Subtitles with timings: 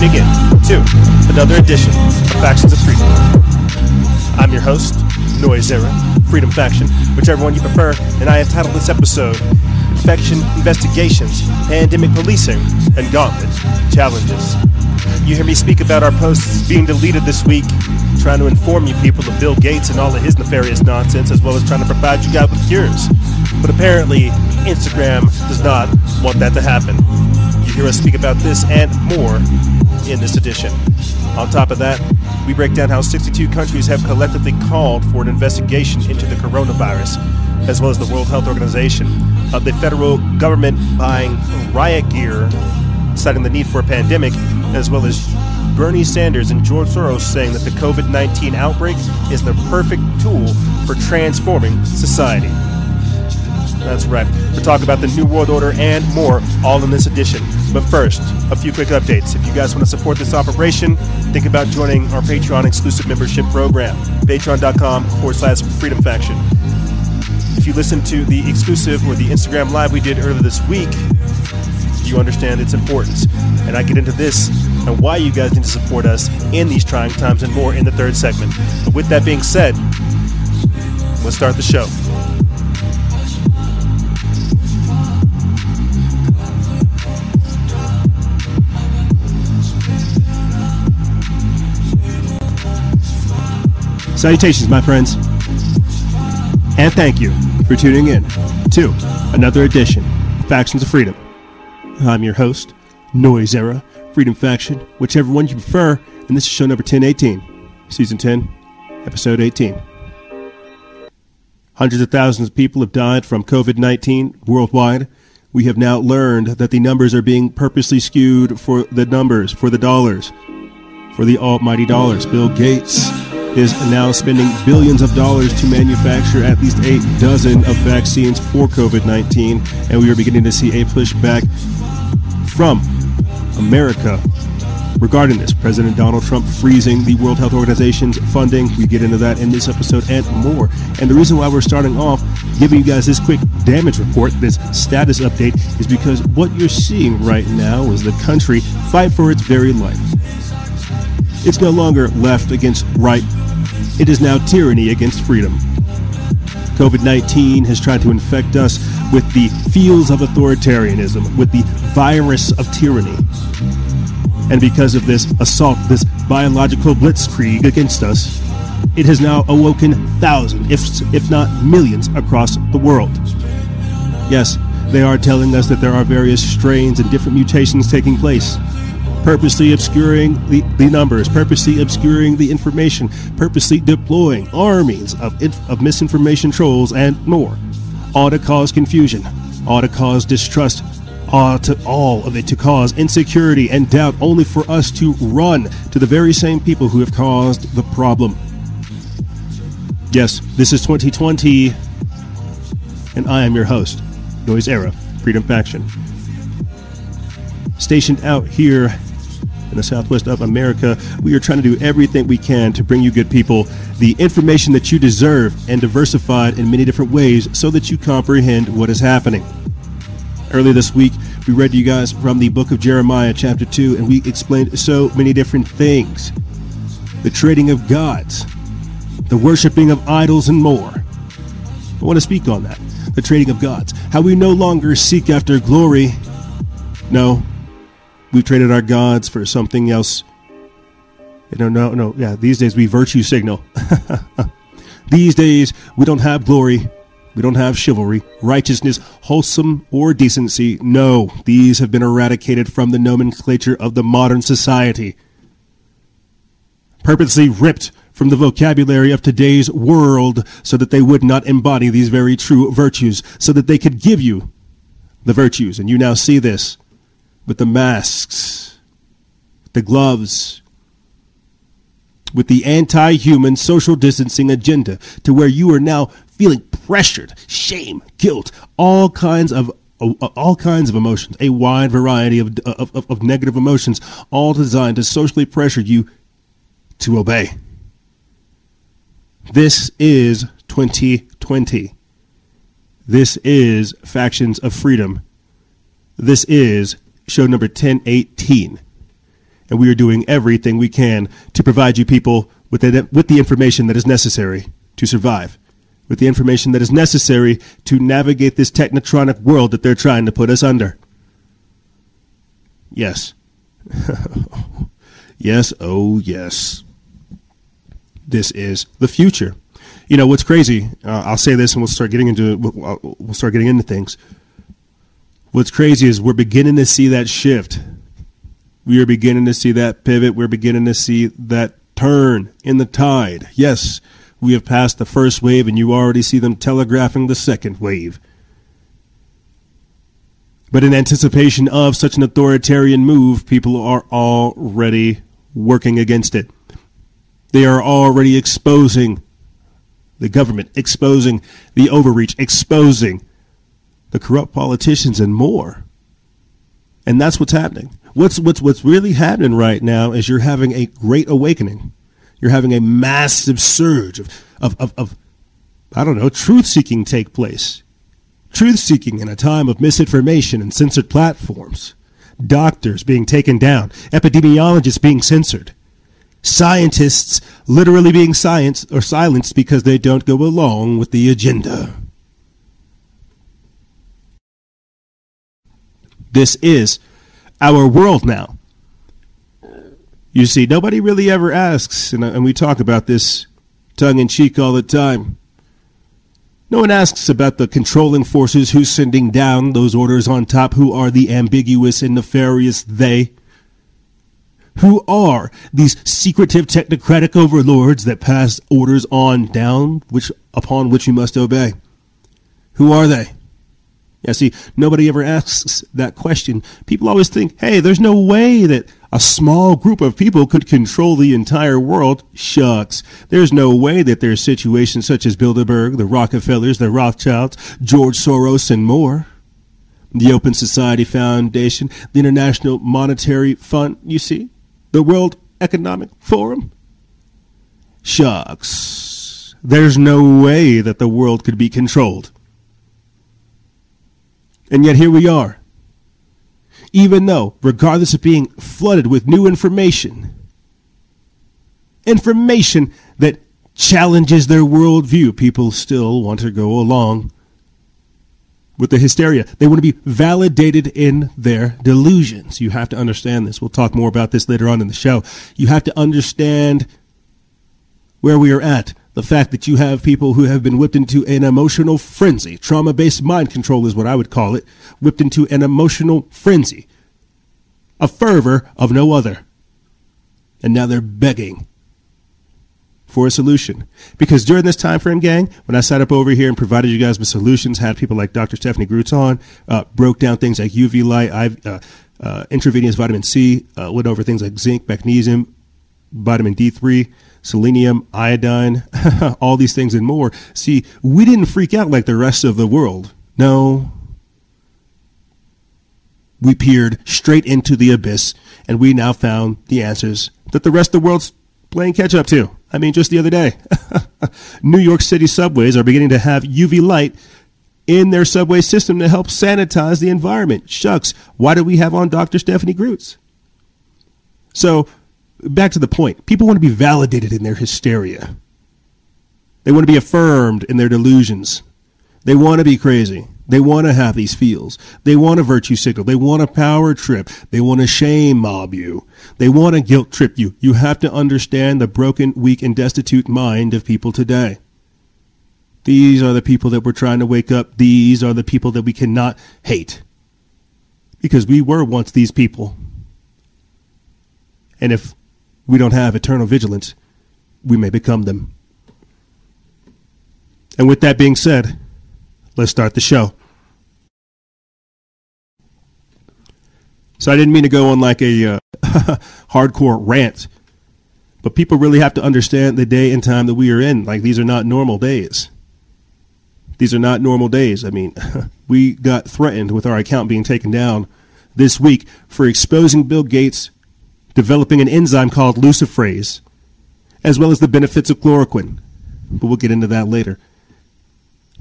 [0.00, 0.24] tuning in
[0.64, 0.82] to
[1.28, 3.04] another edition of Factions of Freedom.
[4.38, 4.94] I'm your host,
[5.42, 5.92] Noise Era,
[6.30, 9.38] Freedom Faction, whichever one you prefer, and I have titled this episode
[9.90, 12.60] Infection Investigations, Pandemic Policing,
[12.96, 13.52] and Gauntlet
[13.92, 14.54] Challenges.
[15.28, 17.64] You hear me speak about our posts being deleted this week,
[18.22, 21.42] trying to inform you people of Bill Gates and all of his nefarious nonsense, as
[21.42, 23.08] well as trying to provide you guys with cures.
[23.60, 24.30] But apparently,
[24.64, 25.88] Instagram does not
[26.22, 26.96] want that to happen.
[27.66, 29.38] You hear us speak about this and more
[30.10, 30.72] in this edition.
[31.38, 32.00] On top of that,
[32.46, 37.18] we break down how 62 countries have collectively called for an investigation into the coronavirus,
[37.68, 39.06] as well as the World Health Organization,
[39.54, 41.36] of the federal government buying
[41.72, 42.50] riot gear,
[43.16, 44.32] citing the need for a pandemic,
[44.74, 45.32] as well as
[45.76, 48.96] Bernie Sanders and George Soros saying that the COVID 19 outbreak
[49.30, 50.48] is the perfect tool
[50.86, 52.50] for transforming society.
[53.80, 54.26] That's right.
[54.52, 57.42] We'll talk about the New World Order and more, all in this edition.
[57.72, 59.34] But first, a few quick updates.
[59.34, 60.96] If you guys want to support this operation,
[61.32, 66.36] think about joining our Patreon exclusive membership program, patreon.com forward slash freedom faction.
[67.56, 70.88] If you listen to the exclusive or the Instagram live we did earlier this week,
[72.04, 73.26] you understand its importance.
[73.66, 74.48] And I get into this
[74.86, 77.84] and why you guys need to support us in these trying times and more in
[77.84, 78.52] the third segment.
[78.84, 79.74] But with that being said,
[81.24, 81.86] let's start the show.
[94.20, 95.14] Salutations, my friends.
[96.78, 97.30] And thank you
[97.64, 98.22] for tuning in
[98.68, 98.94] to
[99.32, 100.04] another edition
[100.40, 101.16] of Factions of Freedom.
[102.00, 102.74] I'm your host,
[103.14, 107.42] Noise Era, Freedom Faction, whichever one you prefer, and this is show number 1018,
[107.88, 108.46] season 10,
[109.06, 109.80] episode 18.
[111.76, 115.08] Hundreds of thousands of people have died from COVID 19 worldwide.
[115.54, 119.70] We have now learned that the numbers are being purposely skewed for the numbers, for
[119.70, 120.30] the dollars,
[121.16, 122.26] for the almighty dollars.
[122.26, 127.76] Bill Gates is now spending billions of dollars to manufacture at least eight dozen of
[127.78, 131.42] vaccines for COVID 19, and we are beginning to see a pushback
[132.48, 132.80] from
[133.58, 134.20] America
[135.00, 135.52] regarding this.
[135.52, 138.68] President Donald Trump freezing the World Health Organization's funding.
[138.76, 140.68] We get into that in this episode and more.
[141.00, 142.22] And the reason why we're starting off
[142.58, 147.22] giving you guys this quick damage report, this status update, is because what you're seeing
[147.24, 148.60] right now is the country
[148.92, 149.98] fight for its very life.
[151.42, 153.24] It's no longer left against right,
[153.98, 155.58] it is now tyranny against freedom.
[156.76, 158.78] COVID 19 has tried to infect us
[159.10, 161.62] with the feels of authoritarianism, with the
[161.94, 163.16] virus of tyranny.
[164.50, 168.38] And because of this assault, this biological blitzkrieg against us,
[168.96, 173.10] it has now awoken thousands, if, if not millions, across the world.
[174.30, 174.58] Yes,
[174.88, 178.56] they are telling us that there are various strains and different mutations taking place
[179.22, 186.50] purposely obscuring the, the numbers, purposely obscuring the information, purposely deploying armies of, of misinformation
[186.50, 187.58] trolls and more,
[188.14, 189.22] all to cause confusion,
[189.66, 190.82] all to cause distrust,
[191.32, 195.64] all to all of it to cause insecurity and doubt, only for us to run
[195.90, 198.36] to the very same people who have caused the problem.
[200.12, 201.72] Yes, this is 2020,
[203.14, 204.02] and I am your host,
[204.46, 204.90] Noise Era,
[205.22, 205.88] Freedom Faction.
[207.78, 208.92] Stationed out here
[209.70, 213.02] in the southwest of America, we are trying to do everything we can to bring
[213.02, 213.64] you good people
[213.98, 218.68] the information that you deserve and diversified in many different ways so that you comprehend
[218.76, 219.44] what is happening.
[220.52, 221.12] Earlier this week,
[221.46, 224.78] we read to you guys from the book of Jeremiah, chapter 2, and we explained
[224.78, 226.32] so many different things
[227.22, 228.46] the trading of gods,
[229.28, 231.04] the worshiping of idols, and more.
[232.00, 232.78] I want to speak on that
[233.14, 236.12] the trading of gods, how we no longer seek after glory.
[237.10, 237.42] No,
[238.32, 240.22] We've traded our gods for something else.
[241.58, 242.14] No, no, no.
[242.16, 243.64] Yeah, these days we virtue signal.
[245.10, 246.88] these days we don't have glory.
[247.34, 250.78] We don't have chivalry, righteousness, wholesome, or decency.
[250.82, 255.16] No, these have been eradicated from the nomenclature of the modern society.
[257.04, 262.08] Purposely ripped from the vocabulary of today's world so that they would not embody these
[262.08, 264.52] very true virtues, so that they could give you
[265.24, 265.78] the virtues.
[265.78, 266.76] And you now see this
[267.50, 268.78] with the masks,
[269.72, 270.62] the gloves,
[272.32, 278.04] with the anti human social distancing agenda to where you are now feeling pressured, shame,
[278.18, 279.68] guilt, all kinds of
[280.00, 284.00] uh, all kinds of emotions, a wide variety of, of, of, of negative emotions,
[284.30, 286.08] all designed to socially pressure you
[287.00, 287.48] to obey.
[289.52, 291.96] This is 2020.
[293.08, 295.22] This is Factions of Freedom
[296.16, 296.94] This is
[297.30, 298.80] show number 1018.
[299.70, 303.38] And we are doing everything we can to provide you people with the, with the
[303.38, 304.66] information that is necessary
[304.96, 305.58] to survive,
[306.08, 310.32] with the information that is necessary to navigate this technotronic world that they're trying to
[310.32, 310.98] put us under.
[312.90, 313.34] Yes.
[315.38, 316.84] yes, oh yes.
[318.26, 319.54] This is the future.
[320.08, 320.90] You know what's crazy?
[321.04, 324.16] Uh, I'll say this, and we'll start getting into we'll, we'll start getting into things.
[325.52, 327.80] What's crazy is we're beginning to see that shift.
[328.86, 330.36] We are beginning to see that pivot.
[330.36, 333.48] We're beginning to see that turn in the tide.
[333.54, 334.00] Yes,
[334.40, 338.20] we have passed the first wave, and you already see them telegraphing the second wave.
[340.70, 346.48] But in anticipation of such an authoritarian move, people are already working against it.
[347.50, 349.20] They are already exposing
[350.20, 351.42] the government, exposing
[351.74, 353.24] the overreach, exposing
[354.10, 355.84] the corrupt politicians, and more.
[357.06, 357.98] And that's what's happening.
[358.14, 361.92] What's what's what's really happening right now is you're having a great awakening.
[362.40, 364.28] You're having a massive surge of
[364.60, 365.16] of, of, of
[365.94, 367.82] I don't know, truth seeking take place.
[368.52, 371.94] Truth seeking in a time of misinformation and censored platforms.
[372.44, 375.72] Doctors being taken down, epidemiologists being censored,
[376.42, 381.94] scientists literally being silenced or silenced because they don't go along with the agenda.
[386.32, 386.98] This is
[387.60, 388.56] our world now.
[390.32, 393.46] You see, nobody really ever asks, and, we talk about this
[393.96, 395.38] tongue in cheek all the time.
[396.70, 400.92] No one asks about the controlling forces who's sending down those orders on top, who
[400.92, 403.32] are the ambiguous and nefarious they.
[404.78, 411.12] Who are these secretive technocratic overlords that pass orders on down, which upon which you
[411.12, 411.72] must obey?
[412.74, 413.32] Who are they?
[414.22, 416.62] Yeah, see, nobody ever asks that question.
[416.84, 421.16] People always think, hey, there's no way that a small group of people could control
[421.16, 422.22] the entire world.
[422.34, 423.02] Shucks.
[423.30, 428.70] There's no way that there's situations such as Bilderberg, the Rockefellers, the Rothschilds, George Soros,
[428.70, 429.26] and more.
[430.12, 434.50] The Open Society Foundation, the International Monetary Fund, you see?
[434.90, 436.72] The World Economic Forum.
[438.02, 439.54] Shucks.
[439.62, 442.32] There's no way that the world could be controlled.
[444.70, 445.58] And yet here we are.
[446.92, 450.34] Even though, regardless of being flooded with new information,
[452.06, 453.40] information that
[453.74, 457.32] challenges their worldview, people still want to go along
[458.78, 459.44] with the hysteria.
[459.58, 462.60] They want to be validated in their delusions.
[462.60, 463.60] You have to understand this.
[463.60, 465.22] We'll talk more about this later on in the show.
[465.54, 466.86] You have to understand
[468.20, 471.24] where we are at the fact that you have people who have been whipped into
[471.26, 472.56] an emotional frenzy.
[472.56, 474.64] Trauma based mind control is what I would call it.
[475.00, 476.86] Whipped into an emotional frenzy.
[477.98, 479.44] A fervor of no other.
[480.62, 481.66] And now they're begging
[483.06, 483.88] for a solution.
[484.16, 486.98] Because during this time frame, gang, when I sat up over here and provided you
[486.98, 488.56] guys with solutions, had people like Dr.
[488.56, 491.30] Stephanie Groots on, uh, broke down things like UV light,
[491.66, 491.80] uh,
[492.20, 495.54] uh, intravenous vitamin C, uh, went over things like zinc, magnesium,
[496.12, 497.12] vitamin D3
[497.42, 498.84] selenium, iodine,
[499.40, 500.30] all these things and more.
[500.54, 503.12] See, we didn't freak out like the rest of the world.
[503.38, 503.92] No.
[506.40, 508.34] We peered straight into the abyss
[508.66, 511.32] and we now found the answers that the rest of the world's
[511.70, 512.56] playing catch up to.
[512.72, 513.56] I mean, just the other day,
[514.62, 517.14] New York City subways are beginning to have UV light
[517.86, 520.70] in their subway system to help sanitize the environment.
[520.70, 522.38] Shucks, why do we have on Dr.
[522.38, 523.18] Stephanie Groots?
[524.54, 524.86] So
[525.42, 526.26] back to the point.
[526.26, 528.36] People want to be validated in their hysteria.
[529.64, 531.62] They want to be affirmed in their delusions.
[532.24, 533.28] They want to be crazy.
[533.46, 534.78] They want to have these feels.
[535.04, 536.04] They want a virtue signal.
[536.04, 537.28] They want a power trip.
[537.50, 539.06] They want to shame mob you.
[539.38, 540.54] They want to guilt trip you.
[540.60, 544.58] You have to understand the broken, weak, and destitute mind of people today.
[545.84, 547.76] These are the people that we're trying to wake up.
[547.76, 550.02] These are the people that we cannot hate.
[551.20, 552.76] Because we were once these people.
[554.80, 555.14] And if
[555.70, 556.94] we don't have eternal vigilance,
[557.64, 558.52] we may become them.
[560.76, 561.78] And with that being said,
[562.56, 563.34] let's start the show.
[567.18, 568.58] So I didn't mean to go on like a uh,
[569.50, 570.48] hardcore rant,
[571.42, 574.04] but people really have to understand the day and time that we are in.
[574.04, 575.50] Like these are not normal days.
[576.78, 577.84] These are not normal days.
[577.84, 578.14] I mean,
[578.68, 581.06] we got threatened with our account being taken down
[581.54, 583.70] this week for exposing Bill Gates
[584.34, 586.40] developing an enzyme called luciferase,
[587.24, 588.78] as well as the benefits of chloroquine.
[589.30, 590.38] But we'll get into that later.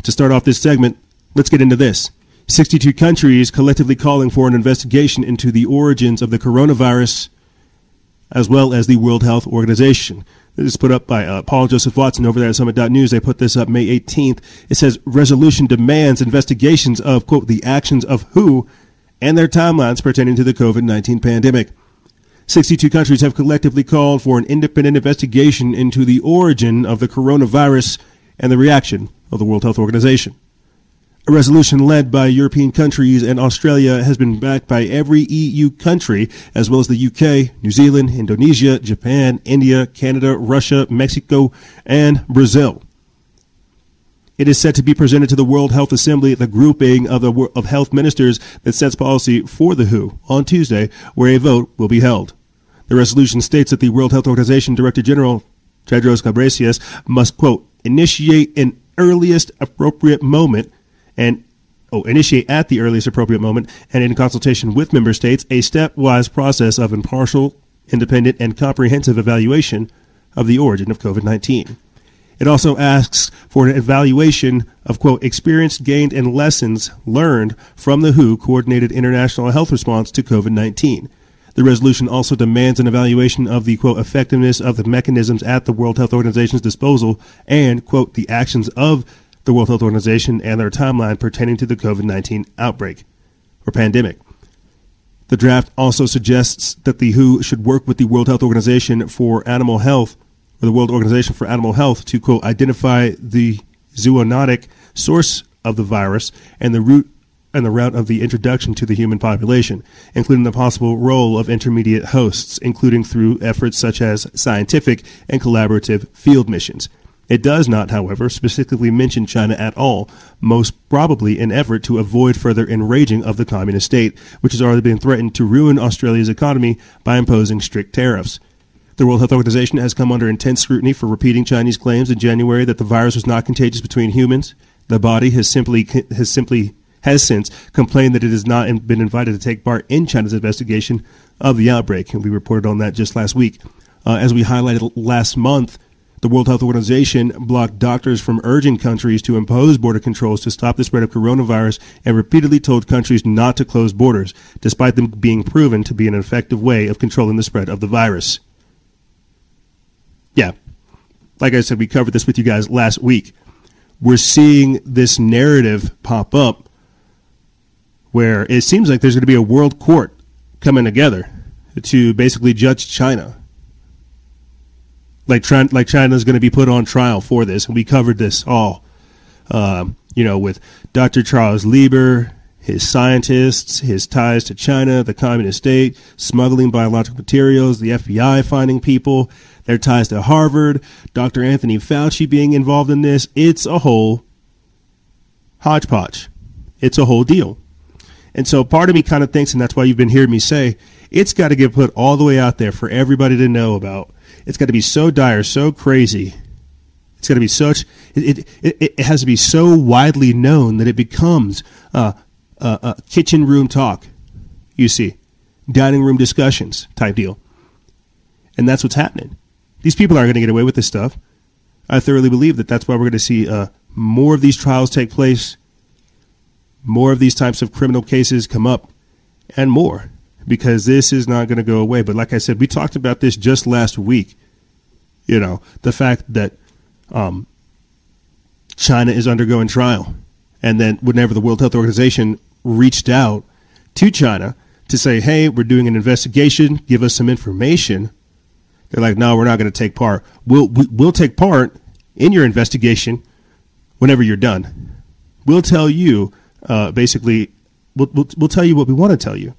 [0.03, 0.97] To start off this segment,
[1.35, 2.11] let's get into this.
[2.47, 7.29] 62 countries collectively calling for an investigation into the origins of the coronavirus,
[8.31, 10.25] as well as the World Health Organization.
[10.55, 13.11] This is put up by uh, Paul Joseph Watson over there at Summit.news.
[13.11, 14.39] They put this up May 18th.
[14.67, 18.67] It says resolution demands investigations of, quote, the actions of WHO
[19.21, 21.69] and their timelines pertaining to the COVID 19 pandemic.
[22.50, 28.00] 62 countries have collectively called for an independent investigation into the origin of the coronavirus
[28.39, 30.34] and the reaction of the World Health Organization.
[31.27, 36.27] A resolution led by European countries and Australia has been backed by every EU country,
[36.56, 41.51] as well as the UK, New Zealand, Indonesia, Japan, India, Canada, Russia, Mexico,
[41.86, 42.82] and Brazil.
[44.39, 47.32] It is set to be presented to the World Health Assembly, the grouping of, the,
[47.56, 51.88] of health ministers that sets policy for the WHO, on Tuesday, where a vote will
[51.88, 52.34] be held.
[52.89, 55.43] The resolution states that the World Health Organization Director General,
[55.86, 60.74] Tedros Ghebreyesus, must, quote, initiate an earliest appropriate moment
[61.15, 61.43] and
[61.91, 66.34] oh, initiate at the earliest appropriate moment and in consultation with member states a stepwise
[66.34, 67.55] process of impartial,
[67.89, 69.91] independent, and comprehensive evaluation
[70.36, 71.77] of the origin of COVID 19.
[72.39, 78.13] It also asks for an evaluation of, quote, experience gained and lessons learned from the
[78.13, 81.08] WHO coordinated international health response to COVID 19.
[81.59, 85.73] The resolution also demands an evaluation of the, quote, effectiveness of the mechanisms at the
[85.73, 89.03] World Health Organization's disposal and, quote, the actions of
[89.43, 93.03] the World Health Organization and their timeline pertaining to the COVID 19 outbreak
[93.67, 94.17] or pandemic.
[95.27, 99.45] The draft also suggests that the WHO should work with the World Health Organization for
[99.45, 100.15] Animal Health
[100.61, 103.59] or the World Organization for Animal Health to, quote, identify the
[103.95, 107.11] zoonotic source of the virus and the root
[107.53, 111.50] and the route of the introduction to the human population, including the possible role of
[111.50, 116.89] intermediate hosts, including through efforts such as scientific and collaborative field missions.
[117.27, 120.10] It does not, however, specifically mention China at all,
[120.41, 124.82] most probably in effort to avoid further enraging of the communist state, which has already
[124.82, 128.39] been threatened to ruin Australia's economy by imposing strict tariffs.
[128.98, 132.65] The World Health Organization has come under intense scrutiny for repeating Chinese claims in January
[132.65, 134.56] that the virus was not contagious between humans.
[134.88, 139.34] The body has simply has simply has since complained that it has not been invited
[139.34, 141.06] to take part in China's investigation
[141.39, 143.62] of the outbreak, and we reported on that just last week.
[144.06, 145.77] Uh, as we highlighted last month,
[146.22, 150.75] the World Health Organization blocked doctors from urging countries to impose border controls to stop
[150.75, 155.44] the spread of coronavirus and repeatedly told countries not to close borders, despite them being
[155.44, 158.39] proven to be an effective way of controlling the spread of the virus.
[160.34, 160.51] Yeah,
[161.39, 163.34] like I said, we covered this with you guys last week.
[164.01, 166.68] We're seeing this narrative pop up
[168.11, 170.13] where it seems like there's going to be a world court
[170.59, 171.29] coming together
[171.81, 173.41] to basically judge China.
[175.27, 178.45] Like, like China's going to be put on trial for this, and we covered this
[178.47, 178.83] all,
[179.51, 180.59] um, you know, with
[180.91, 181.21] Dr.
[181.21, 187.91] Charles Lieber, his scientists, his ties to China, the communist state, smuggling biological materials, the
[187.91, 189.29] FBI finding people,
[189.65, 191.43] their ties to Harvard, Dr.
[191.43, 193.27] Anthony Fauci being involved in this.
[193.35, 194.25] It's a whole
[195.59, 196.29] hodgepodge.
[196.81, 197.57] It's a whole deal.
[198.33, 200.39] And so part of me kind of thinks, and that's why you've been hearing me
[200.39, 200.77] say,
[201.12, 204.12] it's got to get put all the way out there for everybody to know about.
[204.45, 206.36] It's got to be so dire, so crazy.
[207.17, 207.86] It's got to be such.
[208.15, 212.13] It, it, it, has to be so widely known that it becomes uh,
[212.59, 214.05] uh, uh, kitchen room talk.
[214.75, 215.17] You see,
[215.69, 217.38] dining room discussions type deal,
[218.57, 219.38] and that's what's happening.
[219.81, 221.17] These people aren't going to get away with this stuff.
[221.89, 224.89] I thoroughly believe that that's why we're going to see uh, more of these trials
[224.89, 225.57] take place
[226.83, 228.91] more of these types of criminal cases come up
[229.55, 230.12] and more
[230.48, 232.01] because this is not going to go away.
[232.01, 234.36] But like I said, we talked about this just last week.
[235.25, 236.53] You know, the fact that
[237.12, 237.45] um,
[238.75, 240.15] China is undergoing trial.
[240.62, 243.43] And then whenever the World Health Organization reached out
[243.95, 244.55] to China
[244.88, 248.12] to say, hey, we're doing an investigation, give us some information,
[248.89, 250.25] they're like, no, we're not going to take part.
[250.48, 251.75] We'll, we'll take part
[252.15, 253.24] in your investigation
[254.00, 255.03] whenever you're done.
[255.45, 257.51] We'll tell you uh, basically,
[257.95, 259.55] we'll, we'll, we'll tell you what we want to tell you.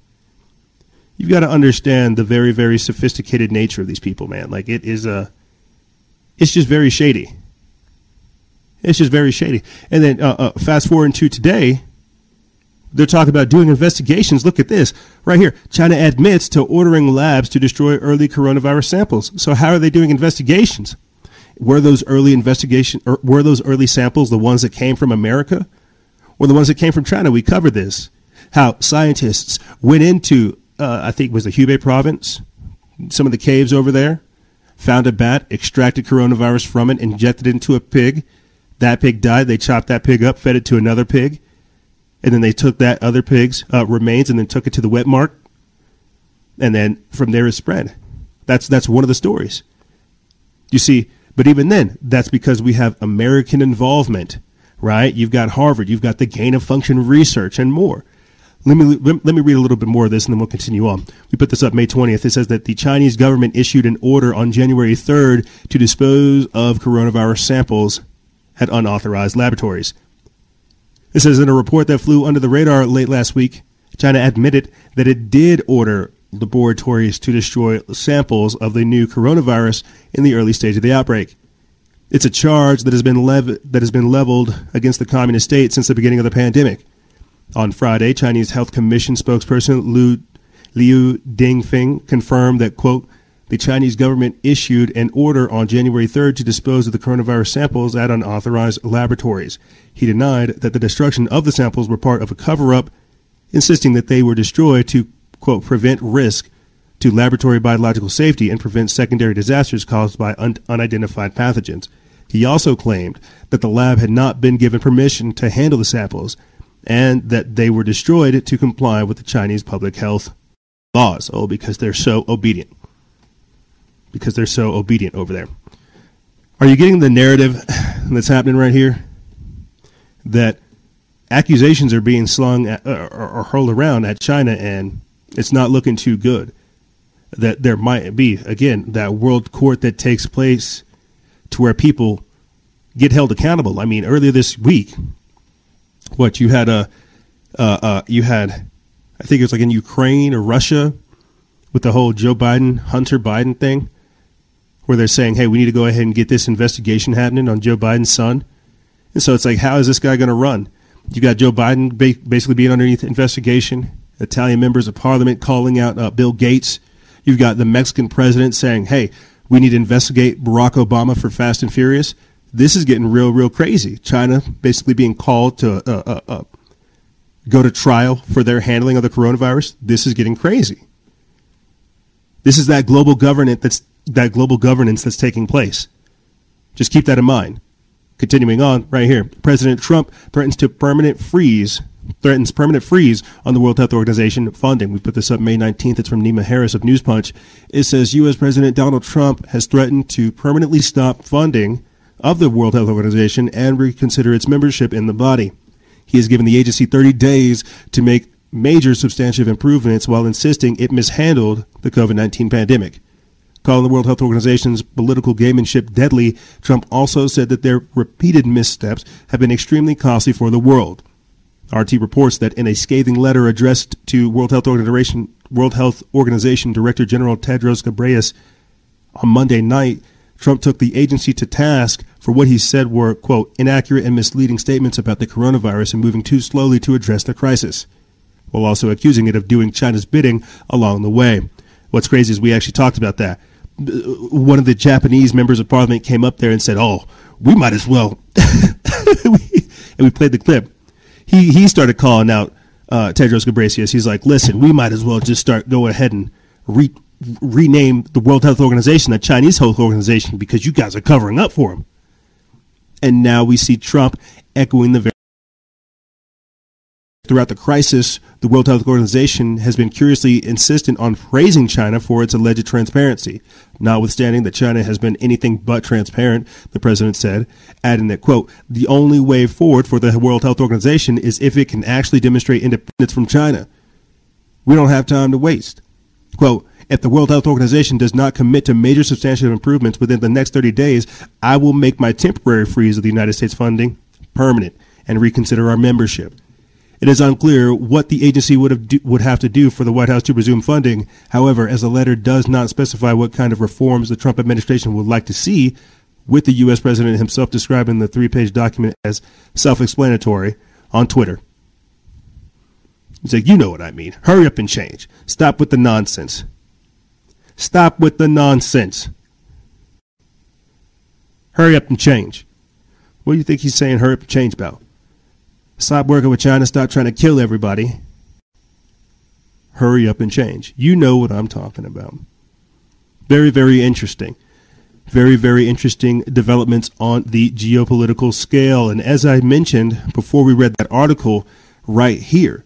[1.17, 4.49] You've got to understand the very, very sophisticated nature of these people, man.
[4.49, 5.31] Like it is a,
[6.37, 7.33] it's just very shady.
[8.83, 9.61] It's just very shady.
[9.91, 11.83] And then uh, uh, fast forward to today,
[12.93, 14.43] they're talking about doing investigations.
[14.43, 14.93] Look at this
[15.23, 15.55] right here.
[15.69, 19.31] China admits to ordering labs to destroy early coronavirus samples.
[19.41, 20.95] So how are they doing investigations?
[21.59, 25.67] Were those early investigation or were those early samples the ones that came from America?
[26.41, 27.29] Or the ones that came from China.
[27.29, 28.09] We covered this.
[28.53, 32.41] How scientists went into, uh, I think it was the Hubei province,
[33.09, 34.23] some of the caves over there,
[34.75, 38.23] found a bat, extracted coronavirus from it, injected it into a pig.
[38.79, 39.45] That pig died.
[39.45, 41.39] They chopped that pig up, fed it to another pig.
[42.23, 44.89] and then they took that other pig's uh, remains and then took it to the
[44.89, 45.39] wet mark,
[46.59, 47.95] and then from there it spread.
[48.45, 49.63] That's that's one of the stories.
[50.71, 54.39] You see, but even then, that's because we have American involvement,
[54.81, 55.13] right?
[55.13, 58.03] You've got Harvard, you've got the gain of function research, and more.
[58.63, 60.87] Let me let me read a little bit more of this, and then we'll continue
[60.87, 61.05] on.
[61.31, 62.25] We put this up May 20th.
[62.25, 66.77] It says that the Chinese government issued an order on January 3rd to dispose of
[66.77, 68.01] coronavirus samples
[68.59, 69.95] at unauthorized laboratories.
[71.13, 73.63] It says in a report that flew under the radar late last week,
[73.97, 79.83] China admitted that it did order laboratories to destroy samples of the new coronavirus
[80.13, 81.35] in the early stage of the outbreak.
[82.11, 85.71] It's a charge that has been lev- that has been leveled against the communist state
[85.71, 86.85] since the beginning of the pandemic.
[87.55, 90.17] On Friday, Chinese Health Commission spokesperson Liu,
[90.75, 93.07] Liu Dengfeng confirmed that quote
[93.47, 97.95] the Chinese government issued an order on January 3rd to dispose of the coronavirus samples
[97.95, 99.57] at unauthorized laboratories.
[99.93, 102.89] He denied that the destruction of the samples were part of a cover up,
[103.51, 105.07] insisting that they were destroyed to
[105.39, 106.49] quote, prevent risk
[106.99, 111.87] to laboratory biological safety and prevent secondary disasters caused by un- unidentified pathogens.
[112.31, 113.19] He also claimed
[113.49, 116.37] that the lab had not been given permission to handle the samples
[116.87, 120.33] and that they were destroyed to comply with the Chinese public health
[120.93, 121.29] laws.
[121.33, 122.71] Oh, because they're so obedient.
[124.13, 125.49] Because they're so obedient over there.
[126.61, 127.65] Are you getting the narrative
[128.09, 129.03] that's happening right here?
[130.25, 130.57] That
[131.29, 135.01] accusations are being slung at, or, or hurled around at China and
[135.35, 136.53] it's not looking too good.
[137.31, 140.83] That there might be again that world court that takes place
[141.51, 142.23] to where people
[142.97, 143.79] get held accountable.
[143.79, 144.93] I mean, earlier this week,
[146.15, 146.89] what you had a
[147.57, 148.69] uh, uh, you had,
[149.19, 150.93] I think it was like in Ukraine or Russia,
[151.73, 153.89] with the whole Joe Biden Hunter Biden thing,
[154.85, 157.61] where they're saying, "Hey, we need to go ahead and get this investigation happening on
[157.61, 158.43] Joe Biden's son."
[159.13, 160.69] And so it's like, how is this guy going to run?
[161.11, 163.91] You got Joe Biden basically being underneath investigation.
[164.19, 166.79] Italian members of parliament calling out uh, Bill Gates.
[167.23, 169.11] You've got the Mexican president saying, hey,
[169.51, 172.15] we need to investigate Barack Obama for Fast and Furious.
[172.53, 173.97] This is getting real, real crazy.
[173.97, 176.43] China basically being called to uh, uh, uh,
[177.49, 179.75] go to trial for their handling of the coronavirus.
[179.81, 180.87] This is getting crazy.
[182.43, 185.89] This is that global governance that's that global governance that's taking place.
[186.73, 187.59] Just keep that in mind.
[188.17, 191.81] Continuing on, right here, President Trump threatens to permanent freeze
[192.21, 194.91] threatens permanent freeze on the World Health Organization funding.
[194.91, 195.99] We put this up May 19th.
[195.99, 197.33] It's from Nima Harris of News Punch.
[197.69, 198.35] It says U.S.
[198.35, 201.83] President Donald Trump has threatened to permanently stop funding
[202.19, 205.51] of the World Health Organization and reconsider its membership in the body.
[206.05, 210.91] He has given the agency 30 days to make major substantive improvements while insisting it
[210.91, 212.99] mishandled the COVID 19 pandemic.
[213.63, 219.05] Calling the World Health Organization's political gamemanship deadly, Trump also said that their repeated missteps
[219.29, 221.03] have been extremely costly for the world.
[221.73, 226.73] RT reports that in a scathing letter addressed to World Health Organization, World Health Organization
[226.73, 228.33] Director General Tedros Ghebreyesus
[229.15, 230.01] on Monday night,
[230.37, 234.57] Trump took the agency to task for what he said were, quote, inaccurate and misleading
[234.57, 237.85] statements about the coronavirus and moving too slowly to address the crisis,
[238.49, 241.49] while also accusing it of doing China's bidding along the way.
[241.91, 243.39] What's crazy is we actually talked about that.
[243.77, 247.05] One of the Japanese members of parliament came up there and said, oh,
[247.39, 248.19] we might as well.
[249.25, 249.39] and
[249.99, 250.71] we played the clip
[251.31, 252.53] he he started calling out
[252.89, 253.93] uh, Tedros Ghebreyesus.
[253.93, 256.29] He's like, listen, we might as well just start go ahead and
[256.67, 256.93] re-
[257.41, 261.51] rename the World Health Organization the Chinese Health Organization because you guys are covering up
[261.51, 261.85] for him.
[263.01, 264.19] And now we see Trump
[264.55, 265.13] echoing the very
[267.31, 272.23] Throughout the crisis, the World Health Organization has been curiously insistent on praising China for
[272.23, 273.41] its alleged transparency,
[273.79, 277.47] notwithstanding that China has been anything but transparent, the president said,
[277.85, 281.69] adding that, quote, the only way forward for the World Health Organization is if it
[281.69, 283.67] can actually demonstrate independence from China.
[284.65, 285.81] We don't have time to waste.
[286.35, 290.27] Quote, if the World Health Organization does not commit to major substantial improvements within the
[290.27, 291.07] next 30 days,
[291.41, 293.97] I will make my temporary freeze of the United States funding
[294.33, 294.75] permanent
[295.07, 296.33] and reconsider our membership.
[297.01, 299.91] It is unclear what the agency would have do, would have to do for the
[299.91, 301.07] White House to resume funding.
[301.29, 305.07] However, as the letter does not specify what kind of reforms the Trump administration would
[305.07, 305.75] like to see,
[306.27, 306.79] with the U.S.
[306.79, 309.21] president himself describing the three-page document as
[309.55, 310.55] self-explanatory
[310.91, 311.39] on Twitter.
[313.21, 314.15] He's like, you know what I mean.
[314.23, 315.09] Hurry up and change.
[315.25, 316.43] Stop with the nonsense.
[317.55, 319.09] Stop with the nonsense.
[321.53, 322.47] Hurry up and change.
[323.23, 324.80] What do you think he's saying hurry up and change about?
[325.81, 326.65] Stop working with China.
[326.65, 327.99] Stop trying to kill everybody.
[329.73, 330.73] Hurry up and change.
[330.77, 332.13] You know what I'm talking about.
[333.27, 334.35] Very, very interesting.
[335.07, 338.89] Very, very interesting developments on the geopolitical scale.
[338.89, 341.47] And as I mentioned before we read that article,
[341.87, 342.63] right here.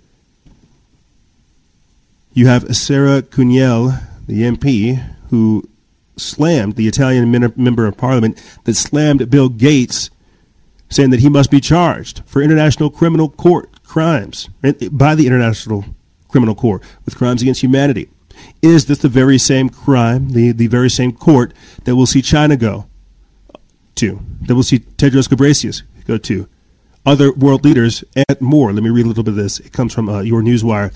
[2.34, 3.94] You have Sara Cunial,
[4.28, 5.70] the MP, who
[6.18, 10.10] slammed the Italian member of parliament that slammed Bill Gates,
[10.90, 14.50] saying that he must be charged for international criminal court crimes
[14.92, 15.86] by the International
[16.28, 18.10] Criminal Court with crimes against humanity.
[18.62, 21.54] Is this the very same crime, the, the very same court
[21.86, 22.88] that will see China go
[23.96, 26.50] to, that will see Tedros Ghebreyesus go to,
[27.06, 28.74] other world leaders, and more?
[28.74, 29.60] Let me read a little bit of this.
[29.60, 30.94] It comes from uh, your Newswire.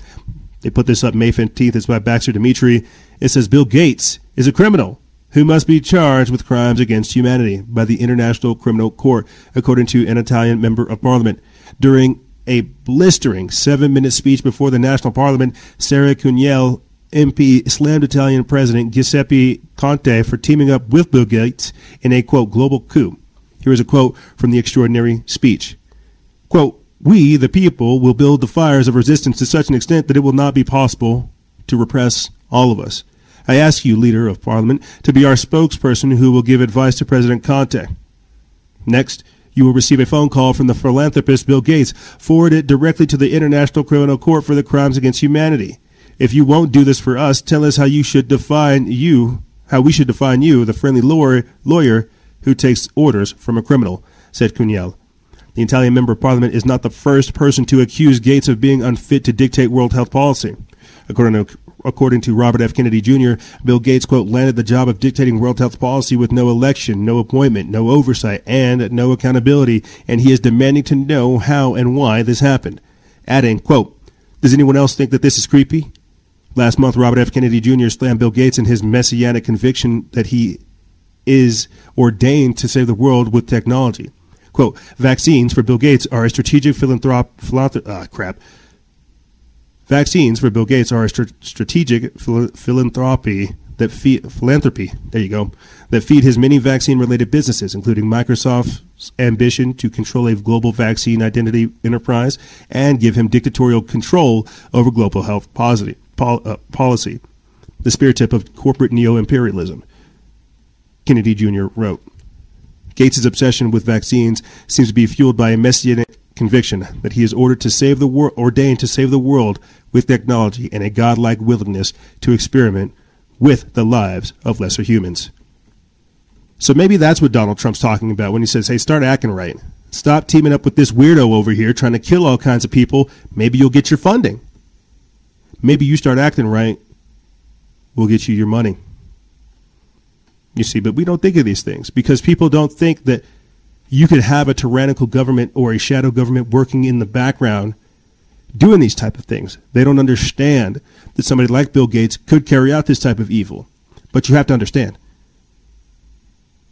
[0.60, 1.74] They put this up May 15th.
[1.74, 2.86] It's by Baxter Dmitry.
[3.20, 5.00] It says Bill Gates is a criminal
[5.32, 10.06] who must be charged with crimes against humanity by the International Criminal Court, according to
[10.06, 11.40] an Italian member of parliament.
[11.78, 18.44] During a blistering seven minute speech before the National Parliament, Sara Cunial MP slammed Italian
[18.44, 23.18] President Giuseppe Conte for teaming up with Bill Gates in a quote global coup.
[23.62, 25.76] Here is a quote from the extraordinary speech.
[26.48, 30.16] Quote, we, the people, will build the fires of resistance to such an extent that
[30.16, 31.30] it will not be possible
[31.66, 33.04] to repress all of us.
[33.50, 37.04] I ask you, Leader of Parliament, to be our spokesperson who will give advice to
[37.04, 37.88] President Conte.
[38.86, 41.90] Next, you will receive a phone call from the philanthropist Bill Gates.
[41.90, 45.78] Forward it directly to the International Criminal Court for the Crimes Against Humanity.
[46.16, 49.80] If you won't do this for us, tell us how you should define you, how
[49.80, 52.08] we should define you, the friendly lawyer, lawyer
[52.42, 54.96] who takes orders from a criminal, said Cunial.
[55.54, 58.80] The Italian member of parliament is not the first person to accuse Gates of being
[58.80, 60.56] unfit to dictate world health policy.
[61.08, 62.74] According to, according to Robert F.
[62.74, 66.48] Kennedy Jr., Bill Gates, quote, landed the job of dictating world health policy with no
[66.48, 71.74] election, no appointment, no oversight, and no accountability, and he is demanding to know how
[71.74, 72.80] and why this happened.
[73.26, 73.96] Adding, quote,
[74.40, 75.92] does anyone else think that this is creepy?
[76.56, 77.32] Last month, Robert F.
[77.32, 77.88] Kennedy Jr.
[77.88, 80.58] slammed Bill Gates in his messianic conviction that he
[81.26, 84.10] is ordained to save the world with technology.
[84.52, 88.38] Quote, vaccines for Bill Gates are a strategic philanthrop, philanthrop ah, crap.
[89.90, 94.92] Vaccines for Bill Gates are a str- strategic phil- philanthropy that philanthropy.
[95.10, 95.50] There you go.
[95.88, 101.72] That feed his many vaccine-related businesses, including Microsoft's ambition to control a global vaccine identity
[101.82, 102.38] enterprise
[102.70, 107.18] and give him dictatorial control over global health positive pol- uh, policy,
[107.80, 109.82] the spear tip of corporate neo imperialism.
[111.04, 111.66] Kennedy Jr.
[111.74, 112.00] wrote.
[112.94, 117.32] Gates' obsession with vaccines seems to be fueled by a messianic conviction that he is
[117.32, 119.58] ordered to save the world, ordained to save the world
[119.92, 122.94] with technology and a godlike willingness to experiment
[123.38, 125.30] with the lives of lesser humans.
[126.58, 129.56] So maybe that's what Donald Trump's talking about when he says, hey, start acting right.
[129.90, 133.10] Stop teaming up with this weirdo over here trying to kill all kinds of people.
[133.34, 134.40] Maybe you'll get your funding
[135.62, 136.78] maybe you start acting right,
[137.94, 138.76] we'll get you your money.
[140.54, 143.24] You see, but we don't think of these things because people don't think that
[143.90, 147.74] you could have a tyrannical government or a shadow government working in the background
[148.56, 149.58] doing these type of things.
[149.72, 150.80] They don't understand
[151.14, 153.66] that somebody like Bill Gates could carry out this type of evil.
[154.12, 154.96] But you have to understand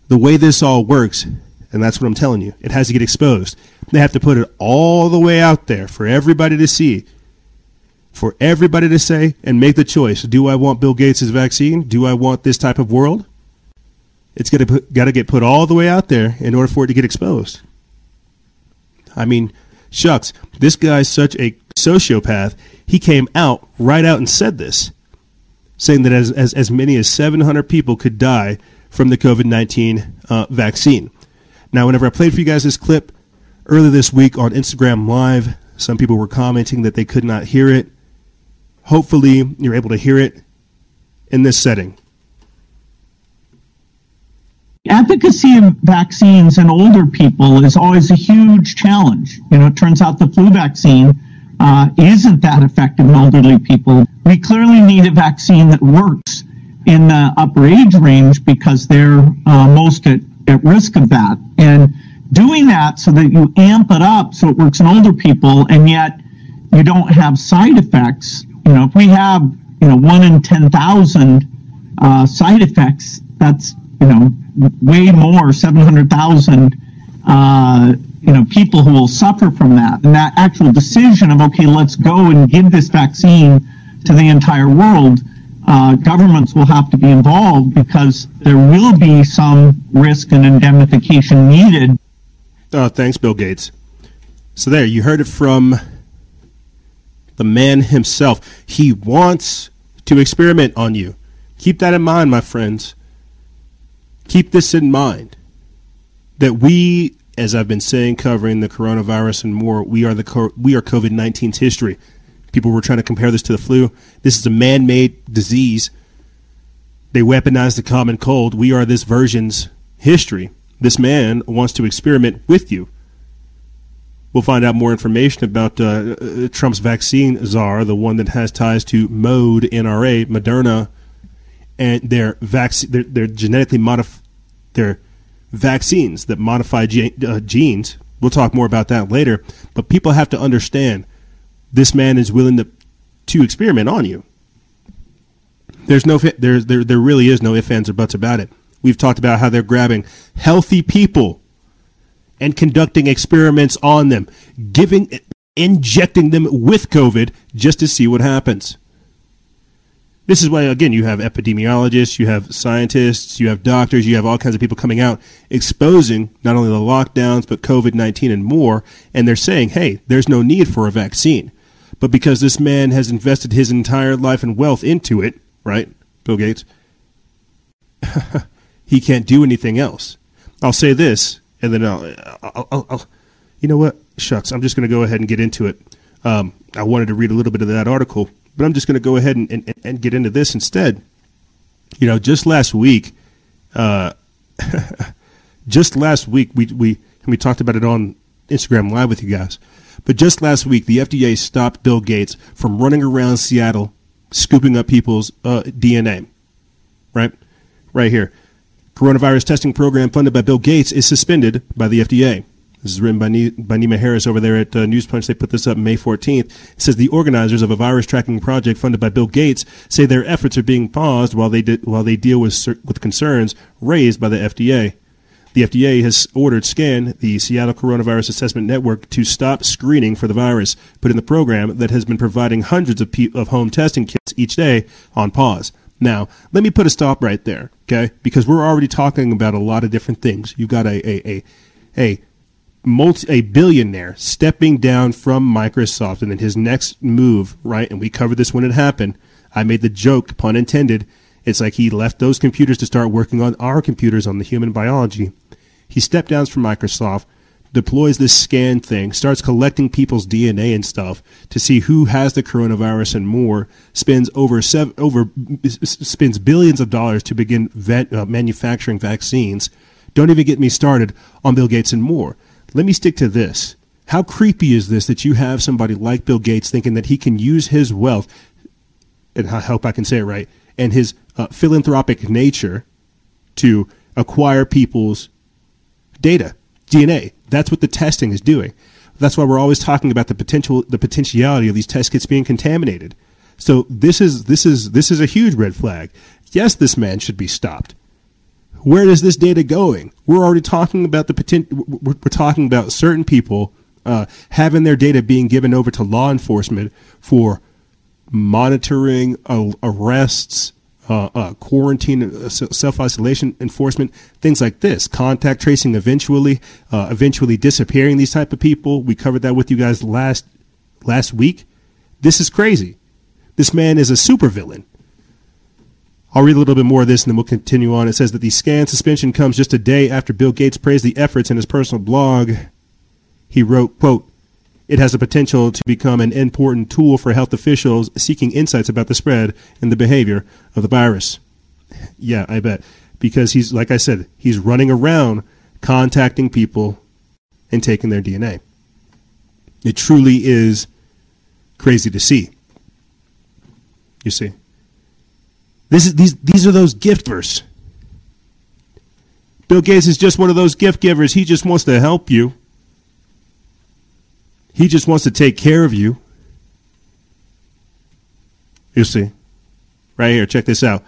[0.06, 1.26] the way this all works,
[1.72, 3.58] and that's what I'm telling you, it has to get exposed.
[3.90, 7.04] They have to put it all the way out there for everybody to see
[8.10, 11.82] for everybody to say and make the choice do I want Bill Gates' vaccine?
[11.82, 13.26] Do I want this type of world?
[14.38, 16.84] It's got to got to get put all the way out there in order for
[16.84, 17.60] it to get exposed.
[19.14, 19.52] I mean,
[19.90, 22.54] shucks, this guy's such a sociopath.
[22.86, 24.92] He came out right out and said this,
[25.76, 30.20] saying that as as, as many as 700 people could die from the COVID 19
[30.30, 31.10] uh, vaccine.
[31.72, 33.12] Now, whenever I played for you guys this clip
[33.66, 37.68] earlier this week on Instagram Live, some people were commenting that they could not hear
[37.68, 37.88] it
[38.88, 40.42] hopefully you're able to hear it
[41.28, 41.96] in this setting.
[44.88, 49.38] Efficacy of vaccines in older people is always a huge challenge.
[49.50, 51.12] You know, it turns out the flu vaccine
[51.60, 54.04] uh, isn't that effective in elderly people.
[54.24, 56.44] We clearly need a vaccine that works
[56.86, 61.38] in the upper age range because they're uh, most at, at risk of that.
[61.58, 61.92] And
[62.32, 65.88] doing that so that you amp it up so it works in older people and
[65.88, 66.20] yet
[66.72, 69.40] you don't have side effects you know, if we have,
[69.80, 71.48] you know, one in 10,000
[72.02, 74.30] uh, side effects, that's, you know,
[74.82, 76.74] way more, 700,000,
[77.26, 80.02] uh, you know, people who will suffer from that.
[80.04, 83.66] And that actual decision of, okay, let's go and give this vaccine
[84.04, 85.20] to the entire world,
[85.66, 91.48] uh, governments will have to be involved because there will be some risk and indemnification
[91.48, 91.98] needed.
[92.72, 93.70] Oh, thanks, Bill Gates.
[94.54, 95.76] So there, you heard it from
[97.36, 98.40] the man himself.
[98.66, 99.70] He wants
[100.06, 101.14] to experiment on you.
[101.58, 102.94] Keep that in mind, my friends.
[104.28, 105.36] Keep this in mind
[106.38, 110.74] that we as I've been saying, covering the coronavirus and more, we are the we
[110.74, 111.96] are COVID 19's history.
[112.52, 113.92] People were trying to compare this to the flu.
[114.22, 115.90] This is a man made disease.
[117.12, 118.54] They weaponized the common cold.
[118.54, 120.50] We are this version's history.
[120.80, 122.88] This man wants to experiment with you.
[124.32, 128.50] We'll find out more information about uh, uh Trump's vaccine czar, the one that has
[128.50, 130.88] ties to Mode NRA, Moderna,
[131.78, 134.22] and their vac- their, their genetically modified
[134.74, 135.00] their
[135.52, 137.96] vaccines that modify ge- uh, genes.
[138.20, 139.42] We'll talk more about that later.
[139.74, 141.06] But people have to understand
[141.72, 142.66] this man is willing to
[143.26, 144.24] to experiment on you.
[145.86, 148.50] There's no there there there really is no ifs ands or buts about it.
[148.82, 150.04] We've talked about how they're grabbing
[150.36, 151.40] healthy people
[152.40, 154.28] and conducting experiments on them,
[154.72, 155.20] giving
[155.56, 158.76] injecting them with COVID just to see what happens.
[160.28, 164.26] This is why, again, you have epidemiologists, you have scientists, you have doctors, you have
[164.26, 168.44] all kinds of people coming out exposing not only the lockdowns, but COVID 19 and
[168.44, 168.84] more.
[169.14, 171.50] And they're saying, hey, there's no need for a vaccine.
[171.98, 175.88] But because this man has invested his entire life and wealth into it, right,
[176.24, 176.66] Bill Gates,
[178.84, 180.18] he can't do anything else.
[180.62, 183.06] I'll say this, and then I'll, I'll, I'll, I'll
[183.60, 183.96] you know what?
[184.18, 185.80] Shucks, I'm just going to go ahead and get into it.
[186.22, 188.94] Um, I wanted to read a little bit of that article but I'm just going
[188.94, 191.00] to go ahead and, and, and, get into this instead.
[191.98, 193.12] You know, just last week,
[193.74, 194.14] uh,
[195.68, 198.16] just last week, we, we, we talked about it on
[198.48, 199.60] Instagram Live with you guys.
[200.04, 203.94] But just last week, the FDA stopped Bill Gates from running around Seattle
[204.32, 206.26] scooping up people's uh, DNA.
[207.14, 207.32] Right?
[207.92, 208.32] Right here.
[208.96, 212.44] Coronavirus testing program funded by Bill Gates is suspended by the FDA.
[212.88, 215.26] This is written by, ne- by Nima Harris over there at uh, News Punch.
[215.26, 216.72] They put this up May 14th.
[216.72, 220.24] It says the organizers of a virus tracking project funded by Bill Gates say their
[220.24, 224.18] efforts are being paused while they di- while they deal with cer- with concerns raised
[224.18, 224.94] by the FDA.
[225.52, 230.32] The FDA has ordered SCAN, the Seattle Coronavirus Assessment Network, to stop screening for the
[230.32, 234.32] virus, putting the program that has been providing hundreds of, pe- of home testing kits
[234.38, 235.72] each day on pause.
[236.00, 238.12] Now, let me put a stop right there, okay?
[238.22, 240.54] Because we're already talking about a lot of different things.
[240.56, 241.44] You've got a, a, a,
[241.98, 242.22] a
[242.84, 247.90] multi a billionaire stepping down from Microsoft and then his next move, right?
[247.90, 249.18] And we covered this when it happened.
[249.54, 251.06] I made the joke, pun intended.
[251.44, 254.72] It's like he left those computers to start working on our computers on the human
[254.72, 255.32] biology.
[255.88, 257.24] He stepped down from Microsoft,
[257.72, 262.42] deploys this scan thing, starts collecting people's DNA and stuff to see who has the
[262.42, 263.68] coronavirus and more.
[263.92, 265.30] Spends over seven, over
[265.64, 269.70] spends billions of dollars to begin vet, uh, manufacturing vaccines.
[270.14, 271.14] Don't even get me started
[271.44, 272.36] on Bill Gates and more.
[272.74, 273.76] Let me stick to this.
[274.06, 277.38] How creepy is this that you have somebody like Bill Gates thinking that he can
[277.38, 278.26] use his wealth,
[279.34, 282.84] and I hope I can say it right, and his uh, philanthropic nature
[283.56, 285.28] to acquire people's
[286.20, 286.54] data,
[286.90, 287.32] DNA.
[287.48, 288.72] That's what the testing is doing.
[289.18, 292.44] That's why we're always talking about the potential, the potentiality of these test kits being
[292.44, 293.14] contaminated.
[293.56, 296.10] So this is this is this is a huge red flag.
[296.52, 297.94] Yes, this man should be stopped.
[298.82, 300.12] Where is this data going?
[300.26, 301.84] We're already talking about the potential.
[301.86, 303.72] We're, talking about certain people
[304.06, 307.60] uh, having their data being given over to law enforcement for
[308.30, 310.72] monitoring uh, arrests,
[311.08, 315.08] uh, uh quarantine, uh, self isolation enforcement, things like this.
[315.08, 316.60] Contact tracing, eventually,
[316.92, 319.02] uh, eventually disappearing these type of people.
[319.02, 320.46] We covered that with you guys last
[321.04, 321.64] last week.
[322.20, 322.96] This is crazy.
[323.56, 324.84] This man is a supervillain.
[326.38, 328.06] I'll read a little bit more of this and then we'll continue on.
[328.06, 331.16] It says that the scan suspension comes just a day after Bill Gates praised the
[331.16, 332.52] efforts in his personal blog.
[333.48, 334.24] He wrote, quote,
[334.86, 339.08] it has the potential to become an important tool for health officials seeking insights about
[339.08, 340.46] the spread and the behavior
[340.76, 341.40] of the virus.
[342.20, 342.82] Yeah, I bet.
[343.18, 345.42] Because he's, like I said, he's running around
[345.80, 347.00] contacting people
[347.72, 348.60] and taking their DNA.
[349.84, 350.86] It truly is
[351.78, 352.50] crazy to see.
[354.22, 354.52] You see.
[355.88, 357.62] This is these these are those gift givers.
[359.68, 361.34] Bill Gates is just one of those gift givers.
[361.34, 362.54] He just wants to help you.
[364.72, 366.18] He just wants to take care of you.
[368.94, 369.32] You see,
[370.16, 371.04] right here, check this out.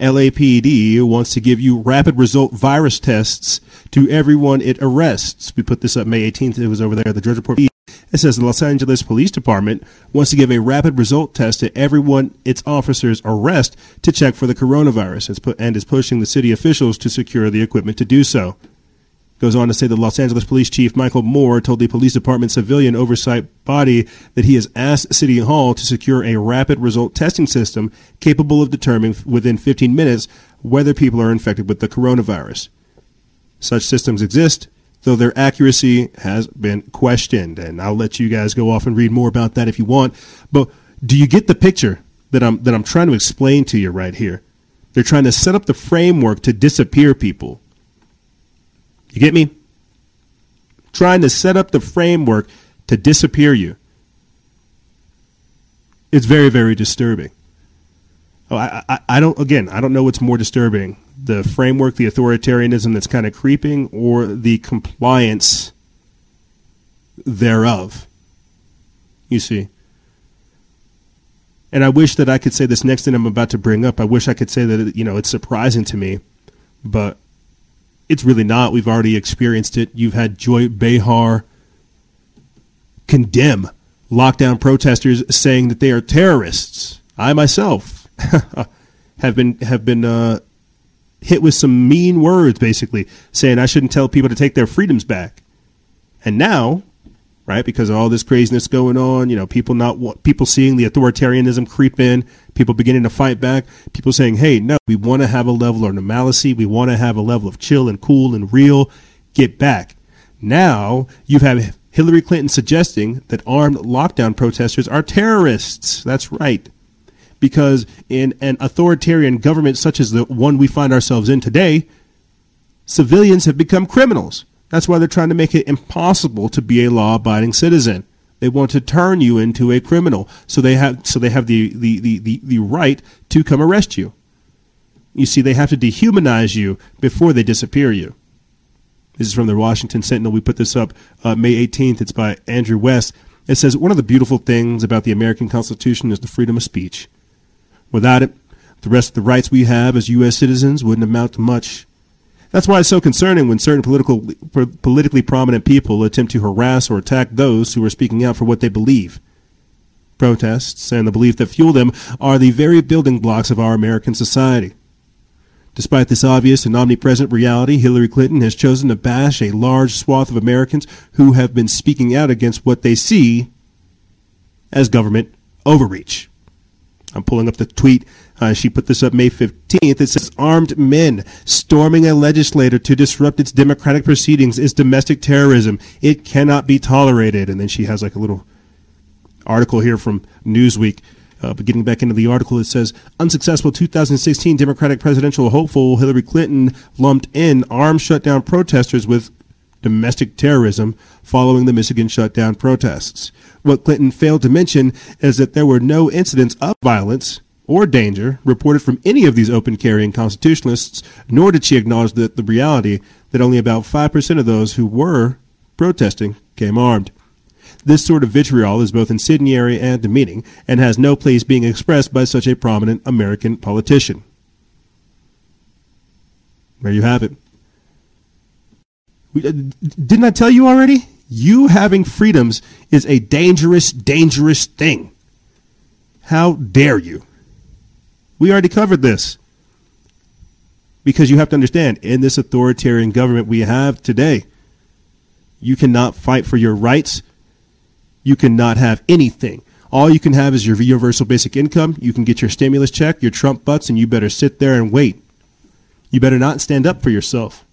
[0.00, 5.52] LAPD wants to give you rapid result virus tests to everyone it arrests.
[5.56, 6.58] We put this up May 18th.
[6.58, 7.58] It was over there at the Drudge Report.
[8.14, 11.76] It says the Los Angeles Police Department wants to give a rapid result test to
[11.76, 16.96] everyone its officers arrest to check for the coronavirus and is pushing the city officials
[16.98, 18.54] to secure the equipment to do so.
[19.40, 22.52] Goes on to say the Los Angeles Police Chief Michael Moore told the police department
[22.52, 27.48] civilian oversight body that he has asked City Hall to secure a rapid result testing
[27.48, 30.28] system capable of determining within 15 minutes
[30.62, 32.68] whether people are infected with the coronavirus.
[33.58, 34.68] Such systems exist
[35.04, 37.58] though their accuracy has been questioned.
[37.58, 40.14] And I'll let you guys go off and read more about that if you want.
[40.50, 40.68] But
[41.04, 44.14] do you get the picture that I'm that I'm trying to explain to you right
[44.14, 44.42] here?
[44.92, 47.60] They're trying to set up the framework to disappear people.
[49.12, 49.50] You get me?
[50.92, 52.48] Trying to set up the framework
[52.86, 53.76] to disappear you.
[56.12, 57.30] It's very, very disturbing.
[58.50, 59.38] Oh, I, I, I don't.
[59.38, 63.88] Again, I don't know what's more disturbing: the framework, the authoritarianism that's kind of creeping,
[63.92, 65.72] or the compliance
[67.24, 68.06] thereof.
[69.28, 69.68] You see.
[71.72, 73.98] And I wish that I could say this next thing I'm about to bring up.
[73.98, 76.20] I wish I could say that you know it's surprising to me,
[76.84, 77.16] but
[78.08, 78.72] it's really not.
[78.72, 79.90] We've already experienced it.
[79.94, 81.44] You've had Joy Behar
[83.08, 83.70] condemn
[84.10, 87.00] lockdown protesters, saying that they are terrorists.
[87.16, 88.06] I myself
[89.18, 90.40] have been have been uh,
[91.24, 95.04] hit with some mean words, basically saying I shouldn't tell people to take their freedoms
[95.04, 95.42] back.
[96.22, 96.82] And now,
[97.46, 100.84] right, because of all this craziness going on, you know, people not people seeing the
[100.84, 105.26] authoritarianism creep in, people beginning to fight back, people saying, "Hey, no, we want to
[105.26, 108.34] have a level of normalcy, we want to have a level of chill and cool
[108.34, 108.90] and real.
[109.32, 109.96] Get back."
[110.42, 116.04] Now you have Hillary Clinton suggesting that armed lockdown protesters are terrorists.
[116.04, 116.68] That's right.
[117.40, 121.88] Because in an authoritarian government such as the one we find ourselves in today,
[122.86, 124.44] civilians have become criminals.
[124.70, 128.06] That's why they're trying to make it impossible to be a law abiding citizen.
[128.40, 130.28] They want to turn you into a criminal.
[130.46, 133.96] So they have so they have the, the, the, the, the right to come arrest
[133.96, 134.12] you.
[135.14, 138.14] You see, they have to dehumanize you before they disappear you.
[139.16, 140.32] This is from the Washington Sentinel.
[140.32, 140.92] We put this up
[141.22, 142.00] uh, May 18th.
[142.00, 143.14] It's by Andrew West.
[143.46, 146.62] It says One of the beautiful things about the American Constitution is the freedom of
[146.64, 147.08] speech.
[147.94, 148.34] Without it,
[148.80, 150.36] the rest of the rights we have as U.S.
[150.36, 151.86] citizens wouldn't amount to much.
[152.50, 154.32] That's why it's so concerning when certain political,
[154.82, 158.58] politically prominent people attempt to harass or attack those who are speaking out for what
[158.58, 159.20] they believe.
[160.18, 164.12] Protests and the belief that fuel them are the very building blocks of our American
[164.12, 164.74] society.
[165.76, 170.30] Despite this obvious and omnipresent reality, Hillary Clinton has chosen to bash a large swath
[170.30, 173.52] of Americans who have been speaking out against what they see
[174.72, 175.32] as government
[175.64, 176.28] overreach.
[177.14, 178.04] I'm pulling up the tweet.
[178.40, 180.00] Uh, she put this up May 15th.
[180.00, 185.78] It says Armed men storming a legislator to disrupt its democratic proceedings is domestic terrorism.
[186.00, 187.48] It cannot be tolerated.
[187.48, 188.44] And then she has like a little
[189.46, 191.00] article here from Newsweek
[191.44, 196.22] uh, but getting back into the article, it says unsuccessful 2016 Democratic presidential hopeful Hillary
[196.22, 199.30] Clinton lumped in armed shutdown protesters with
[199.84, 203.30] domestic terrorism following the Michigan shutdown protests.
[203.62, 208.40] What Clinton failed to mention is that there were no incidents of violence or danger
[208.44, 212.98] reported from any of these open carrying constitutionalists, nor did she acknowledge that the reality
[213.30, 215.38] that only about 5% of those who were
[215.76, 217.10] protesting came armed.
[217.84, 222.12] This sort of vitriol is both incendiary and demeaning, and has no place being expressed
[222.12, 224.22] by such a prominent American politician.
[226.80, 227.32] There you have it.
[229.34, 231.08] Didn't I tell you already?
[231.28, 235.12] You having freedoms is a dangerous, dangerous thing.
[236.24, 237.24] How dare you?
[238.38, 239.38] We already covered this.
[241.02, 244.44] Because you have to understand, in this authoritarian government we have today,
[245.60, 247.22] you cannot fight for your rights
[248.24, 249.62] you cannot have anything.
[249.92, 251.96] All you can have is your universal basic income.
[252.00, 254.90] You can get your stimulus check, your Trump butts, and you better sit there and
[254.90, 255.22] wait.
[256.10, 257.64] You better not stand up for yourself.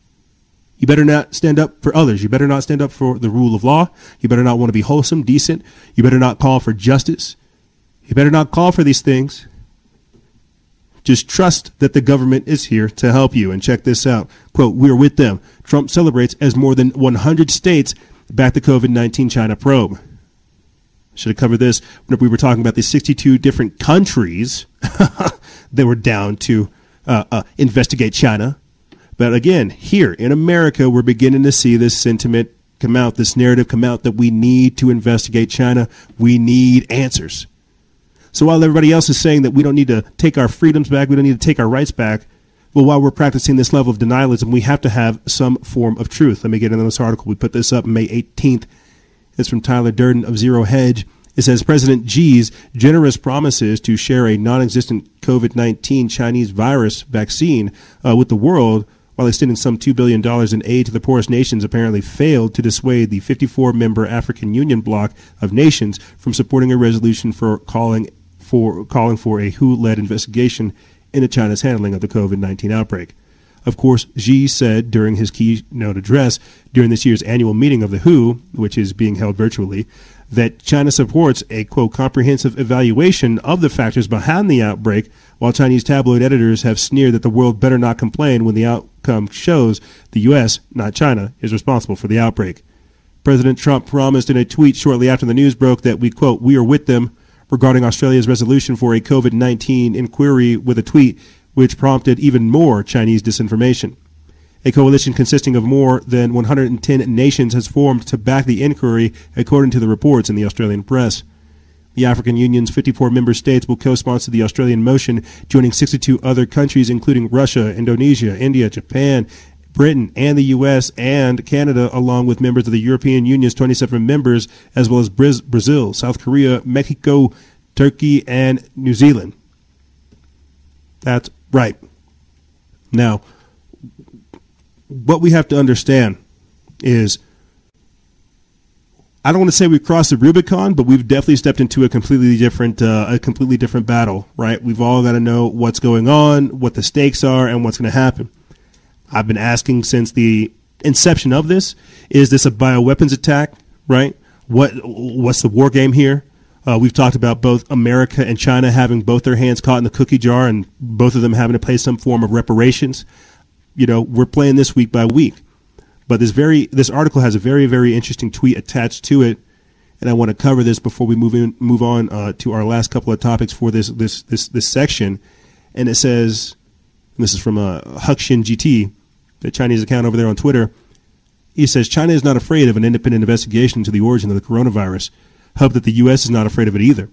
[0.82, 2.24] You better not stand up for others.
[2.24, 3.92] You better not stand up for the rule of law.
[4.20, 5.62] You better not want to be wholesome, decent.
[5.94, 7.36] You better not call for justice.
[8.04, 9.48] You better not call for these things.
[11.04, 13.52] Just trust that the government is here to help you.
[13.52, 14.28] And check this out.
[14.54, 15.40] Quote, we're with them.
[15.64, 17.94] Trump celebrates as more than 100 states
[18.32, 20.00] back the COVID 19 China probe.
[21.14, 25.94] Should have covered this when we were talking about the 62 different countries that were
[25.94, 26.72] down to
[27.06, 28.61] uh, uh, investigate China.
[29.22, 32.50] But again, here in America, we're beginning to see this sentiment
[32.80, 35.88] come out, this narrative come out that we need to investigate China.
[36.18, 37.46] We need answers.
[38.32, 41.08] So while everybody else is saying that we don't need to take our freedoms back,
[41.08, 42.26] we don't need to take our rights back,
[42.74, 46.10] well, while we're practicing this level of denialism, we have to have some form of
[46.10, 46.44] truth.
[46.44, 47.26] Let me get into this article.
[47.28, 48.66] We put this up May 18th
[49.38, 51.06] it's from Tyler Durden of Zero Hedge.
[51.36, 57.04] It says President Xi's generous promises to share a non existent COVID 19 Chinese virus
[57.04, 57.72] vaccine
[58.04, 58.88] uh, with the world
[59.22, 60.20] while extending some $2 billion
[60.52, 64.82] in aid to the poorest nations apparently failed to dissuade the 54 member African Union
[64.82, 68.10] bloc of nations from supporting a resolution for calling
[68.40, 70.74] for, calling for a WHO led investigation
[71.14, 73.14] into China's handling of the COVID 19 outbreak.
[73.64, 76.40] Of course, Xi said during his keynote address
[76.74, 79.86] during this year's annual meeting of the WHO, which is being held virtually,
[80.32, 85.84] that China supports a quote comprehensive evaluation of the factors behind the outbreak, while Chinese
[85.84, 90.22] tabloid editors have sneered that the world better not complain when the outcome shows the
[90.22, 92.64] U.S., not China, is responsible for the outbreak.
[93.24, 96.56] President Trump promised in a tweet shortly after the news broke that we quote we
[96.56, 97.16] are with them
[97.52, 101.20] regarding Australia's resolution for a COVID 19 inquiry with a tweet
[101.54, 103.98] which prompted even more Chinese disinformation.
[104.64, 109.72] A coalition consisting of more than 110 nations has formed to back the inquiry, according
[109.72, 111.24] to the reports in the Australian press.
[111.94, 116.46] The African Union's 54 member states will co sponsor the Australian motion, joining 62 other
[116.46, 119.28] countries, including Russia, Indonesia, India, Japan,
[119.74, 120.92] Britain, and the U.S.
[120.98, 125.94] and Canada, along with members of the European Union's 27 members, as well as Brazil,
[125.94, 127.34] South Korea, Mexico,
[127.76, 129.34] Turkey, and New Zealand.
[131.02, 131.78] That's right.
[132.92, 133.22] Now,
[134.92, 136.18] what we have to understand
[136.84, 137.18] is
[139.24, 141.90] I don't want to say we've crossed the Rubicon, but we've definitely stepped into a
[141.90, 144.62] completely different uh, a completely different battle, right?
[144.62, 147.90] We've all got to know what's going on, what the stakes are, and what's going
[147.90, 148.30] to happen.
[149.12, 150.52] I've been asking since the
[150.84, 151.76] inception of this:
[152.10, 153.54] Is this a bioweapons attack?
[153.88, 154.18] Right?
[154.48, 156.26] What what's the war game here?
[156.66, 159.90] Uh, we've talked about both America and China having both their hands caught in the
[159.90, 163.06] cookie jar, and both of them having to pay some form of reparations.
[163.76, 165.36] You know, we're playing this week by week.
[166.08, 169.38] But this very this article has a very very interesting tweet attached to it,
[170.02, 172.66] and I want to cover this before we move in move on uh, to our
[172.66, 175.20] last couple of topics for this this this this section.
[175.74, 176.58] And it says,
[177.16, 178.92] and this is from uh, Hu Xijin GT
[179.42, 180.72] the Chinese account over there on Twitter.
[181.54, 184.48] He says China is not afraid of an independent investigation into the origin of the
[184.48, 185.10] coronavirus.
[185.58, 186.24] Hope that the U.S.
[186.24, 187.10] is not afraid of it either.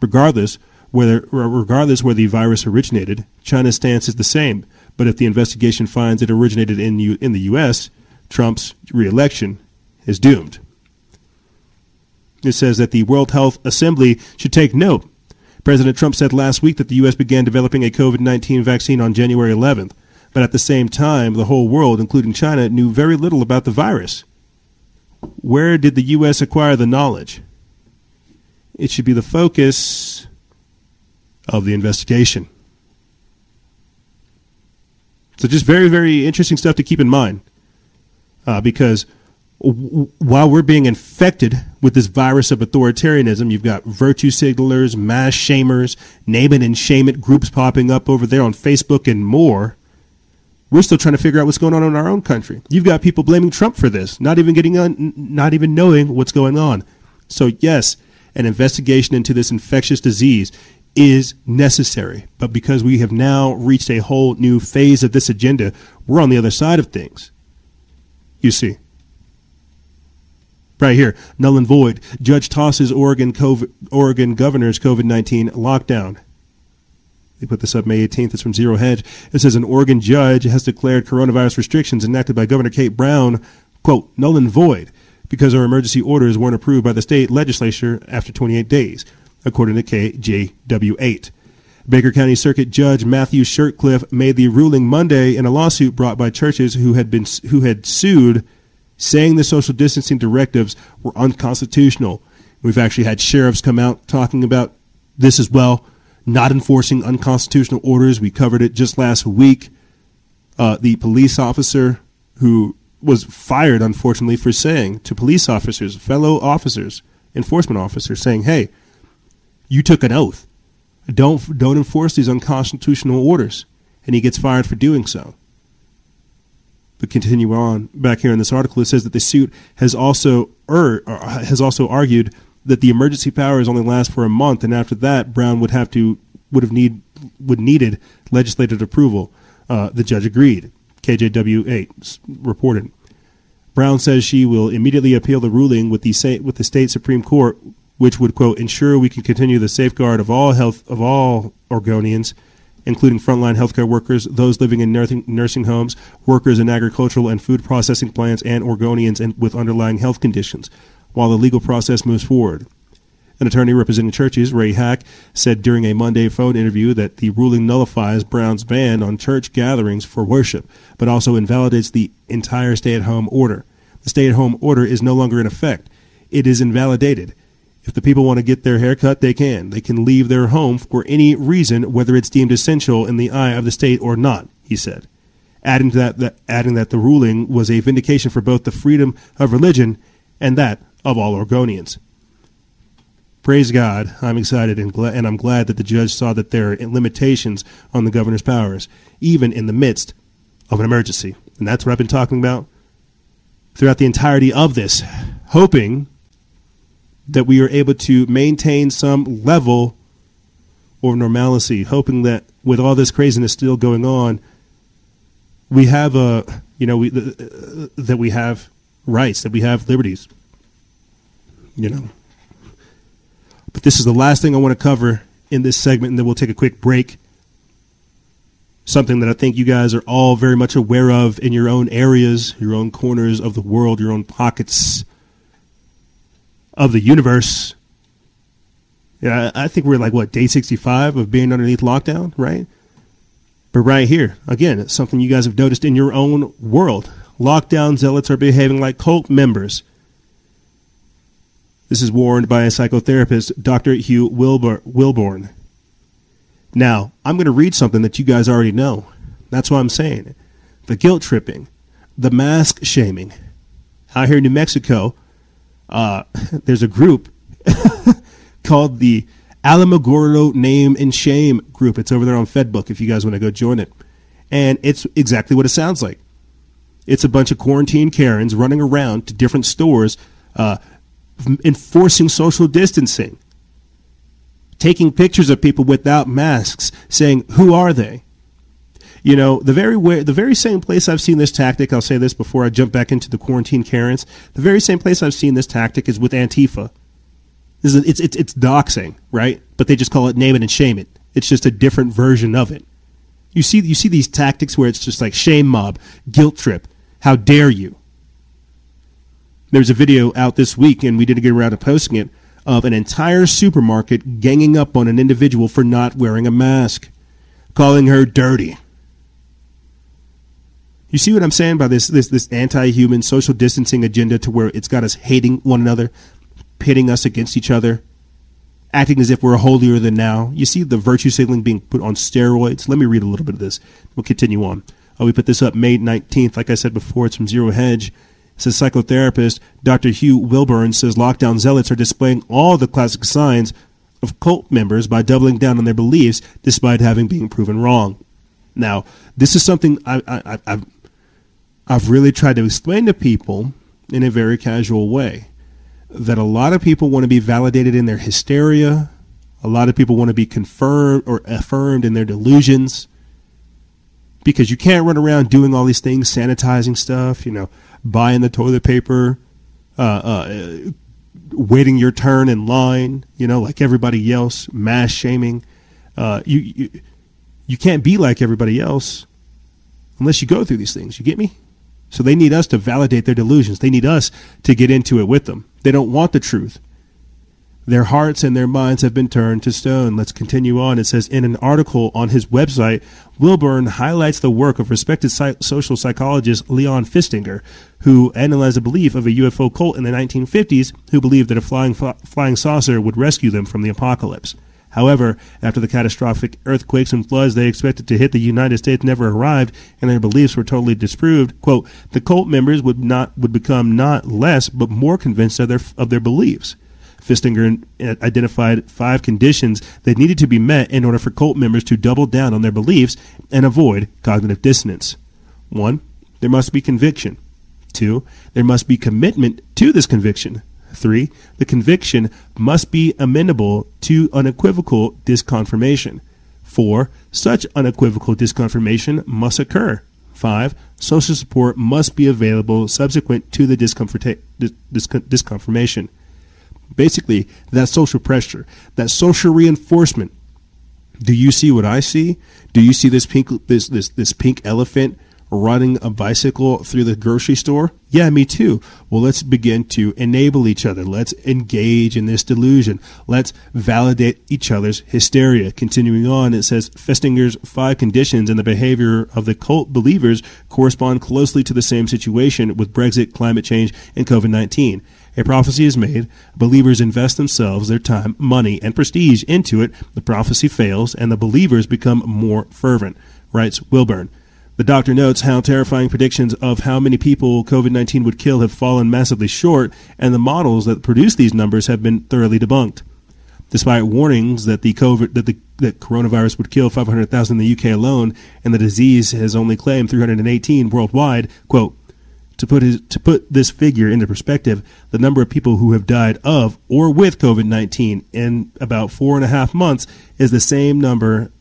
[0.00, 0.58] Regardless
[0.90, 4.66] whether regardless where the virus originated, China's stance is the same.
[5.00, 7.88] But if the investigation finds it originated in U- in the U.S.,
[8.28, 9.58] Trump's reelection
[10.04, 10.58] is doomed.
[12.44, 15.08] It says that the World Health Assembly should take note.
[15.64, 17.14] President Trump said last week that the U.S.
[17.14, 19.92] began developing a COVID 19 vaccine on January 11th.
[20.34, 23.70] But at the same time, the whole world, including China, knew very little about the
[23.70, 24.24] virus.
[25.40, 26.42] Where did the U.S.
[26.42, 27.40] acquire the knowledge?
[28.78, 30.26] It should be the focus
[31.48, 32.50] of the investigation.
[35.40, 37.40] So, just very, very interesting stuff to keep in mind.
[38.46, 39.06] Uh, because
[39.58, 45.32] w- while we're being infected with this virus of authoritarianism, you've got virtue signalers, mass
[45.32, 49.78] shamers, name it and shame it groups popping up over there on Facebook and more.
[50.70, 52.60] We're still trying to figure out what's going on in our own country.
[52.68, 56.32] You've got people blaming Trump for this, not even getting on, not even knowing what's
[56.32, 56.84] going on.
[57.28, 57.96] So yes,
[58.34, 60.52] an investigation into this infectious disease
[60.94, 62.26] is necessary.
[62.38, 65.72] But because we have now reached a whole new phase of this agenda,
[66.06, 67.30] we're on the other side of things.
[68.40, 68.78] You see.
[70.78, 72.00] Right here, null and void.
[72.22, 76.18] Judge tosses Oregon COVID, Oregon governor's COVID 19 lockdown.
[77.38, 78.34] They put this up May 18th.
[78.34, 79.04] It's from Zero Hedge.
[79.32, 83.44] It says an Oregon judge has declared coronavirus restrictions enacted by Governor Kate Brown,
[83.82, 84.90] quote, null and void
[85.30, 89.06] because our emergency orders weren't approved by the state legislature after 28 days,
[89.44, 91.30] according to KJW8.
[91.88, 96.30] Baker County Circuit Judge Matthew Shirtcliff made the ruling Monday in a lawsuit brought by
[96.30, 98.46] churches who had been who had sued,
[98.96, 102.22] saying the social distancing directives were unconstitutional.
[102.62, 104.74] We've actually had sheriffs come out talking about
[105.16, 105.84] this as well
[106.26, 108.20] not enforcing unconstitutional orders.
[108.20, 109.70] We covered it just last week.
[110.58, 112.00] Uh, the police officer
[112.36, 117.02] who was fired, unfortunately, for saying to police officers, fellow officers,
[117.34, 118.68] enforcement officers, saying, "Hey,
[119.70, 120.46] you took an oath.
[121.08, 123.64] Don't don't enforce these unconstitutional orders."
[124.04, 125.34] And he gets fired for doing so.
[126.98, 130.50] But continue on back here in this article, it says that the suit has also
[130.68, 134.94] er, has also argued that the emergency powers only last for a month, and after
[134.96, 136.18] that, Brown would have to
[136.52, 137.00] would have need
[137.38, 137.98] would needed
[138.30, 139.32] legislative approval.
[139.68, 140.70] Uh, the judge agreed.
[141.02, 142.90] KJW eight reported.
[143.74, 147.56] Brown says she will immediately appeal the ruling with the with the state supreme court,
[148.00, 152.32] which would quote ensure we can continue the safeguard of all health of all Oregonians,
[152.86, 158.10] including frontline healthcare workers, those living in nursing, homes, workers in agricultural and food processing
[158.10, 160.70] plants, and Oregonians with underlying health conditions
[161.12, 162.66] while the legal process moves forward.
[163.38, 165.02] An attorney representing churches, Ray Hacke,
[165.34, 170.06] said during a Monday phone interview that the ruling nullifies Brown's ban on church gatherings
[170.06, 173.66] for worship, but also invalidates the entire stay at home order.
[174.04, 175.90] The stay at home order is no longer in effect.
[176.30, 177.34] It is invalidated.
[177.90, 179.70] If the people want to get their hair cut, they can.
[179.70, 183.50] They can leave their home for any reason, whether it's deemed essential in the eye
[183.50, 185.08] of the state or not, he said.
[185.64, 189.52] adding that, that adding that the ruling was a vindication for both the freedom of
[189.52, 189.98] religion
[190.40, 191.98] and that of all Oregonians.
[193.42, 196.72] Praise God, I'm excited and, gla- and I'm glad that the judge saw that there
[196.72, 198.88] are limitations on the governor's powers,
[199.20, 200.14] even in the midst
[200.70, 201.34] of an emergency.
[201.58, 202.66] And that's what I've been talking about
[203.74, 205.02] throughout the entirety of this,
[205.48, 206.06] hoping
[207.30, 209.96] that we are able to maintain some level
[211.02, 214.40] of normalcy, hoping that with all this craziness still going on,
[215.70, 218.68] we have a you know we uh, that we have
[219.06, 220.28] rights, that we have liberties.
[221.76, 222.08] You know.
[223.72, 226.26] But this is the last thing I want to cover in this segment, and then
[226.26, 227.16] we'll take a quick break.
[228.84, 231.88] Something that I think you guys are all very much aware of in your own
[231.90, 235.04] areas, your own corners of the world, your own pockets
[236.74, 237.74] of the universe.
[239.20, 242.66] Yeah, I think we're like what day sixty-five of being underneath lockdown, right?
[243.72, 247.12] But right here, again, it's something you guys have noticed in your own world.
[247.38, 249.82] Lockdown zealots are behaving like cult members.
[251.88, 253.94] This is warned by a psychotherapist, Dr.
[253.94, 255.50] Hugh Wilbur- Willbourn.
[256.74, 259.06] Now, I'm going to read something that you guys already know.
[259.50, 260.34] That's what I'm saying.
[260.86, 261.66] The guilt tripping,
[262.16, 263.32] the mask shaming.
[264.14, 265.14] Out here in New Mexico,
[265.90, 266.24] uh,
[266.64, 267.28] there's a group
[268.64, 269.26] called the
[269.64, 271.98] Alamogordo Name and Shame group.
[271.98, 273.92] It's over there on Fedbook if you guys want to go join it.
[274.50, 276.18] And it's exactly what it sounds like.
[277.06, 280.16] It's a bunch of quarantine Karens running around to different stores,
[280.56, 280.78] uh,
[281.64, 283.38] enforcing social distancing,
[284.78, 288.24] taking pictures of people without masks, saying, "Who are they?"
[289.22, 291.92] You know, the very way, the very same place I've seen this tactic.
[291.92, 294.24] I'll say this before I jump back into the quarantine Karens.
[294.54, 296.90] The very same place I've seen this tactic is with Antifa.
[297.82, 299.62] It's, it's, it's doxing, right?
[299.76, 301.08] But they just call it name it and shame it.
[301.34, 302.84] It's just a different version of it.
[303.52, 305.98] You see, you see these tactics where it's just like shame mob,
[306.30, 306.86] guilt trip.
[307.20, 307.96] How dare you?
[309.70, 312.28] There's a video out this week, and we didn't get around to posting it,
[312.66, 317.08] of an entire supermarket ganging up on an individual for not wearing a mask,
[317.74, 318.78] calling her dirty.
[321.10, 324.70] You see what I'm saying by this this this anti-human social distancing agenda to where
[324.74, 326.10] it's got us hating one another,
[326.78, 328.02] pitting us against each other,
[328.94, 330.52] acting as if we're holier than now.
[330.54, 332.88] You see the virtue signaling being put on steroids.
[332.88, 333.80] Let me read a little bit of this.
[334.14, 334.84] We'll continue on.
[335.18, 336.56] Oh, we put this up May 19th.
[336.56, 338.08] Like I said before, it's from Zero Hedge.
[338.08, 340.10] It says psychotherapist Dr.
[340.10, 343.72] Hugh Willbourn says lockdown zealots are displaying all the classic signs
[344.22, 348.22] of cult members by doubling down on their beliefs despite having been proven wrong.
[348.76, 349.04] Now,
[349.36, 350.84] this is something I, I, I've
[351.90, 353.72] I've really tried to explain to people
[354.12, 355.48] in a very casual way
[356.08, 359.10] that a lot of people want to be validated in their hysteria.
[359.64, 363.08] A lot of people want to be confirmed or affirmed in their delusions
[364.44, 367.68] because you can't run around doing all these things, sanitizing stuff, you know,
[368.04, 369.40] buying the toilet paper,
[369.98, 370.90] uh, uh,
[371.50, 375.64] waiting your turn in line, you know, like everybody else, mass shaming.
[376.16, 376.90] Uh, you, you
[377.66, 379.26] you can't be like everybody else
[380.20, 381.18] unless you go through these things.
[381.18, 381.50] You get me?
[382.10, 383.78] So they need us to validate their delusions.
[383.78, 384.30] They need us
[384.64, 385.64] to get into it with them.
[385.82, 386.78] They don't want the truth.
[387.86, 390.14] Their hearts and their minds have been turned to stone.
[390.14, 390.98] Let's continue on.
[390.98, 393.02] It says in an article on his website,
[393.40, 397.62] Willbourn highlights the work of respected social psychologist Leon Festinger,
[398.02, 401.62] who analyzed the belief of a UFO cult in the 1950s who believed that a
[401.62, 404.54] flying, flying saucer would rescue them from the apocalypse.
[404.90, 409.28] However, after the catastrophic earthquakes and floods they expected to hit the United States never
[409.28, 413.94] arrived, and their beliefs were totally disproved, quote, the cult members would not would become
[413.94, 416.76] not less but more convinced of their of their beliefs.
[417.20, 421.84] Festinger uh, identified five conditions that needed to be met in order for cult members
[421.84, 423.16] to double down on their beliefs
[423.52, 425.16] and avoid cognitive dissonance.
[425.68, 426.00] One,
[426.40, 427.36] there must be conviction.
[427.92, 428.24] Two,
[428.54, 430.62] there must be commitment to this conviction.
[430.92, 436.20] Three, the conviction must be amenable to unequivocal disconfirmation.
[436.62, 440.02] Four, such unequivocal disconfirmation must occur.
[440.32, 446.08] Five, social support must be available subsequent to the disconfirmation.
[446.96, 448.66] Basically, that social pressure,
[448.96, 450.32] that social reinforcement.
[451.18, 452.38] Do you see what I see?
[452.72, 455.18] Do you see this pink this this this pink elephant
[455.50, 457.92] running a bicycle through the grocery store?
[458.08, 458.80] Yeah, me too.
[459.08, 461.04] Well, let's begin to enable each other.
[461.04, 463.00] Let's engage in this delusion.
[463.26, 465.70] Let's validate each other's hysteria.
[465.72, 471.20] Continuing on, it says Festinger's five conditions and the behavior of the cult believers correspond
[471.20, 475.02] closely to the same situation with Brexit, climate change, and COVID 19.
[475.36, 479.92] A prophecy is made, believers invest themselves, their time, money, and prestige into it.
[480.14, 483.16] The prophecy fails, and the believers become more fervent,
[483.52, 484.28] writes Willbourn.
[484.80, 488.72] The doctor notes how terrifying predictions of how many people COVID 19 would kill have
[488.72, 493.02] fallen massively short, and the models that produce these numbers have been thoroughly debunked.
[493.68, 497.94] Despite warnings that the COVID that the that coronavirus would kill 500,000 in the UK
[497.94, 501.94] alone, and the disease has only claimed 318 worldwide, quote,
[502.56, 506.06] to put his, to put this figure into perspective, the number of people who have
[506.06, 510.06] died of or with COVID 19 in about four and a half months
[510.38, 511.52] is the same number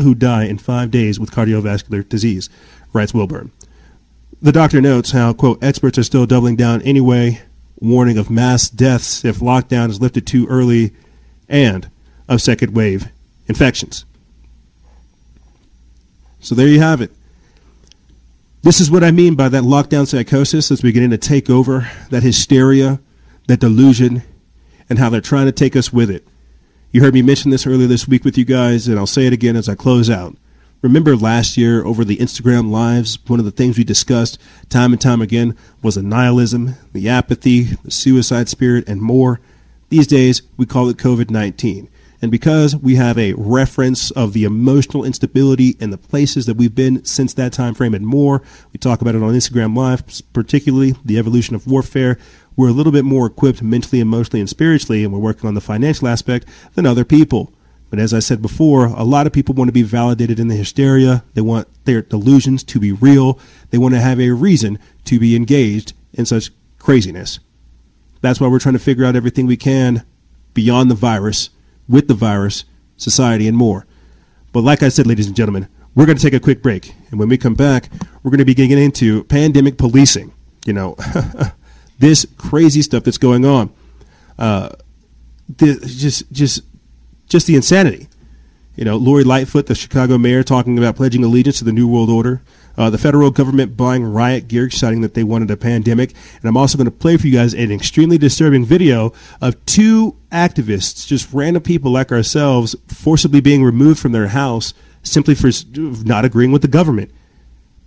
[0.00, 2.48] who die in five days with cardiovascular disease,
[2.92, 3.50] writes Willbourn.
[4.40, 7.42] The doctor notes how, quote, experts are still doubling down anyway,
[7.76, 10.92] warning of mass deaths if lockdown is lifted too early,
[11.48, 11.90] and
[12.28, 13.08] of second wave
[13.46, 14.04] infections.
[16.40, 17.10] So there you have it.
[18.62, 22.22] This is what I mean by that lockdown psychosis that's beginning to take over, that
[22.22, 23.00] hysteria,
[23.46, 24.22] that delusion,
[24.90, 26.26] and how they're trying to take us with it.
[26.90, 29.32] You heard me mention this earlier this week with you guys, and I'll say it
[29.34, 30.38] again as I close out.
[30.80, 35.00] Remember last year over the Instagram lives, one of the things we discussed time and
[35.00, 39.38] time again was the nihilism, the apathy, the suicide spirit, and more.
[39.90, 41.90] These days, we call it COVID 19.
[42.22, 46.74] And because we have a reference of the emotional instability and the places that we've
[46.74, 50.94] been since that time frame and more, we talk about it on Instagram Live, particularly
[51.04, 52.18] the evolution of warfare
[52.58, 55.60] we're a little bit more equipped mentally, emotionally, and spiritually, and we're working on the
[55.60, 56.44] financial aspect
[56.74, 57.52] than other people.
[57.88, 60.56] But as I said before, a lot of people want to be validated in the
[60.56, 61.22] hysteria.
[61.34, 63.38] They want their delusions to be real.
[63.70, 66.50] They want to have a reason to be engaged in such
[66.80, 67.38] craziness.
[68.22, 70.04] That's why we're trying to figure out everything we can
[70.52, 71.50] beyond the virus,
[71.88, 72.64] with the virus,
[72.96, 73.86] society, and more.
[74.52, 76.92] But like I said, ladies and gentlemen, we're going to take a quick break.
[77.12, 77.88] And when we come back,
[78.24, 80.34] we're going to be getting into pandemic policing.
[80.66, 80.96] You know,
[81.98, 83.72] this crazy stuff that's going on.
[84.38, 84.70] Uh,
[85.48, 86.62] the, just, just,
[87.28, 88.08] just the insanity.
[88.76, 92.10] You know, Lori Lightfoot, the Chicago mayor, talking about pledging allegiance to the New World
[92.10, 92.42] Order.
[92.76, 96.14] Uh, the federal government buying riot gear, citing that they wanted a pandemic.
[96.36, 100.14] And I'm also going to play for you guys an extremely disturbing video of two
[100.30, 105.50] activists, just random people like ourselves, forcibly being removed from their house simply for
[106.04, 107.10] not agreeing with the government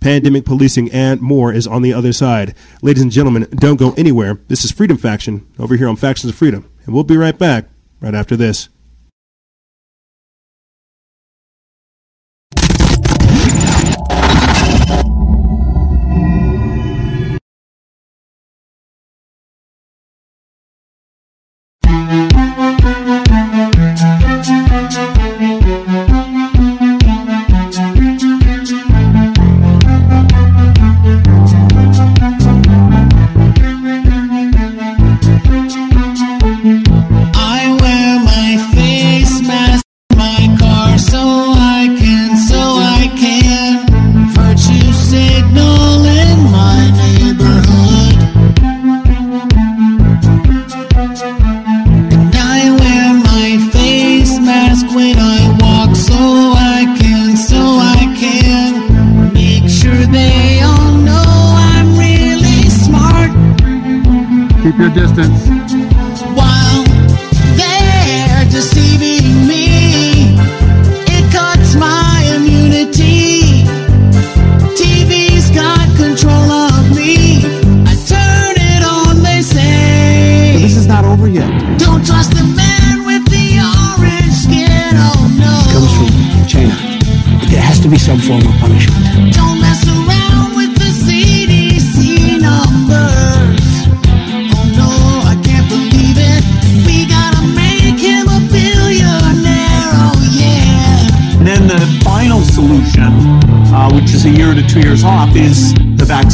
[0.02, 2.54] pandemic policing, and more is on the other side.
[2.82, 4.40] Ladies and gentlemen, don't go anywhere.
[4.48, 7.66] This is Freedom Faction over here on Factions of Freedom, and we'll be right back
[8.00, 8.68] right after this.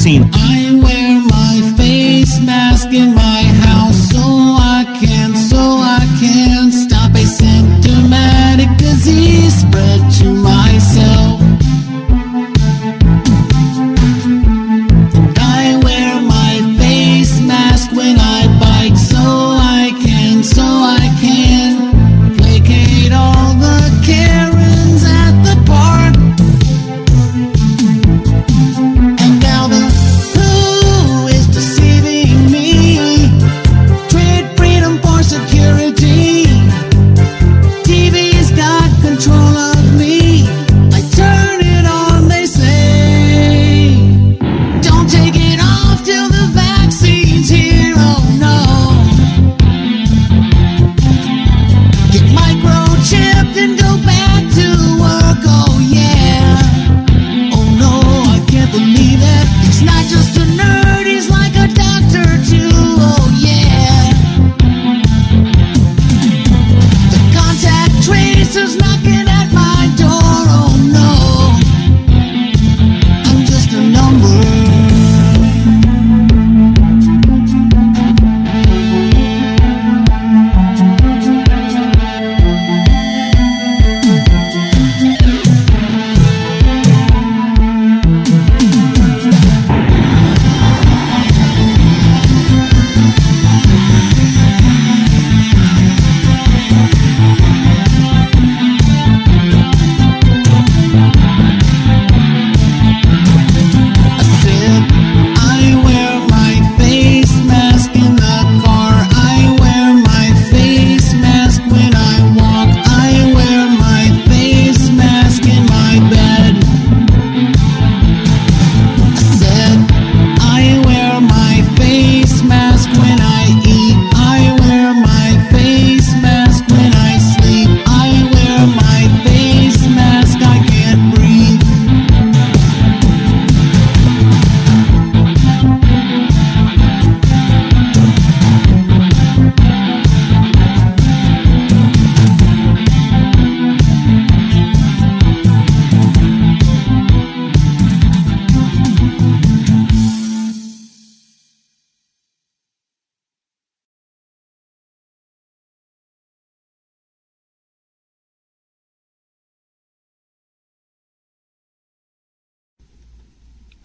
[0.09, 0.38] Cassino.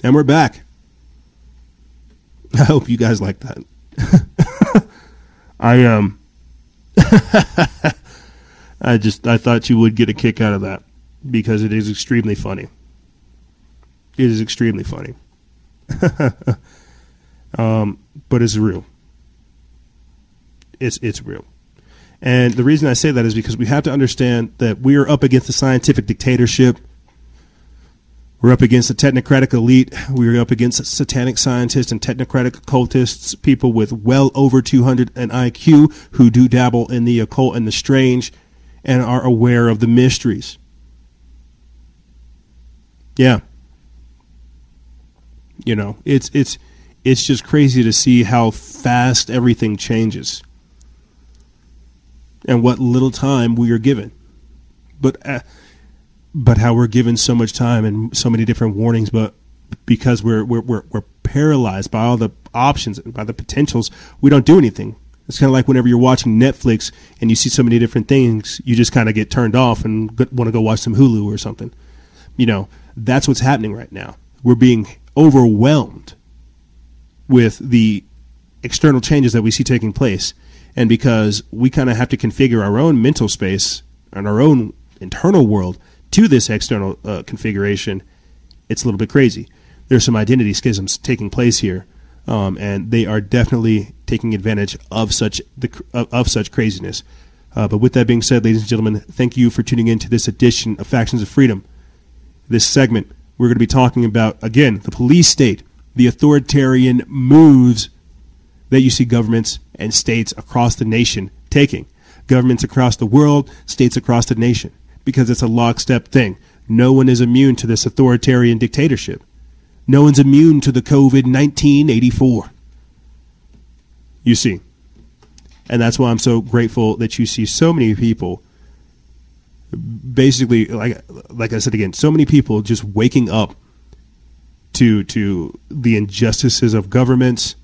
[0.03, 0.61] And we're back.
[2.53, 4.85] I hope you guys like that.
[5.59, 6.19] I um
[8.81, 10.83] I just I thought you would get a kick out of that
[11.29, 12.67] because it is extremely funny.
[14.17, 15.15] It is extremely funny.
[17.57, 17.97] um,
[18.27, 18.85] but it's real.
[20.81, 21.45] It's it's real.
[22.21, 25.07] And the reason I say that is because we have to understand that we are
[25.07, 26.77] up against a scientific dictatorship.
[28.43, 29.93] We're up against a technocratic elite.
[30.09, 35.93] We're up against satanic scientists and technocratic occultists, people with well over 200 an IQ
[36.17, 38.33] who do dabble in the occult and the strange
[38.83, 40.57] and are aware of the mysteries.
[43.15, 43.39] Yeah.
[45.63, 46.57] You know, it's it's
[47.05, 50.43] it's just crazy to see how fast everything changes
[52.43, 54.11] and what little time we are given.
[54.99, 55.39] But uh,
[56.34, 59.34] but how we're given so much time and so many different warnings, but
[59.86, 64.29] because we're we're we're, we're paralyzed by all the options and by the potentials, we
[64.29, 64.95] don't do anything.
[65.27, 68.61] It's kind of like whenever you're watching Netflix and you see so many different things,
[68.65, 71.38] you just kind of get turned off and want to go watch some Hulu or
[71.38, 71.71] something.
[72.36, 72.67] You know,
[72.97, 74.17] that's what's happening right now.
[74.43, 76.15] We're being overwhelmed
[77.29, 78.03] with the
[78.63, 80.34] external changes that we see taking place
[80.75, 84.73] and because we kind of have to configure our own mental space and our own
[84.99, 85.77] internal world
[86.14, 88.03] to this external uh, configuration,
[88.70, 89.47] it's a little bit crazy.
[89.88, 91.86] There's some identity schisms taking place here,
[92.28, 97.03] um, and they are definitely taking advantage of such the of, of such craziness.
[97.55, 100.09] Uh, but with that being said, ladies and gentlemen, thank you for tuning in to
[100.09, 101.66] this edition of Factions of Freedom.
[102.47, 105.64] This segment, we're going to be talking about again the police state,
[105.95, 107.89] the authoritarian moves
[108.70, 111.88] that you see governments and states across the nation taking.
[112.28, 114.72] Governments across the world, states across the nation,
[115.05, 116.37] because it's a lockstep thing.
[116.67, 119.23] No one is immune to this authoritarian dictatorship.
[119.87, 122.51] No one's immune to the COVID 1984.
[124.23, 124.61] You see.
[125.69, 128.43] And that's why I'm so grateful that you see so many people
[130.13, 133.55] basically like like I said again, so many people just waking up
[134.73, 137.55] to to the injustices of governments,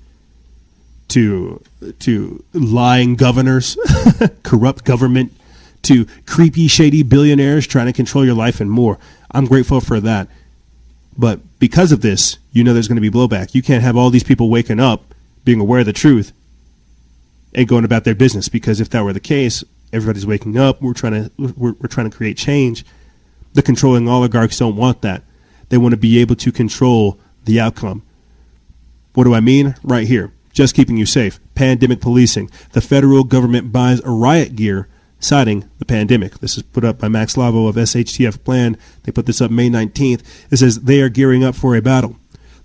[1.08, 1.62] to
[2.00, 3.76] to lying governors,
[4.42, 5.32] corrupt government,
[5.82, 8.98] to creepy, shady billionaires trying to control your life and more.
[9.30, 10.28] I'm grateful for that.
[11.16, 13.54] But because of this, you know there's going to be blowback.
[13.54, 15.14] You can't have all these people waking up,
[15.44, 16.32] being aware of the truth,
[17.54, 18.48] and going about their business.
[18.48, 20.80] Because if that were the case, everybody's waking up.
[20.80, 22.84] We're trying to we're, we're trying to create change.
[23.52, 25.22] The controlling oligarchs don't want that.
[25.68, 28.02] They want to be able to control the outcome.
[29.14, 29.74] What do I mean?
[29.82, 31.40] Right here just keeping you safe.
[31.54, 32.50] Pandemic policing.
[32.72, 34.88] The federal government buys a riot gear
[35.20, 36.38] citing the pandemic.
[36.38, 38.76] This is put up by Mac Slavo of SHTF Plan.
[39.04, 40.22] They put this up May 19th.
[40.50, 42.16] It says they are gearing up for a battle.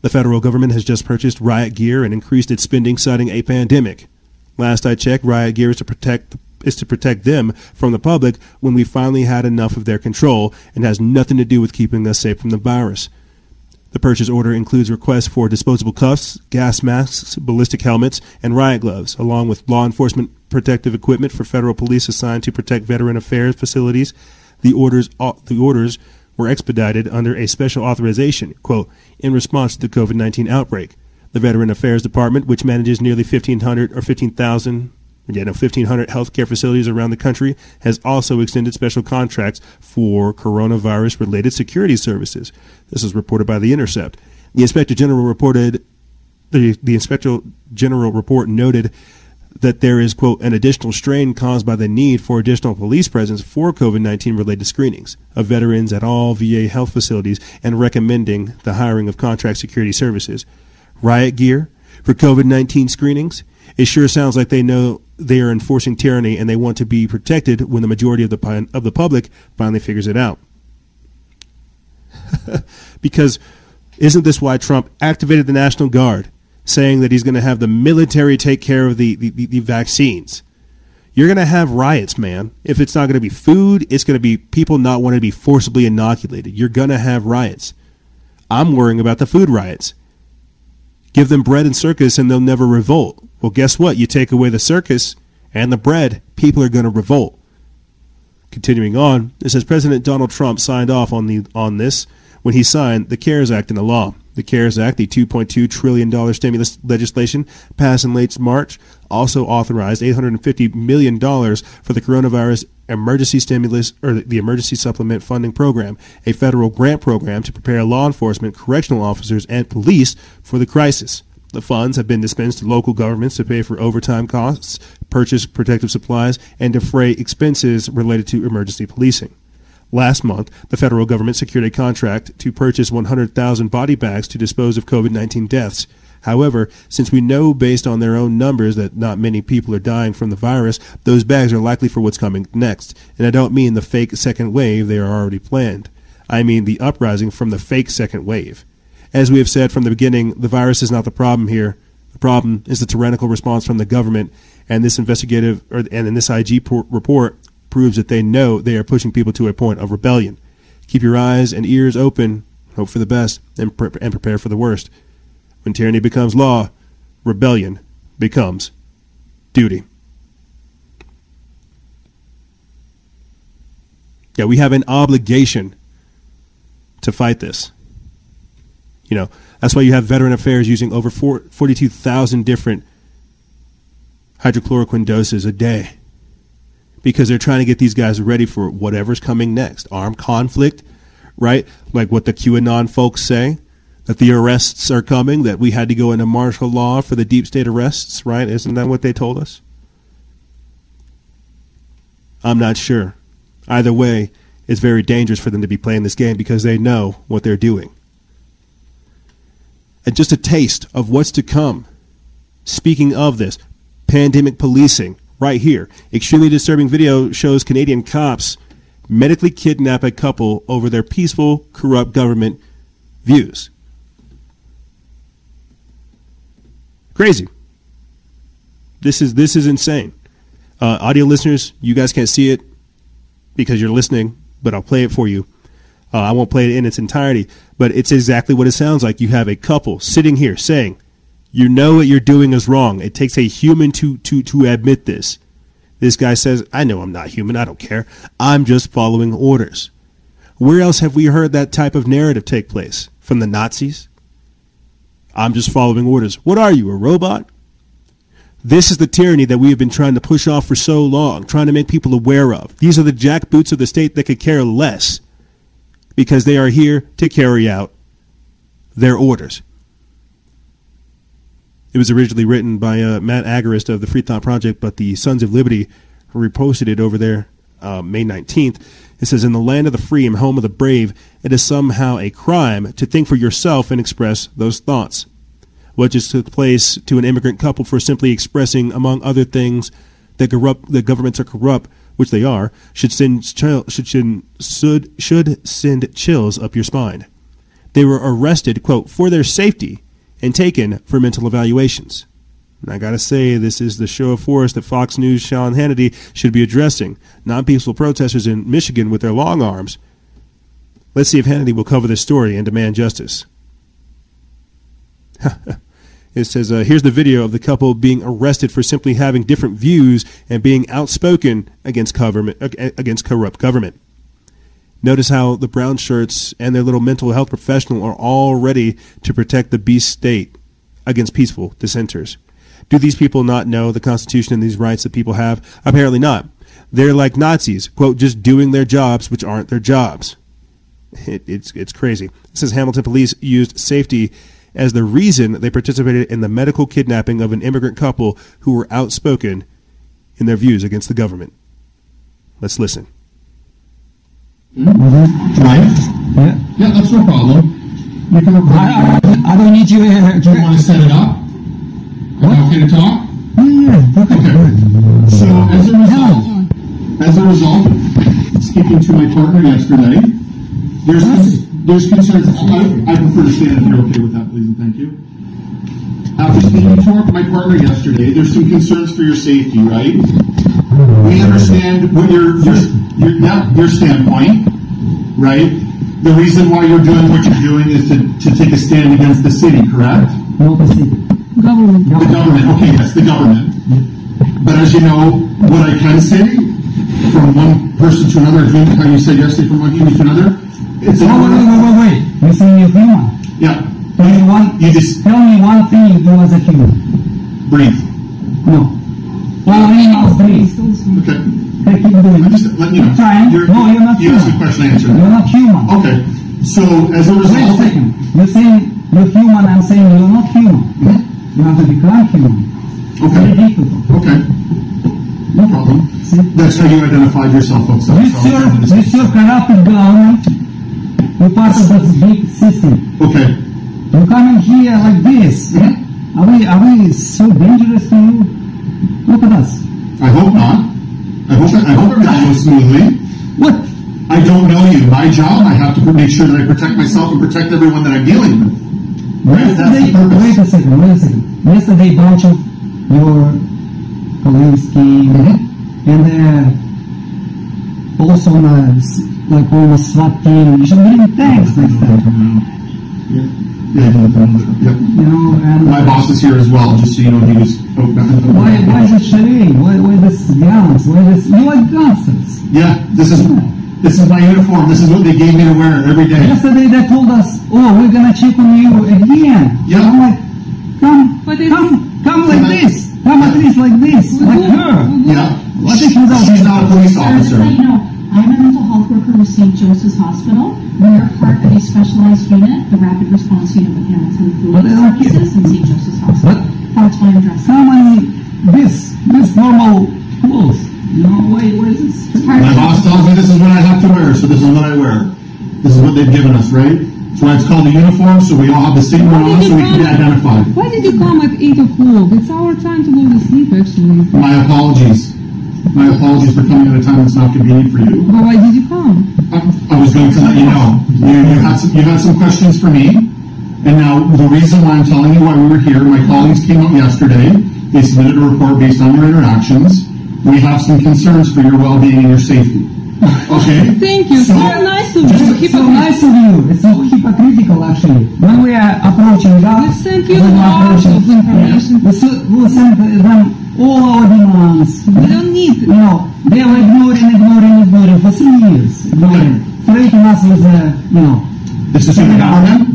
[0.01, 4.08] The federal government has just purchased riot gear and increased its spending citing a pandemic.
[4.58, 8.38] Last I checked, riot gear is to protect is to protect them from the public
[8.60, 12.08] when we finally had enough of their control and has nothing to do with keeping
[12.08, 13.10] us safe from the virus.
[13.96, 19.16] The purchase order includes requests for disposable cuffs, gas masks, ballistic helmets, and riot gloves,
[19.16, 24.14] along with law enforcement protective equipment for federal police assigned to protect veteran affairs facilities.
[24.64, 25.98] The orders, uh, the orders
[26.36, 30.96] were expedited under a special authorization, quote, in response to the COVID 19 outbreak.
[31.32, 34.91] The Veteran Affairs Department, which manages nearly 1,500 or 15,000
[35.28, 41.51] Again, 1,500 healthcare facilities around the country has also extended special contracts for coronavirus related
[41.51, 42.51] security services.
[42.89, 44.17] This is reported by The Intercept.
[44.53, 45.84] The Inspector General reported,
[46.51, 47.39] the, the Inspector
[47.73, 48.91] General report noted
[49.59, 53.41] that there is, quote, an additional strain caused by the need for additional police presence
[53.41, 58.73] for COVID 19 related screenings of veterans at all VA health facilities and recommending the
[58.73, 60.45] hiring of contract security services.
[61.01, 61.69] Riot gear
[62.03, 63.43] for COVID 19 screenings.
[63.78, 67.07] It sure sounds like they know they are enforcing tyranny and they want to be
[67.07, 70.39] protected when the majority of the of the public finally figures it out.
[73.01, 73.39] because
[73.97, 76.30] isn't this why Trump activated the National Guard,
[76.65, 80.43] saying that he's going to have the military take care of the, the, the vaccines?
[81.13, 82.51] You're going to have riots, man.
[82.65, 85.21] If it's not going to be food, it's going to be people not wanting to
[85.21, 86.57] be forcibly inoculated.
[86.57, 87.73] You're going to have riots.
[88.51, 89.93] I'm worrying about the food riots.
[91.13, 93.23] Give them bread and circus and they'll never revolt.
[93.46, 93.98] Well, guess what?
[93.98, 95.16] You take away the circus
[95.54, 97.39] and the bread, people are going to revolt.
[98.50, 102.08] Continuing on, it says President Donald Trump signed off on the on this
[102.41, 104.16] when he signed the CARES Act into law.
[104.34, 107.46] The CARES Act, the $2.2 trillion stimulus legislation
[107.78, 108.80] passed in late March,
[109.12, 116.00] also authorized $850 million for the coronavirus emergency stimulus or the emergency supplement funding program,
[116.26, 121.22] a federal grant program to prepare law enforcement, correctional officers, and police for the crisis.
[121.56, 124.78] The funds have been dispensed to local governments to pay for overtime costs,
[125.10, 129.34] purchase protective supplies, and defray expenses related to emergency policing.
[129.89, 134.78] Last month, the federal government secured a contract to purchase 100,000 body bags to dispose
[134.78, 135.88] of COVID 19 deaths.
[136.24, 140.12] However, since we know based on their own numbers that not many people are dying
[140.12, 142.97] from the virus, those bags are likely for what's coming next.
[143.18, 145.89] And I don't mean the fake second wave they are already planned.
[146.30, 148.66] I mean the uprising from the fake second wave.
[149.16, 151.78] As we have said from the beginning, the virus is not the problem here.
[152.11, 154.34] The problem is the tyrannical response from the government,
[154.68, 157.38] and this investigative or, and in this IG report
[157.70, 160.38] proves that they know they are pushing people to a point of rebellion.
[160.88, 162.43] Keep your eyes and ears open,
[162.76, 164.89] hope for the best, and, pre- and prepare for the worst.
[165.63, 166.70] When tyranny becomes law,
[167.24, 167.80] rebellion
[168.20, 168.72] becomes
[169.53, 169.84] duty.
[174.36, 175.74] Yeah, we have an obligation
[176.99, 177.72] to fight this.
[179.08, 179.30] You know,
[179.60, 182.84] that's why you have Veteran Affairs using over 42,000 different
[184.39, 185.97] hydrochloroquine doses a day
[187.03, 189.88] because they're trying to get these guys ready for whatever's coming next.
[189.91, 190.82] Armed conflict,
[191.38, 191.68] right?
[191.93, 193.60] Like what the QAnon folks say
[194.06, 197.26] that the arrests are coming, that we had to go into martial law for the
[197.26, 198.47] deep state arrests, right?
[198.47, 199.62] Isn't that what they told us?
[202.43, 203.16] I'm not sure.
[203.68, 204.32] Either way,
[204.68, 207.58] it's very dangerous for them to be playing this game because they know what they're
[207.58, 207.91] doing.
[210.06, 211.86] And just a taste of what's to come.
[212.64, 213.58] Speaking of this,
[214.08, 215.89] pandemic policing, right here.
[216.14, 218.58] Extremely disturbing video shows Canadian cops
[219.08, 222.60] medically kidnap a couple over their peaceful, corrupt government
[223.24, 223.70] views.
[227.14, 227.47] Crazy.
[229.01, 230.14] This is this is insane.
[230.82, 232.62] Uh, audio listeners, you guys can't see it
[233.56, 235.47] because you're listening, but I'll play it for you.
[236.16, 237.45] Uh, I won't play it in its entirety,
[237.78, 239.20] but it's exactly what it sounds like.
[239.20, 240.95] You have a couple sitting here saying,
[241.51, 245.07] "You know what you're doing is wrong." It takes a human to to to admit
[245.07, 245.39] this.
[245.99, 247.57] This guy says, "I know I'm not human.
[247.57, 248.07] I don't care.
[248.39, 249.89] I'm just following orders."
[250.55, 253.09] Where else have we heard that type of narrative take place?
[253.20, 254.07] From the Nazis?
[255.36, 256.36] I'm just following orders.
[256.45, 257.49] What are you, a robot?
[258.63, 261.43] This is the tyranny that we have been trying to push off for so long,
[261.43, 262.78] trying to make people aware of.
[262.78, 265.20] These are the jackboots of the state that could care less
[266.16, 267.93] because they are here to carry out
[268.95, 269.61] their orders.
[271.93, 275.16] It was originally written by uh, Matt Agorist of the Free Thought Project, but the
[275.16, 275.88] Sons of Liberty
[276.34, 277.47] reposted it over there
[277.82, 278.82] uh, May 19th.
[279.22, 281.13] It says, In the land of the free and home of the brave,
[281.43, 285.26] it is somehow a crime to think for yourself and express those thoughts.
[285.95, 289.91] What just took place to an immigrant couple for simply expressing, among other things,
[290.38, 296.16] that corrupt that governments are corrupt, which they are, should send should should should send
[296.16, 297.26] chills up your spine.
[297.93, 300.03] They were arrested, quote, for their safety
[300.41, 302.26] and taken for mental evaluations.
[302.82, 306.13] And I gotta say, this is the show of force that Fox News' Sean Hannity
[306.36, 309.97] should be addressing, not peaceful protesters in Michigan with their long arms.
[311.13, 313.45] Let's see if Hannity will cover this story and demand justice.
[316.36, 319.78] it says, uh, here's the video of the couple being arrested for simply having different
[319.78, 324.00] views and being outspoken against government against corrupt government.
[325.02, 329.34] Notice how the brown shirts and their little mental health professional are all ready to
[329.34, 330.58] protect the beast state
[331.06, 332.38] against peaceful dissenters.
[332.90, 335.82] Do these people not know the Constitution and these rights that people have?
[335.86, 336.48] Apparently not.
[336.92, 340.36] They're like Nazis, quote, just doing their jobs, which aren't their jobs.
[341.14, 342.26] It, it's, it's crazy.
[342.26, 344.32] It says Hamilton police used safety
[344.76, 348.88] as the reason they participated in the medical kidnapping of an immigrant couple who were
[348.91, 349.65] outspoken
[350.38, 351.53] in their views against the government.
[352.61, 353.07] Let's listen.
[354.78, 355.63] Mm-hmm.
[355.63, 356.15] Right?
[356.36, 356.59] Yeah.
[356.78, 357.71] Yeah, that's no problem.
[358.32, 358.55] You can.
[358.55, 360.01] I, I, I don't need you.
[360.03, 361.38] Uh, Do you want to set it up?
[362.43, 362.59] What?
[362.67, 363.30] Okay to talk?
[363.55, 364.36] Yeah, okay.
[364.36, 364.76] okay.
[365.32, 366.43] So as a result,
[367.21, 367.88] as a result,
[368.61, 370.19] speaking to my partner yesterday,
[371.07, 372.47] there's there's concerns.
[372.49, 375.12] I, I prefer to stand if you're okay with that, please and thank you.
[376.39, 380.16] Uh, After speaking to my partner yesterday, there's some concerns for your safety, right?
[381.28, 382.80] We understand what your your
[383.20, 384.72] your, yeah, your standpoint,
[385.36, 385.68] right?
[386.24, 389.43] The reason why you're doing what you're doing is to, to take a stand against
[389.43, 390.32] the city, correct?
[390.58, 391.12] No, the city.
[391.60, 392.08] Government.
[392.08, 393.76] The government, okay, yes, the government.
[394.64, 396.47] But as you know, what I can say
[397.36, 400.47] from one person to another, how you said yesterday from one human to another,
[401.03, 401.28] it's a.
[401.28, 402.47] Wait, wait, wait, wait, wait.
[402.47, 403.36] You say you're.
[403.60, 403.95] Yeah.
[404.18, 404.80] Tell me one.
[404.80, 406.89] You just tell me one thing you do as a human.
[407.70, 407.99] Breathe.
[408.66, 408.91] No.
[409.68, 410.72] All animals breathe.
[411.24, 411.39] Okay.
[411.86, 412.49] Okay, keep doing I'm it.
[412.57, 413.16] just, let you know.
[413.16, 413.51] Trying.
[413.51, 415.89] You're, no, you're not you asked a question, I answered You're not human.
[415.99, 416.16] Okay,
[416.63, 416.82] so
[417.13, 418.13] as a Wait a result, second.
[418.34, 420.82] You're saying you're human, I'm saying you're not human.
[420.82, 421.57] Hmm?
[421.57, 422.55] You have to become human.
[423.22, 423.45] Okay,
[424.18, 424.38] okay,
[425.53, 425.99] no problem.
[426.26, 426.38] See?
[426.57, 428.07] That's how you identified yourself, folks.
[428.07, 430.45] You So- serve, you serve corrupted government.
[431.39, 433.18] You're part of this big system.
[433.22, 433.45] Okay,
[434.16, 435.76] You coming here like this.
[435.76, 438.43] Are we, are we so dangerous to you?
[439.28, 439.82] Look at us.
[440.22, 440.80] I hope not.
[441.49, 443.05] I hope, I hope everything goes smoothly.
[443.59, 443.76] What?
[444.30, 445.07] I don't know you.
[445.07, 448.13] My job, I have to make sure that I protect myself and protect everyone that
[448.13, 448.86] I'm dealing with.
[449.59, 451.63] Yesterday, wait a second, wait a second.
[451.66, 452.57] Yesterday, bunch of
[453.11, 453.51] your
[454.93, 455.26] came,
[456.05, 456.09] Mm-hmm.
[456.09, 456.26] and
[458.20, 458.70] uh, also on a,
[459.49, 460.78] like almost SWAT team.
[460.80, 462.61] You should bring tanks next time.
[463.30, 463.64] Yeah,
[463.96, 464.91] yeah.
[464.91, 467.80] You know, and My boss is here as well, just so you know, he was.
[467.98, 468.12] oh,
[468.52, 469.72] why, why this charade?
[469.80, 471.08] Why, why this guns?
[471.08, 471.48] Why this?
[471.48, 472.62] You are glasses?
[472.72, 473.39] Yeah, this is
[474.04, 474.89] this is my uniform.
[474.89, 476.43] This is what they gave me to wear every day.
[476.46, 479.80] Yesterday they told us, oh, we're gonna check on you again.
[479.88, 480.02] Yeah.
[480.04, 480.39] I'm like,
[481.00, 483.16] come, But come, come like I- this.
[483.24, 485.10] Come at least like this, like her.
[485.26, 486.46] Yeah, What if you don't?
[486.46, 488.14] she's not a police Sir, just officer.
[488.36, 489.76] So you know, I'm a mental health worker with St.
[489.76, 490.76] Joseph's Hospital.
[491.00, 494.92] We're part of a specialized unit, the Rapid Response Unit with Hamilton Police.
[494.92, 495.86] Services and St.
[495.86, 496.64] Joseph's Hospital.
[496.96, 497.68] That's why I'm dressed.
[497.68, 498.28] How many
[498.76, 500.12] this this normal
[500.44, 500.84] clothes?
[501.16, 502.44] You know, why is this?
[502.44, 504.84] My boss tells me this is what I have to wear, so this is what
[504.84, 505.32] I wear.
[505.80, 507.00] This is what they've given us, right?
[507.00, 509.76] That's why it's called a uniform, so we all have the same one on, so
[509.76, 510.76] we can be identified.
[510.76, 512.32] Why did you come at 8 o'clock?
[512.32, 514.28] It's our time to go to sleep, actually.
[514.32, 515.35] My apologies.
[515.94, 518.24] My apologies for coming at a time that's not convenient for you.
[518.24, 519.36] But why did you come?
[519.54, 519.58] I
[519.96, 521.00] I was going to let you know.
[521.10, 523.08] You, you had some, you had some questions for me,
[523.86, 526.82] and now the reason why I'm telling you why we were here, my colleagues came
[526.82, 527.52] up yesterday.
[527.94, 530.10] They submitted a report based on your interactions.
[530.44, 532.90] We have some concerns for your well-being and your safety.
[533.50, 533.94] Okay?
[534.04, 534.44] Thank you.
[534.44, 535.38] So- So nice of you.
[535.38, 535.94] So Hypocrite.
[535.94, 536.70] nice of you.
[536.72, 538.26] It's so hypocritical actually.
[538.44, 542.04] When we are approaching God, We sent you lots of information.
[542.04, 543.22] We, so, we sent them
[543.80, 545.05] all our demands.
[545.07, 545.78] We don't need.
[545.82, 549.05] You know, they were ignoring, ignoring, ignoring for three years.
[549.11, 549.63] Ignoring.
[549.86, 551.47] Threatening us with, uh, you know,
[551.91, 552.89] This is in the government?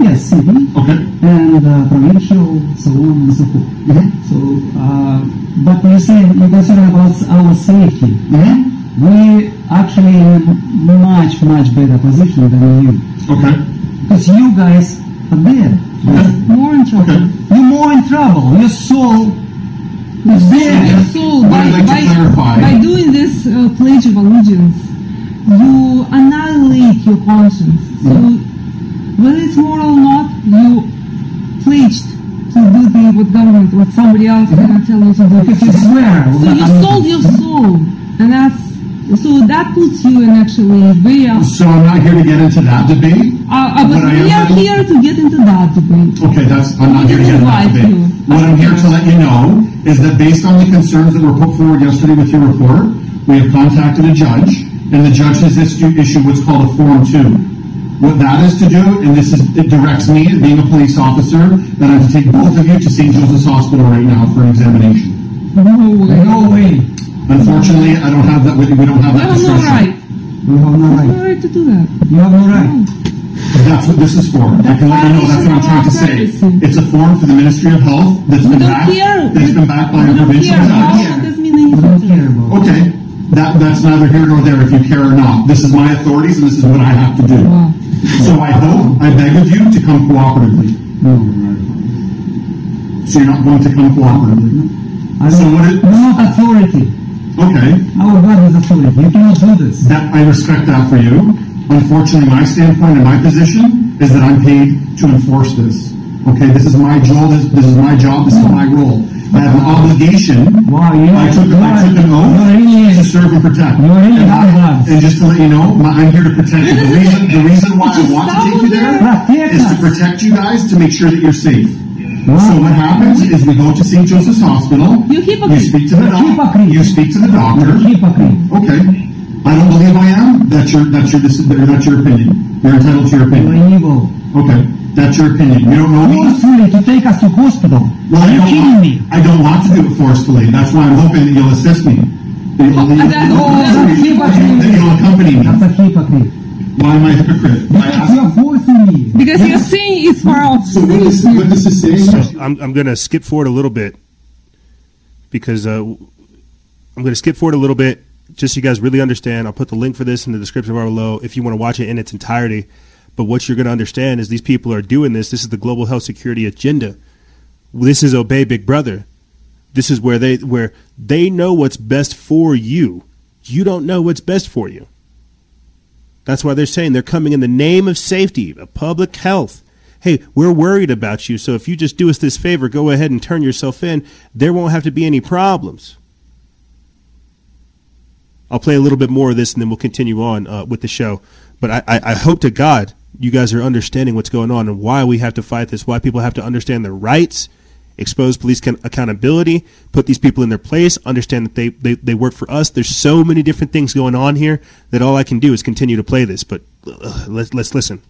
[0.00, 0.98] yes, city Okay.
[1.22, 3.68] and uh, provincial, so on and so forth.
[3.88, 4.06] Mhm.
[4.28, 4.36] So,
[4.78, 5.18] uh,
[5.64, 8.12] but you say you're concerned about our safety.
[8.30, 8.56] Mm-hmm.
[9.04, 12.92] We actually in a much, much better position than you.
[13.34, 13.54] Okay.
[14.02, 15.00] Because you guys
[15.32, 15.72] are there.
[16.06, 16.30] Okay.
[16.46, 17.10] More in trouble.
[17.10, 17.30] Okay.
[17.50, 18.58] You're more in trouble.
[18.58, 19.32] Your soul
[20.36, 21.04] there.
[21.12, 24.76] So by, like by, by doing this uh, pledge of allegiance,
[25.48, 27.80] you annihilate your conscience.
[28.02, 28.12] So
[29.22, 30.88] whether it's moral or not, you
[31.64, 32.04] pledged
[32.52, 35.38] to do the what government, what somebody else gonna tell you to do.
[35.52, 36.24] If you swear.
[36.32, 37.76] So you I sold your soul,
[38.20, 38.68] and that's
[39.22, 41.26] so that puts you in actually very.
[41.28, 43.40] Uh, So I'm not here to get into that debate.
[43.50, 46.20] uh, But I we am are here to get into that debate.
[46.22, 47.88] Okay, that's, I'm not here to get into that debate.
[47.88, 48.04] you.
[48.28, 51.32] What I'm here to let you know is that based on the concerns that were
[51.32, 52.92] put forward yesterday with your report,
[53.26, 54.62] we have contacted a judge,
[54.92, 57.56] and the judge has issued, what's called a Form 2.
[58.04, 61.56] What that is to do, and this is, it directs me, being a police officer,
[61.80, 63.12] that I have to take both of you to St.
[63.12, 65.10] Joseph's Hospital right now for an examination.
[65.56, 66.22] No way.
[66.22, 66.70] No way.
[67.28, 69.66] Unfortunately, I don't have that, we we don't have You that have no discretion.
[69.66, 69.92] right.
[70.48, 71.26] You have no No right.
[71.34, 71.86] right to do that.
[72.08, 73.07] You have no right.
[73.64, 74.42] That's what this is for.
[74.42, 76.16] I can let you know, that's what I'm trying to say.
[76.66, 79.28] It's a form for the Ministry of Health that's been don't backed, care.
[79.28, 80.70] that's been backed by a We provincial judge.
[80.70, 82.08] How does mean We don't anything.
[82.08, 82.58] care about it.
[82.62, 82.80] Okay,
[83.34, 85.46] that, that's neither here nor there if you care or not.
[85.48, 87.38] This is my authorities and this is what I have to do.
[88.24, 90.70] So I hope, I beg of you to come cooperatively.
[93.08, 95.20] So you're not going to come cooperatively.
[95.20, 96.92] I So don't, what it- not authority.
[97.38, 97.70] Okay,
[98.02, 99.00] Our God is authority.
[99.00, 99.84] You cannot do this.
[99.88, 101.34] that, I respect that for you.
[101.70, 105.92] Unfortunately, my standpoint and my position is that I'm paid to enforce this.
[106.26, 109.04] Okay, this is my job, this, this is my job, this is my role.
[109.34, 113.04] I have an obligation Wow, you I took, I took an You're oath really, to
[113.04, 113.76] serve and protect.
[113.78, 116.64] you're really And I- And just to let you know, my, I'm here to protect
[116.64, 116.74] you.
[116.74, 120.34] The reason, the reason why I want to take you there is to protect you
[120.34, 121.68] guys to make sure that you're safe.
[122.26, 122.38] Wow.
[122.40, 124.06] So what happens is we go to St.
[124.08, 125.04] Joseph's Hospital.
[125.08, 125.20] You.
[125.20, 126.64] You speak to the doctor.
[126.64, 127.76] You speak to the doctor.
[128.56, 129.07] Okay.
[129.44, 130.48] I don't believe I am.
[130.48, 132.60] That's your that's your that's your opinion.
[132.62, 133.72] You're entitled to your You're opinion.
[133.72, 134.10] evil.
[134.36, 134.60] Okay.
[134.98, 135.60] That's your opinion.
[135.70, 136.16] You don't know me.
[136.26, 137.80] Forcefully to take us to hospital.
[138.10, 139.02] Well, Are you don't kidding want, me?
[139.12, 140.46] I don't want to do it forcefully.
[140.50, 141.96] That's why I'm hoping that you'll assist me.
[142.58, 145.42] That you'll, that you'll, that's- that's that you'll- that you'll accompany me.
[145.46, 146.32] That's a hypocrite.
[146.82, 147.72] Why am I a hypocrite?
[147.72, 149.12] By Because you're forcing me.
[149.16, 151.98] Because you're saying it's for our So what is what this is saying?
[152.32, 153.94] So I'm, I'm going to skip forward a little bit
[155.30, 155.96] because uh, I'm
[156.96, 158.02] going to skip forward a little bit
[158.34, 159.46] just so you guys really understand.
[159.46, 161.60] I'll put the link for this in the description bar below if you want to
[161.60, 162.66] watch it in its entirety.
[163.16, 165.30] But what you're going to understand is these people are doing this.
[165.30, 166.96] This is the global health security agenda.
[167.74, 169.06] This is obey Big Brother.
[169.72, 173.04] This is where they where they know what's best for you.
[173.44, 174.86] You don't know what's best for you.
[176.24, 179.62] That's why they're saying they're coming in the name of safety, of public health.
[180.00, 183.10] Hey, we're worried about you, so if you just do us this favor, go ahead
[183.10, 184.06] and turn yourself in.
[184.34, 185.96] There won't have to be any problems.
[188.50, 190.80] I'll play a little bit more of this and then we'll continue on uh, with
[190.80, 191.20] the show.
[191.60, 194.78] But I, I, I hope to God you guys are understanding what's going on and
[194.78, 197.48] why we have to fight this, why people have to understand their rights,
[197.96, 202.32] expose police accountability, put these people in their place, understand that they, they, they work
[202.32, 202.70] for us.
[202.70, 205.96] There's so many different things going on here that all I can do is continue
[205.96, 206.44] to play this.
[206.44, 208.02] But uh, let's, let's listen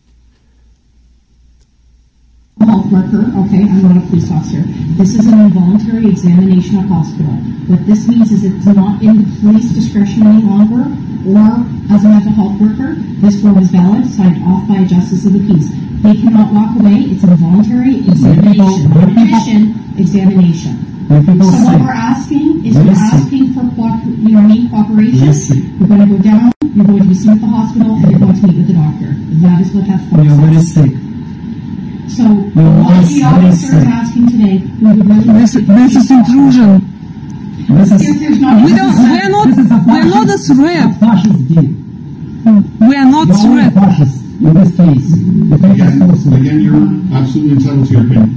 [2.67, 4.63] health worker, okay, I'm not a police officer.
[4.99, 7.33] This is an involuntary examination of hospital.
[7.71, 10.91] What this means is it's not in the police discretion any longer,
[11.29, 11.63] or
[11.95, 15.33] as a mental health worker, this form is valid, signed off by a justice of
[15.33, 15.71] the peace.
[16.03, 17.11] They cannot walk away.
[17.11, 19.61] It's a voluntary examination, admission,
[19.99, 20.75] examination.
[21.09, 23.65] So what we're asking is we're asking for
[24.07, 25.79] you know, need cooperation.
[25.79, 28.21] You're going to go down, you're going to be seen at the hospital, and you're
[28.21, 29.15] going to meet with the doctor.
[29.41, 30.25] That is what that form.
[30.27, 31.08] You're very sick.
[32.19, 36.83] So what the officer is asking today, we would really this, this is intrusion.
[37.71, 39.47] This is, if there's not we don't, we're not,
[39.87, 40.99] we're not a threat.
[42.83, 43.71] We are not you're threat.
[43.73, 45.15] Fascist in this case.
[45.63, 48.35] Again, again, you're absolutely entitled to your opinion.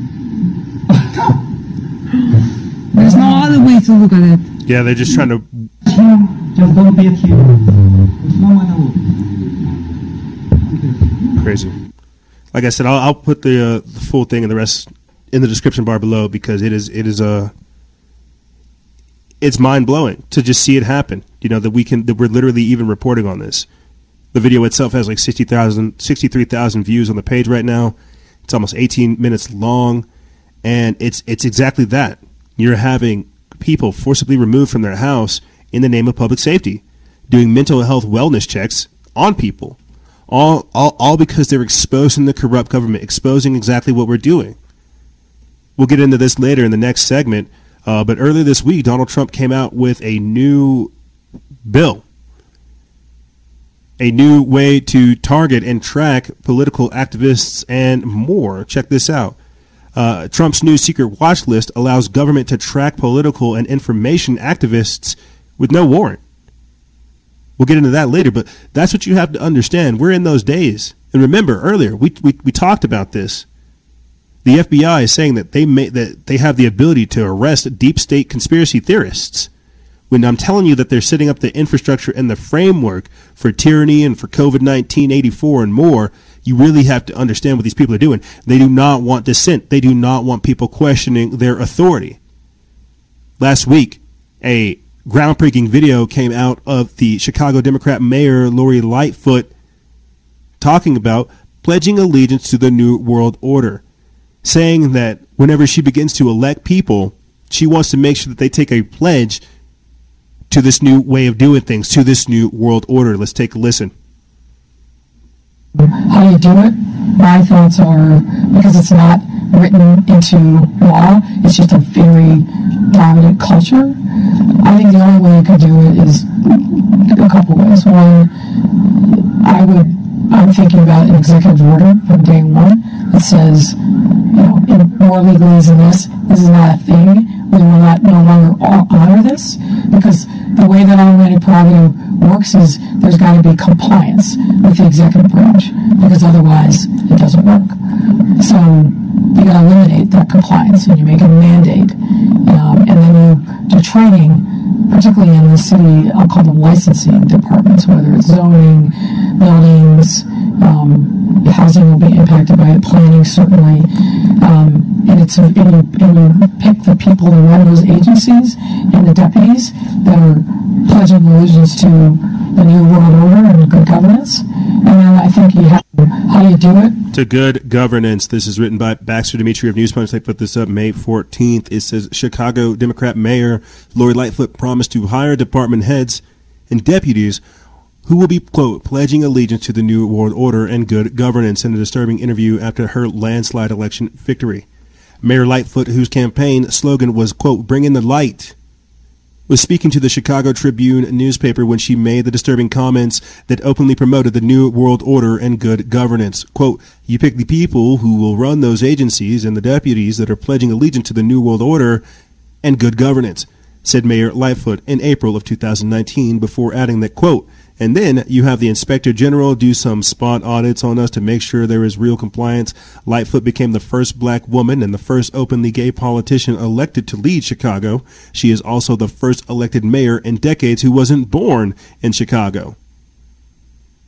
[2.94, 4.40] There's no other way to look at it.
[4.70, 5.42] Yeah, they're just trying to.
[6.54, 7.42] Just don't be a hero.
[7.42, 8.94] There's no other way.
[11.42, 11.91] Crazy
[12.54, 14.90] like I said, I'll, I'll put the, uh, the full thing and the rest
[15.32, 17.50] in the description bar below because it is it is a uh,
[19.40, 21.24] it's mind blowing to just see it happen.
[21.42, 23.66] You know that we can that we're literally even reporting on this.
[24.34, 27.96] The video itself has like 60,000, 63,000 views on the page right now.
[28.46, 30.08] It's almost 18 minutes long,
[30.64, 32.20] and it's it's exactly that.
[32.56, 35.42] You're having people forcibly removed from their house
[35.72, 36.84] in the name of public safety,
[37.30, 39.78] doing mental health wellness checks on people
[40.32, 44.58] all, all, all because they're exposing the corrupt government, exposing exactly what we're doing.
[45.78, 47.50] We'll get into this later in the next segment.
[47.86, 50.92] Uh, but earlier this week, Donald Trump came out with a new
[51.70, 52.04] bill,
[54.00, 58.64] a new way to target and track political activists and more.
[58.64, 59.36] Check this out.
[59.96, 65.16] Uh, Trump's new secret watch list allows government to track political and information activists
[65.58, 66.22] with no warrant.
[67.62, 70.00] We'll get into that later, but that's what you have to understand.
[70.00, 70.96] We're in those days.
[71.14, 73.46] And remember, earlier we, we, we talked about this.
[74.46, 78.00] The FBI is saying that they may, that they have the ability to arrest deep
[78.00, 79.50] state conspiracy theorists.
[80.10, 84.04] When I'm telling you that they're setting up the infrastructure and the framework for tyranny
[84.04, 86.12] and for COVID 19, 84, and more,
[86.42, 88.24] you really have to understand what these people are doing.
[88.44, 89.70] They do not want dissent.
[89.70, 92.18] They do not want people questioning their authority.
[93.40, 94.02] Last week,
[94.44, 99.52] a groundbreaking video came out of the Chicago Democrat Mayor Lori Lightfoot
[100.60, 101.30] talking about
[101.64, 103.84] pledging allegiance to the New World Order,
[104.44, 107.16] saying that whenever she begins to elect people,
[107.50, 109.42] she wants to make sure that they take a pledge
[110.50, 113.18] to this new way of doing things, to this new world order.
[113.18, 113.92] Let's take a listen.
[115.78, 116.74] How do you do it?
[117.18, 118.20] My thoughts are
[118.54, 119.20] because it's not
[119.52, 120.38] written into
[120.84, 122.44] law, it's just a very
[122.92, 123.96] dominant culture.
[124.64, 126.24] I think the only way you could do it is
[127.20, 127.86] a couple ways.
[127.86, 128.30] One,
[129.46, 129.88] I would,
[130.34, 135.68] I'm thinking about an executive order from day one that says, you know, more legalese
[135.68, 137.41] than this, this is not a thing.
[137.52, 138.56] We will not no longer
[138.92, 139.58] honor this
[139.90, 140.26] because
[140.56, 145.32] the way that automated prerogative works is there's got to be compliance with the executive
[145.32, 147.68] branch because otherwise it doesn't work.
[148.42, 148.58] So
[149.36, 151.92] you got to eliminate that compliance and you make a mandate,
[152.56, 156.10] um, and then you do training, particularly in the city.
[156.16, 158.92] I'll call them licensing departments, whether it's zoning,
[159.40, 160.24] buildings.
[160.62, 163.82] Um, housing will be impacted by it, planning certainly.
[164.46, 168.56] Um, and it's and you, and you pick the people to run those agencies
[168.94, 169.74] and the deputies
[170.04, 170.44] that are
[170.88, 174.40] pledging allegiance to the new world order and good governance.
[174.42, 175.84] And then I think you have
[176.32, 177.14] how you do it.
[177.16, 178.28] To good governance.
[178.28, 180.12] This is written by Baxter Dmitry of News Punch.
[180.12, 181.72] They put this up May 14th.
[181.72, 183.62] It says Chicago Democrat Mayor
[183.96, 186.22] Lori Lightfoot promised to hire department heads
[186.70, 187.42] and deputies
[188.08, 191.74] who will be, quote, pledging allegiance to the New World Order and good governance in
[191.74, 194.66] a disturbing interview after her landslide election victory.
[195.24, 198.56] Mayor Lightfoot, whose campaign slogan was, quote, bring in the light,
[199.48, 203.94] was speaking to the Chicago Tribune newspaper when she made the disturbing comments that openly
[203.94, 206.44] promoted the New World Order and good governance.
[206.46, 210.36] Quote, You pick the people who will run those agencies and the deputies that are
[210.36, 212.04] pledging allegiance to the New World Order
[212.64, 213.46] and good governance,
[213.84, 217.48] said Mayor Lightfoot in April of 2019 before adding that, quote,
[217.80, 221.42] and then you have the inspector general do some spot audits on us to make
[221.42, 222.76] sure there is real compliance.
[223.08, 227.44] Lightfoot became the first black woman and the first openly gay politician elected to lead
[227.44, 228.04] Chicago.
[228.32, 232.76] She is also the first elected mayor in decades who wasn't born in Chicago.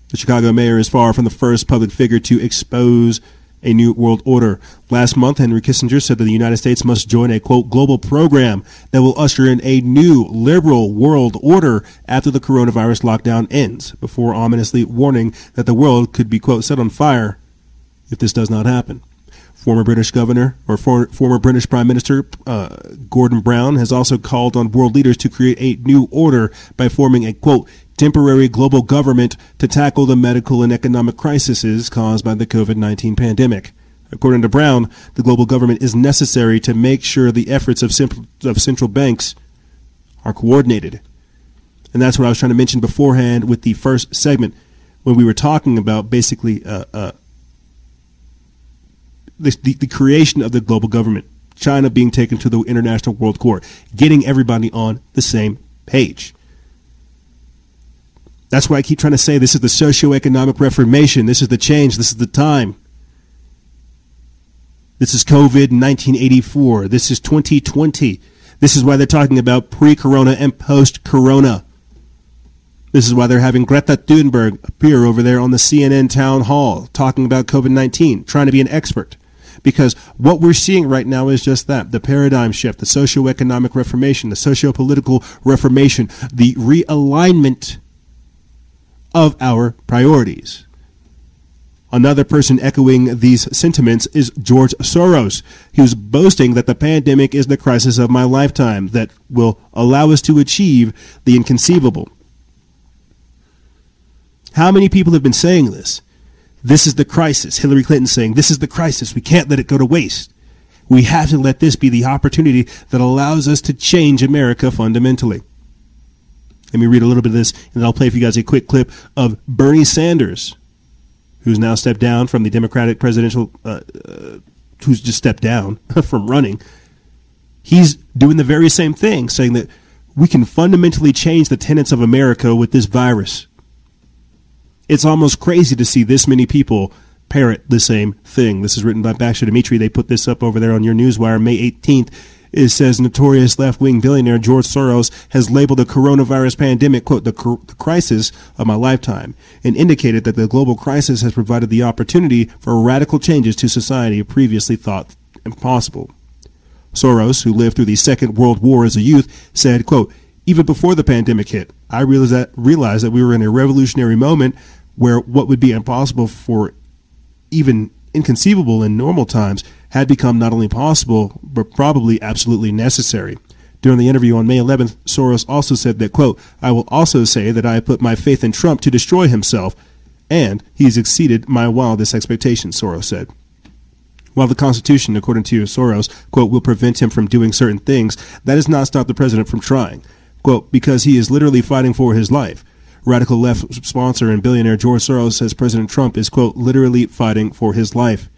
[0.09, 3.21] The Chicago mayor is far from the first public figure to expose
[3.63, 4.59] a new world order.
[4.89, 8.63] Last month, Henry Kissinger said that the United States must join a quote global program
[8.91, 14.33] that will usher in a new liberal world order after the coronavirus lockdown ends, before
[14.33, 17.37] ominously warning that the world could be quote set on fire
[18.11, 19.01] if this does not happen.
[19.55, 22.75] Former British governor or for, former British Prime Minister uh,
[23.09, 27.25] Gordon Brown has also called on world leaders to create a new order by forming
[27.25, 32.47] a quote temporary global government to tackle the medical and economic crises caused by the
[32.47, 33.71] COVID 19 pandemic.
[34.11, 37.91] According to Brown, the global government is necessary to make sure the efforts of,
[38.43, 39.33] of central banks
[40.23, 41.01] are coordinated.
[41.93, 44.53] And that's what I was trying to mention beforehand with the first segment
[45.03, 47.11] when we were talking about basically uh, uh,
[49.39, 51.25] the, the, the creation of the global government,
[51.55, 53.63] China being taken to the International World Court,
[53.95, 56.33] getting everybody on the same page.
[58.53, 61.25] That's why I keep trying to say this is the socio-economic reformation.
[61.25, 61.97] This is the change.
[61.97, 62.75] This is the time.
[64.99, 66.87] This is COVID 1984.
[66.87, 68.21] This is 2020.
[68.59, 71.65] This is why they're talking about pre corona and post corona.
[72.91, 76.89] This is why they're having Greta Thunberg appear over there on the CNN town hall
[76.93, 79.17] talking about COVID 19, trying to be an expert.
[79.63, 84.29] Because what we're seeing right now is just that the paradigm shift, the socio-economic reformation,
[84.29, 87.79] the socio-political reformation, the realignment
[89.13, 90.65] of our priorities.
[91.91, 95.43] Another person echoing these sentiments is George Soros,
[95.75, 100.21] who's boasting that the pandemic is the crisis of my lifetime that will allow us
[100.23, 100.91] to achieve
[101.25, 102.09] the inconceivable.
[104.53, 106.01] How many people have been saying this?
[106.63, 107.59] This is the crisis.
[107.59, 109.13] Hillary Clinton saying, This is the crisis.
[109.13, 110.33] We can't let it go to waste.
[110.89, 115.41] We have to let this be the opportunity that allows us to change America fundamentally.
[116.73, 118.35] Let me read a little bit of this, and then I'll play for you guys
[118.35, 120.57] a quick clip of Bernie Sanders,
[121.41, 124.39] who's now stepped down from the Democratic presidential, uh, uh,
[124.83, 126.59] who's just stepped down from running.
[127.61, 129.69] He's doing the very same thing, saying that
[130.15, 133.47] we can fundamentally change the tenets of America with this virus.
[134.89, 136.91] It's almost crazy to see this many people
[137.29, 138.61] parrot the same thing.
[138.61, 139.77] This is written by Baxter Dmitry.
[139.77, 142.13] They put this up over there on YourNewsWire May 18th.
[142.53, 147.33] It says notorious left wing billionaire George Soros has labeled the coronavirus pandemic, quote, the,
[147.33, 151.81] cr- the crisis of my lifetime, and indicated that the global crisis has provided the
[151.81, 156.11] opportunity for radical changes to society previously thought impossible.
[156.93, 160.13] Soros, who lived through the Second World War as a youth, said, quote,
[160.45, 164.15] even before the pandemic hit, I realized that, realized that we were in a revolutionary
[164.15, 164.55] moment
[164.95, 166.75] where what would be impossible for
[167.49, 173.37] even inconceivable in normal times had become not only possible, but probably absolutely necessary.
[173.81, 177.51] During the interview on May 11th, Soros also said that, quote, I will also say
[177.51, 179.75] that I put my faith in Trump to destroy himself,
[180.29, 183.27] and he's exceeded my wildest expectations, Soros said.
[184.33, 188.15] While the Constitution, according to Soros, quote, will prevent him from doing certain things,
[188.45, 190.03] that does not stop the president from trying,
[190.43, 192.63] quote, because he is literally fighting for his life.
[193.05, 197.73] Radical left sponsor and billionaire George Soros says President Trump is, quote, literally fighting for
[197.73, 198.29] his life.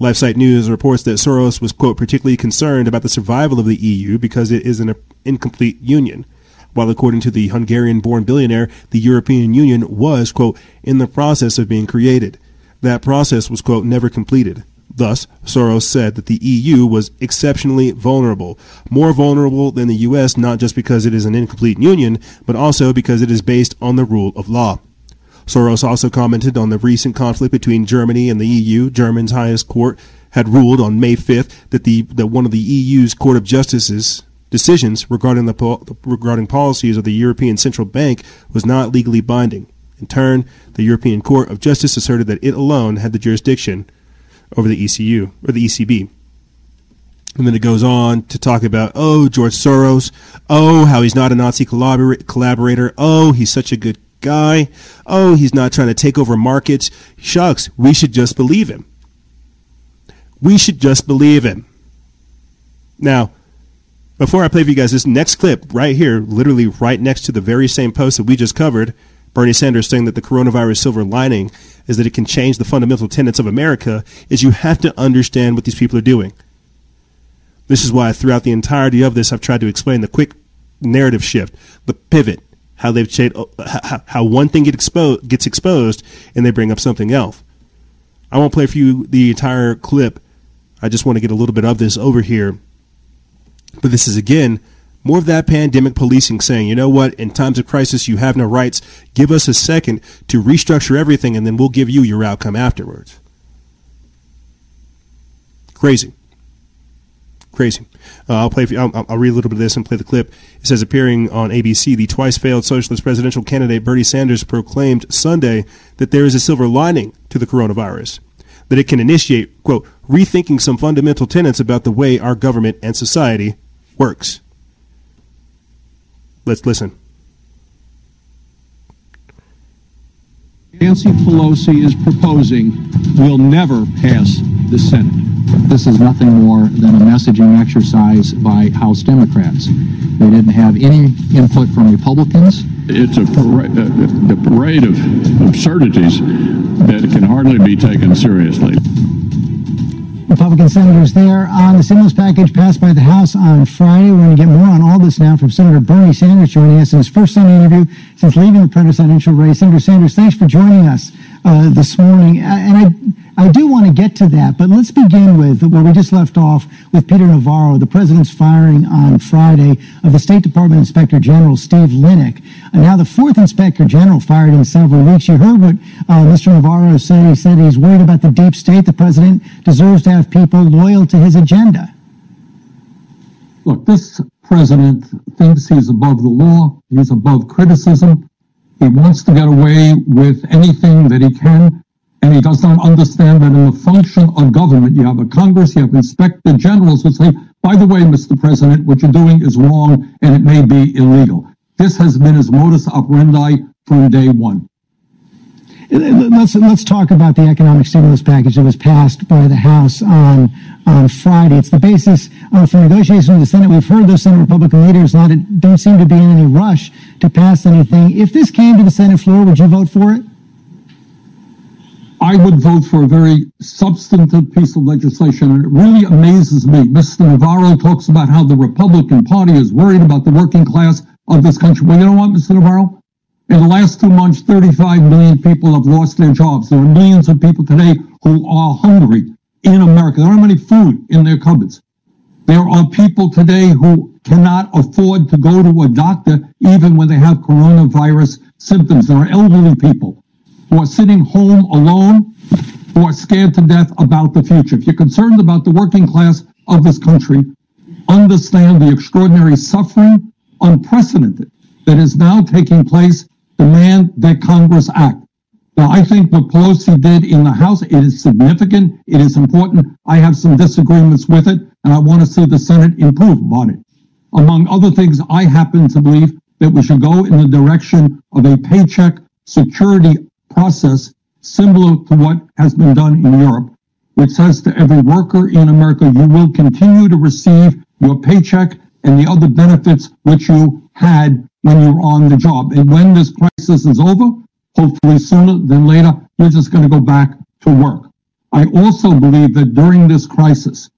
[0.00, 4.18] LifeSite News reports that Soros was, quote, particularly concerned about the survival of the EU
[4.18, 4.94] because it is an
[5.24, 6.26] incomplete union.
[6.74, 11.58] While according to the Hungarian born billionaire, the European Union was, quote, in the process
[11.58, 12.38] of being created.
[12.80, 14.64] That process was, quote, never completed.
[14.94, 18.58] Thus, Soros said that the EU was exceptionally vulnerable,
[18.90, 22.92] more vulnerable than the US not just because it is an incomplete union, but also
[22.92, 24.80] because it is based on the rule of law.
[25.46, 28.90] Soros also commented on the recent conflict between Germany and the EU.
[28.90, 29.98] Germany's highest court
[30.30, 34.22] had ruled on May 5th that the that one of the EU's Court of Justice's
[34.50, 39.66] decisions regarding the regarding policies of the European Central Bank was not legally binding.
[39.98, 40.44] In turn,
[40.74, 43.88] the European Court of Justice asserted that it alone had the jurisdiction
[44.56, 46.08] over the ECU or the ECB.
[47.36, 50.12] And then it goes on to talk about, oh, George Soros,
[50.50, 54.68] oh, how he's not a Nazi collaborator, oh, he's such a good guy.
[55.06, 56.90] Oh, he's not trying to take over markets.
[57.16, 58.84] Shucks, we should just believe him.
[60.40, 61.66] We should just believe him.
[62.98, 63.32] Now,
[64.18, 67.32] Before I play for you guys this next clip right here, literally right next to
[67.32, 68.94] the very same post that we just covered,
[69.34, 71.50] Bernie Sanders saying that the coronavirus silver lining
[71.86, 75.56] is that it can change the fundamental tenets of America, is you have to understand
[75.56, 76.32] what these people are doing.
[77.66, 80.32] This is why throughout the entirety of this, I've tried to explain the quick
[80.80, 81.54] narrative shift,
[81.86, 82.40] the pivot,
[82.76, 83.36] how they've changed,
[84.06, 84.78] how, one thing get
[85.28, 86.04] gets exposed
[86.34, 87.42] and they bring up something else.
[88.30, 90.20] I won't play for you the entire clip.
[90.82, 92.58] I just want to get a little bit of this over here
[93.80, 94.60] but this is again
[95.04, 98.36] more of that pandemic policing saying, you know what, in times of crisis, you have
[98.36, 98.80] no rights.
[99.14, 103.18] Give us a second to restructure everything, and then we'll give you your outcome afterwards.
[105.74, 106.12] Crazy.
[107.50, 107.84] Crazy.
[108.28, 108.66] Uh, I'll play.
[108.76, 110.32] I'll, I'll, read a little bit of this and play the clip.
[110.60, 115.64] It says, appearing on ABC, the twice failed socialist presidential candidate Bernie Sanders proclaimed Sunday
[115.98, 118.20] that there is a silver lining to the coronavirus
[118.68, 122.96] that it can initiate, quote, rethinking some fundamental tenets about the way our government and
[122.96, 123.56] society
[123.98, 124.40] works.
[126.44, 126.98] Let's listen.
[130.72, 132.72] Nancy Pelosi is proposing
[133.16, 134.40] will never pass
[134.70, 135.12] the Senate.
[135.68, 139.66] This is nothing more than a messaging exercise by House Democrats.
[139.66, 142.64] They didn't have any input from Republicans.
[142.88, 144.98] It's a parade, uh, a parade of
[145.46, 148.74] absurdities that can hardly be taken seriously.
[150.28, 154.10] Republican senators there on the stimulus package passed by the House on Friday.
[154.10, 156.92] We're going to get more on all this now from Senator Bernie Sanders joining us
[156.92, 157.84] in his first Sunday interview
[158.16, 159.58] since leaving the presidential race.
[159.58, 161.12] Senator Sanders, thanks for joining us
[161.44, 162.38] uh, this morning.
[162.38, 165.92] And I I do want to get to that, but let's begin with where we
[165.92, 170.80] just left off with Peter Navarro, the president's firing on Friday of the State Department
[170.80, 172.44] Inspector General Steve Linick.
[172.74, 175.28] Now the fourth Inspector General fired in several weeks.
[175.28, 175.76] You heard what
[176.10, 176.52] uh, Mr.
[176.52, 177.26] Navarro said.
[177.30, 178.84] He said he's worried about the deep state.
[178.84, 181.94] The president deserves to have people loyal to his agenda.
[183.64, 185.06] Look, this president
[185.38, 186.78] thinks he's above the law.
[186.90, 188.28] He's above criticism.
[188.78, 191.81] He wants to get away with anything that he can
[192.22, 195.74] and he does not understand that in the function of government, you have a Congress,
[195.74, 197.32] you have inspector generals who say,
[197.62, 198.38] by the way, Mr.
[198.40, 201.46] President, what you're doing is wrong and it may be illegal.
[201.78, 204.68] This has been his modus operandi from day one.
[205.90, 210.50] Let's let's talk about the economic stimulus package that was passed by the House on
[210.86, 211.58] on Friday.
[211.58, 213.68] It's the basis uh, for negotiations with the Senate.
[213.68, 215.30] We've heard those Senate Republican leaders not
[215.60, 216.90] don't seem to be in any rush
[217.20, 218.16] to pass anything.
[218.16, 220.22] If this came to the Senate floor, would you vote for it?
[222.22, 225.50] I would vote for a very substantive piece of legislation.
[225.50, 226.84] And it really amazes me.
[226.84, 227.26] Mr.
[227.26, 231.58] Navarro talks about how the Republican Party is worried about the working class of this
[231.58, 231.84] country.
[231.84, 232.54] Well, you know what, Mr.
[232.54, 233.02] Navarro?
[233.48, 236.70] In the last two months, 35 million people have lost their jobs.
[236.70, 239.34] There are millions of people today who are hungry
[239.64, 240.20] in America.
[240.20, 241.82] There aren't any food in their cupboards.
[242.46, 247.16] There are people today who cannot afford to go to a doctor even when they
[247.16, 249.08] have coronavirus symptoms.
[249.08, 250.21] There are elderly people
[250.78, 252.34] are sitting home alone,
[252.96, 254.76] are scared to death about the future.
[254.76, 257.44] If you're concerned about the working class of this country,
[258.08, 261.50] understand the extraordinary suffering, unprecedented,
[261.86, 263.28] that is now taking place,
[263.58, 265.18] demand that Congress act.
[265.76, 269.00] Now, I think what Pelosi did in the House, it is significant.
[269.06, 269.86] It is important.
[270.06, 273.70] I have some disagreements with it, and I want to see the Senate improve upon
[273.70, 273.78] it.
[274.34, 278.44] Among other things, I happen to believe that we should go in the direction of
[278.44, 280.16] a paycheck security
[280.54, 283.70] process similar to what has been done in Europe,
[284.14, 289.18] which says to every worker in America, you will continue to receive your paycheck and
[289.18, 292.72] the other benefits which you had when you were on the job.
[292.72, 294.30] And when this crisis is over,
[294.76, 298.04] hopefully sooner than later, you're just going to go back to work.
[298.52, 300.90] I also believe that during this crisis,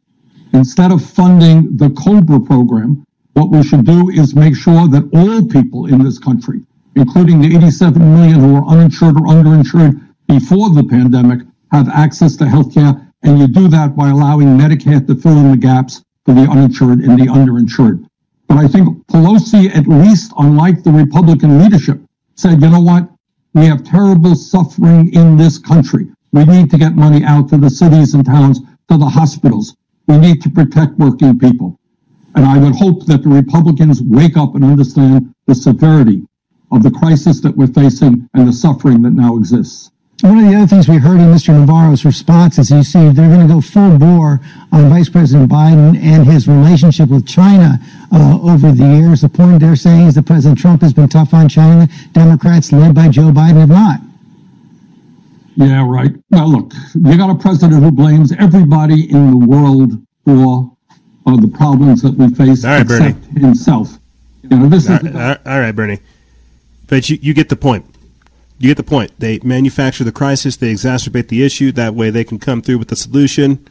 [0.52, 5.46] instead of funding the COBRA program, what we should do is make sure that all
[5.46, 6.62] people in this country
[6.96, 11.40] including the 87 million who were uninsured or underinsured before the pandemic,
[11.72, 12.94] have access to health care.
[13.22, 17.00] And you do that by allowing Medicare to fill in the gaps for the uninsured
[17.00, 18.06] and the underinsured.
[18.48, 22.00] But I think Pelosi, at least unlike the Republican leadership,
[22.36, 23.08] said, you know what?
[23.54, 26.08] We have terrible suffering in this country.
[26.32, 28.60] We need to get money out to the cities and towns,
[28.90, 29.76] to the hospitals.
[30.06, 31.78] We need to protect working people.
[32.34, 36.23] And I would hope that the Republicans wake up and understand the severity
[36.74, 39.90] of the crisis that we're facing and the suffering that now exists.
[40.22, 41.58] One of the other things we heard in Mr.
[41.58, 44.40] Navarro's response is you see they're going to go full bore
[44.72, 47.78] on Vice President Biden and his relationship with China
[48.12, 49.20] uh, over the years.
[49.20, 51.88] The point they're saying is that President Trump has been tough on China.
[52.12, 54.00] Democrats led by Joe Biden have not.
[55.56, 56.12] Yeah, right.
[56.30, 59.92] Now, look, you got a president who blames everybody in the world
[60.24, 60.74] for
[61.26, 63.40] uh, the problems that we face all right, except Bernie.
[63.40, 63.98] himself.
[64.42, 66.00] You know, this all is right, all right, Bernie.
[66.86, 67.86] But you, you get the point.
[68.58, 69.12] You get the point.
[69.18, 71.72] They manufacture the crisis, they exacerbate the issue.
[71.72, 73.66] That way they can come through with the solution,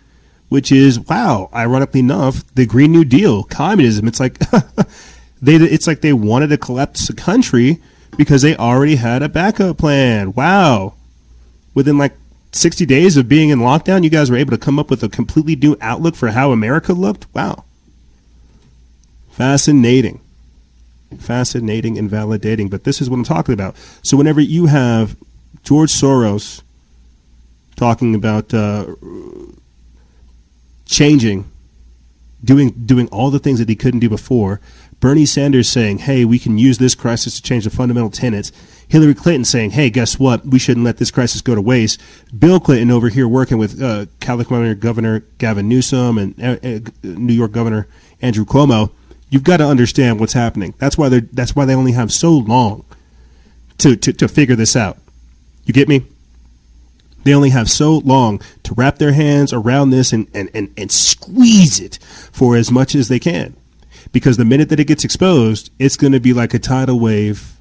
[0.49, 4.07] which is, wow, ironically enough, the Green New Deal, communism.
[4.07, 4.40] It's like,
[5.41, 7.80] they, it's like they wanted to collapse the country
[8.18, 10.34] because they already had a backup plan.
[10.34, 10.95] Wow.
[11.73, 12.14] Within like
[12.52, 15.10] 60 days of being in lockdown, you guys were able to come up with a
[15.10, 17.26] completely new outlook for how America looked.
[17.34, 17.64] Wow.
[19.31, 20.23] Fascinating
[21.18, 22.69] fascinating and validating.
[22.69, 23.76] But this is what I'm talking about.
[24.02, 25.15] So whenever you have
[25.64, 26.61] George Soros
[27.76, 28.95] talking about uh,
[30.85, 31.49] changing,
[32.44, 34.60] doing doing all the things that he couldn't do before,
[34.99, 38.52] Bernie Sanders saying, "Hey, we can use this crisis to change the fundamental tenets."
[38.88, 40.45] Hillary Clinton saying, "Hey, guess what?
[40.45, 41.99] We shouldn't let this crisis go to waste."
[42.38, 47.34] Bill Clinton over here working with uh, California Governor Gavin Newsom and uh, uh, New
[47.34, 47.88] York Governor
[48.22, 48.91] Andrew Cuomo
[49.34, 50.76] You've got to understand what's happening.
[50.77, 52.85] That's why they that's why they only have so long
[53.80, 54.99] to, to, to figure this out.
[55.65, 56.05] You get me?
[57.23, 60.91] They only have so long to wrap their hands around this and, and, and, and
[60.91, 61.97] squeeze it
[62.31, 63.55] for as much as they can.
[64.11, 67.57] Because the minute that it gets exposed, it's going to be like a tidal wave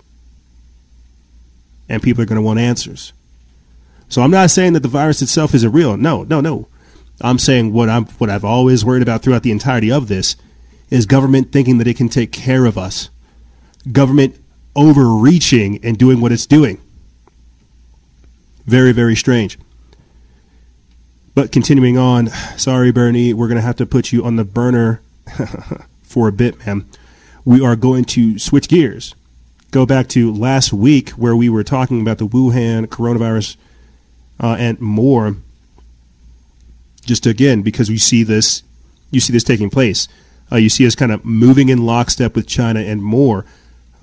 [1.88, 3.14] and people are going to want answers.
[4.10, 5.96] So I'm not saying that the virus itself isn't real.
[5.96, 6.68] No, no, no.
[7.22, 10.36] I'm saying what I'm what I've always worried about throughout the entirety of this
[10.92, 13.08] is government thinking that it can take care of us.
[13.90, 14.36] Government
[14.76, 16.82] overreaching and doing what it's doing.
[18.66, 19.58] Very, very strange.
[21.34, 22.28] But continuing on,
[22.58, 25.00] sorry, Bernie, we're going to have to put you on the burner
[26.02, 26.86] for a bit, man.
[27.42, 29.14] We are going to switch gears.
[29.70, 33.56] Go back to last week where we were talking about the Wuhan coronavirus
[34.38, 35.36] uh, and more.
[37.06, 38.62] Just again, because we see this,
[39.10, 40.06] you see this taking place.
[40.52, 43.46] Uh, you see us kind of moving in lockstep with China and more,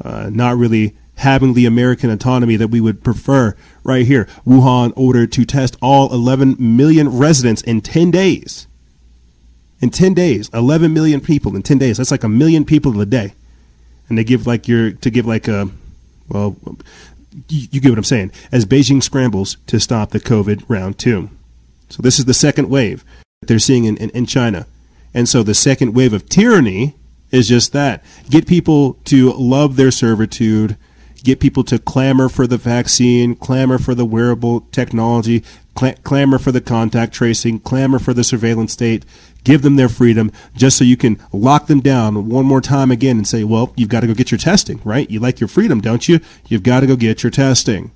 [0.03, 3.55] uh, not really having the American autonomy that we would prefer.
[3.84, 8.67] Right here, Wuhan ordered to test all 11 million residents in 10 days.
[9.81, 11.97] In 10 days, 11 million people in 10 days.
[11.97, 13.34] That's like a million people a day.
[14.07, 15.69] And they give like your, to give like a,
[16.30, 16.55] well,
[17.47, 21.30] you, you get what I'm saying, as Beijing scrambles to stop the COVID round two.
[21.89, 23.03] So this is the second wave
[23.41, 24.65] that they're seeing in, in, in China.
[25.14, 26.95] And so the second wave of tyranny
[27.31, 30.77] is just that get people to love their servitude,
[31.23, 35.44] get people to clamor for the vaccine, clamor for the wearable technology,
[35.77, 39.06] cl- clamor for the contact tracing, clamor for the surveillance state,
[39.44, 43.18] give them their freedom just so you can lock them down one more time again
[43.18, 45.10] and say, well, you've got to go get your testing, right?
[45.10, 46.19] You like your freedom, don't you?
[46.48, 47.91] You've got to go get your testing.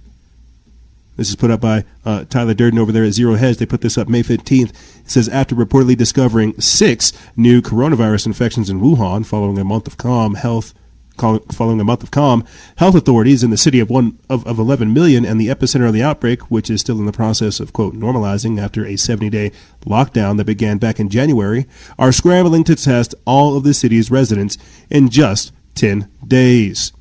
[1.15, 3.57] This is put up by uh, Tyler Durden over there at Zero Hedge.
[3.57, 4.69] They put this up May 15th.
[4.69, 9.97] It says after reportedly discovering six new coronavirus infections in Wuhan following a month of
[9.97, 10.73] calm health
[11.15, 12.43] following a month of calm,
[12.77, 15.93] health authorities in the city of one of, of 11 million and the epicenter of
[15.93, 19.51] the outbreak, which is still in the process of quote normalizing after a 70-day
[19.85, 21.67] lockdown that began back in January,
[21.99, 24.57] are scrambling to test all of the city's residents
[24.89, 26.91] in just 10 days.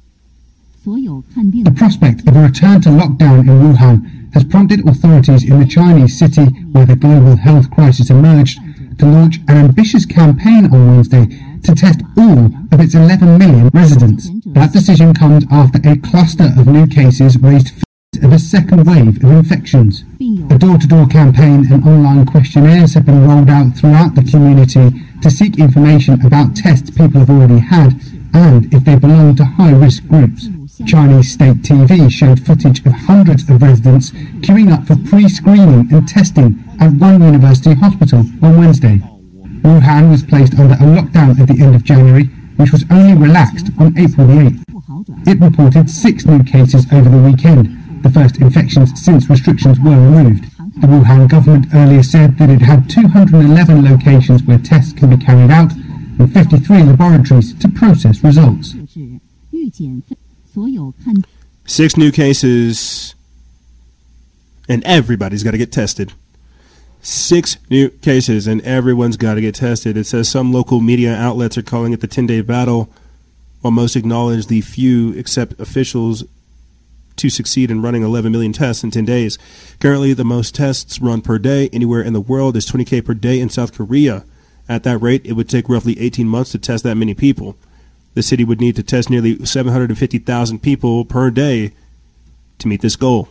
[0.85, 6.19] The prospect of a return to lockdown in Wuhan has prompted authorities in the Chinese
[6.19, 8.59] city where the global health crisis emerged
[8.99, 11.27] to launch an ambitious campaign on Wednesday
[11.63, 14.29] to test all of its 11 million residents.
[14.45, 19.23] That decision comes after a cluster of new cases raised fears of a second wave
[19.23, 20.03] of infections.
[20.51, 24.91] A door-to-door campaign and online questionnaires have been rolled out throughout the community
[25.23, 28.01] to seek information about tests people have already had
[28.35, 30.49] and if they belong to high-risk groups.
[30.87, 34.11] Chinese state TV showed footage of hundreds of residents
[34.41, 39.01] queuing up for pre-screening and testing at one university hospital on Wednesday.
[39.63, 42.25] Wuhan was placed under a lockdown at the end of January,
[42.57, 45.29] which was only relaxed on April the 8th.
[45.29, 50.45] It reported six new cases over the weekend, the first infections since restrictions were removed.
[50.81, 55.51] The Wuhan government earlier said that it had 211 locations where tests can be carried
[55.51, 55.73] out
[56.19, 58.75] and 53 laboratories to process results.
[61.65, 63.15] Six new cases,
[64.69, 66.13] and everybody's got to get tested.
[67.01, 69.97] Six new cases, and everyone's got to get tested.
[69.97, 72.93] It says some local media outlets are calling it the 10 day battle,
[73.61, 76.25] while most acknowledge the few except officials
[77.17, 79.39] to succeed in running 11 million tests in 10 days.
[79.81, 83.41] Currently, the most tests run per day anywhere in the world is 20K per day
[83.41, 84.25] in South Korea.
[84.69, 87.57] At that rate, it would take roughly 18 months to test that many people.
[88.15, 91.73] The city would need to test nearly 750,000 people per day
[92.59, 93.29] to meet this goal.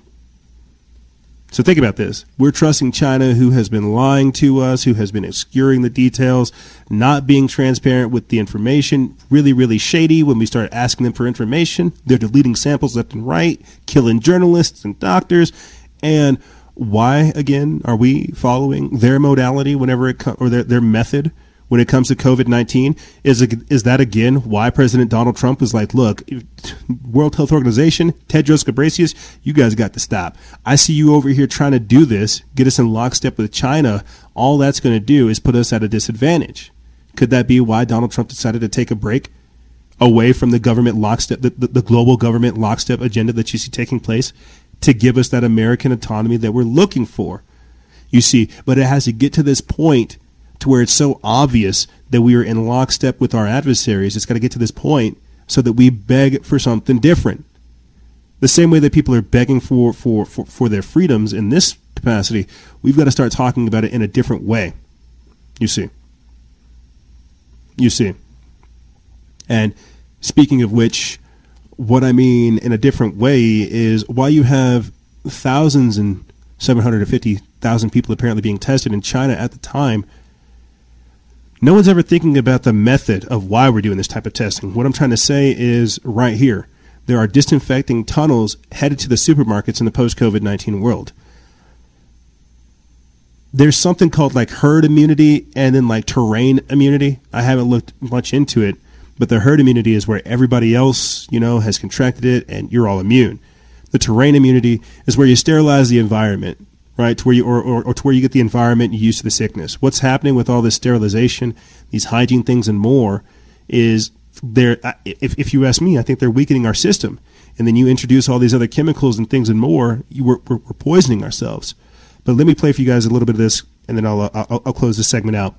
[1.51, 2.23] So think about this.
[2.37, 6.53] We're trusting China, who has been lying to us, who has been obscuring the details,
[6.89, 11.27] not being transparent with the information, really, really shady when we start asking them for
[11.27, 11.91] information.
[12.05, 15.51] They're deleting samples left and right, killing journalists and doctors.
[16.01, 16.41] And
[16.73, 21.33] why, again, are we following their modality whenever it comes, or their, their method
[21.71, 22.97] when it comes to COVID 19?
[23.23, 26.21] Is, is that again why President Donald Trump was like, look,
[27.09, 30.37] World Health Organization, Tedros Ghebreyesus, you guys got to stop.
[30.65, 34.03] I see you over here trying to do this, get us in lockstep with China.
[34.33, 36.73] All that's going to do is put us at a disadvantage.
[37.15, 39.29] Could that be why Donald Trump decided to take a break
[39.97, 43.71] away from the government lockstep, the, the, the global government lockstep agenda that you see
[43.71, 44.33] taking place
[44.81, 47.43] to give us that American autonomy that we're looking for?
[48.09, 50.17] You see, but it has to get to this point
[50.61, 54.15] to where it's so obvious that we are in lockstep with our adversaries.
[54.15, 55.17] It's got to get to this point
[55.47, 57.45] so that we beg for something different.
[58.39, 61.77] The same way that people are begging for, for, for, for their freedoms in this
[61.95, 62.47] capacity,
[62.81, 64.73] we've got to start talking about it in a different way.
[65.59, 65.89] You see.
[67.77, 68.13] You see.
[69.49, 69.73] And
[70.21, 71.19] speaking of which,
[71.75, 74.91] what I mean in a different way is why you have
[75.27, 76.23] thousands and
[76.57, 80.05] 750,000 people apparently being tested in China at the time
[81.63, 84.73] no one's ever thinking about the method of why we're doing this type of testing.
[84.73, 86.67] What I'm trying to say is right here.
[87.05, 91.13] There are disinfecting tunnels headed to the supermarkets in the post COVID 19 world.
[93.53, 97.19] There's something called like herd immunity and then like terrain immunity.
[97.31, 98.77] I haven't looked much into it,
[99.19, 102.87] but the herd immunity is where everybody else, you know, has contracted it and you're
[102.87, 103.39] all immune.
[103.91, 106.65] The terrain immunity is where you sterilize the environment
[106.97, 107.17] right?
[107.17, 109.31] To where you or, or, or to where you get the environment used to the
[109.31, 109.81] sickness.
[109.81, 111.55] What's happening with all this sterilization,
[111.89, 113.23] these hygiene things, and more
[113.67, 114.11] is
[114.43, 117.19] they're if, if you ask me, I think they're weakening our system.
[117.57, 120.57] And then you introduce all these other chemicals and things and more, you, we're, we're,
[120.57, 121.75] we're poisoning ourselves.
[122.23, 124.29] But let me play for you guys a little bit of this, and then I'll,
[124.33, 125.55] I'll, I'll close this segment out.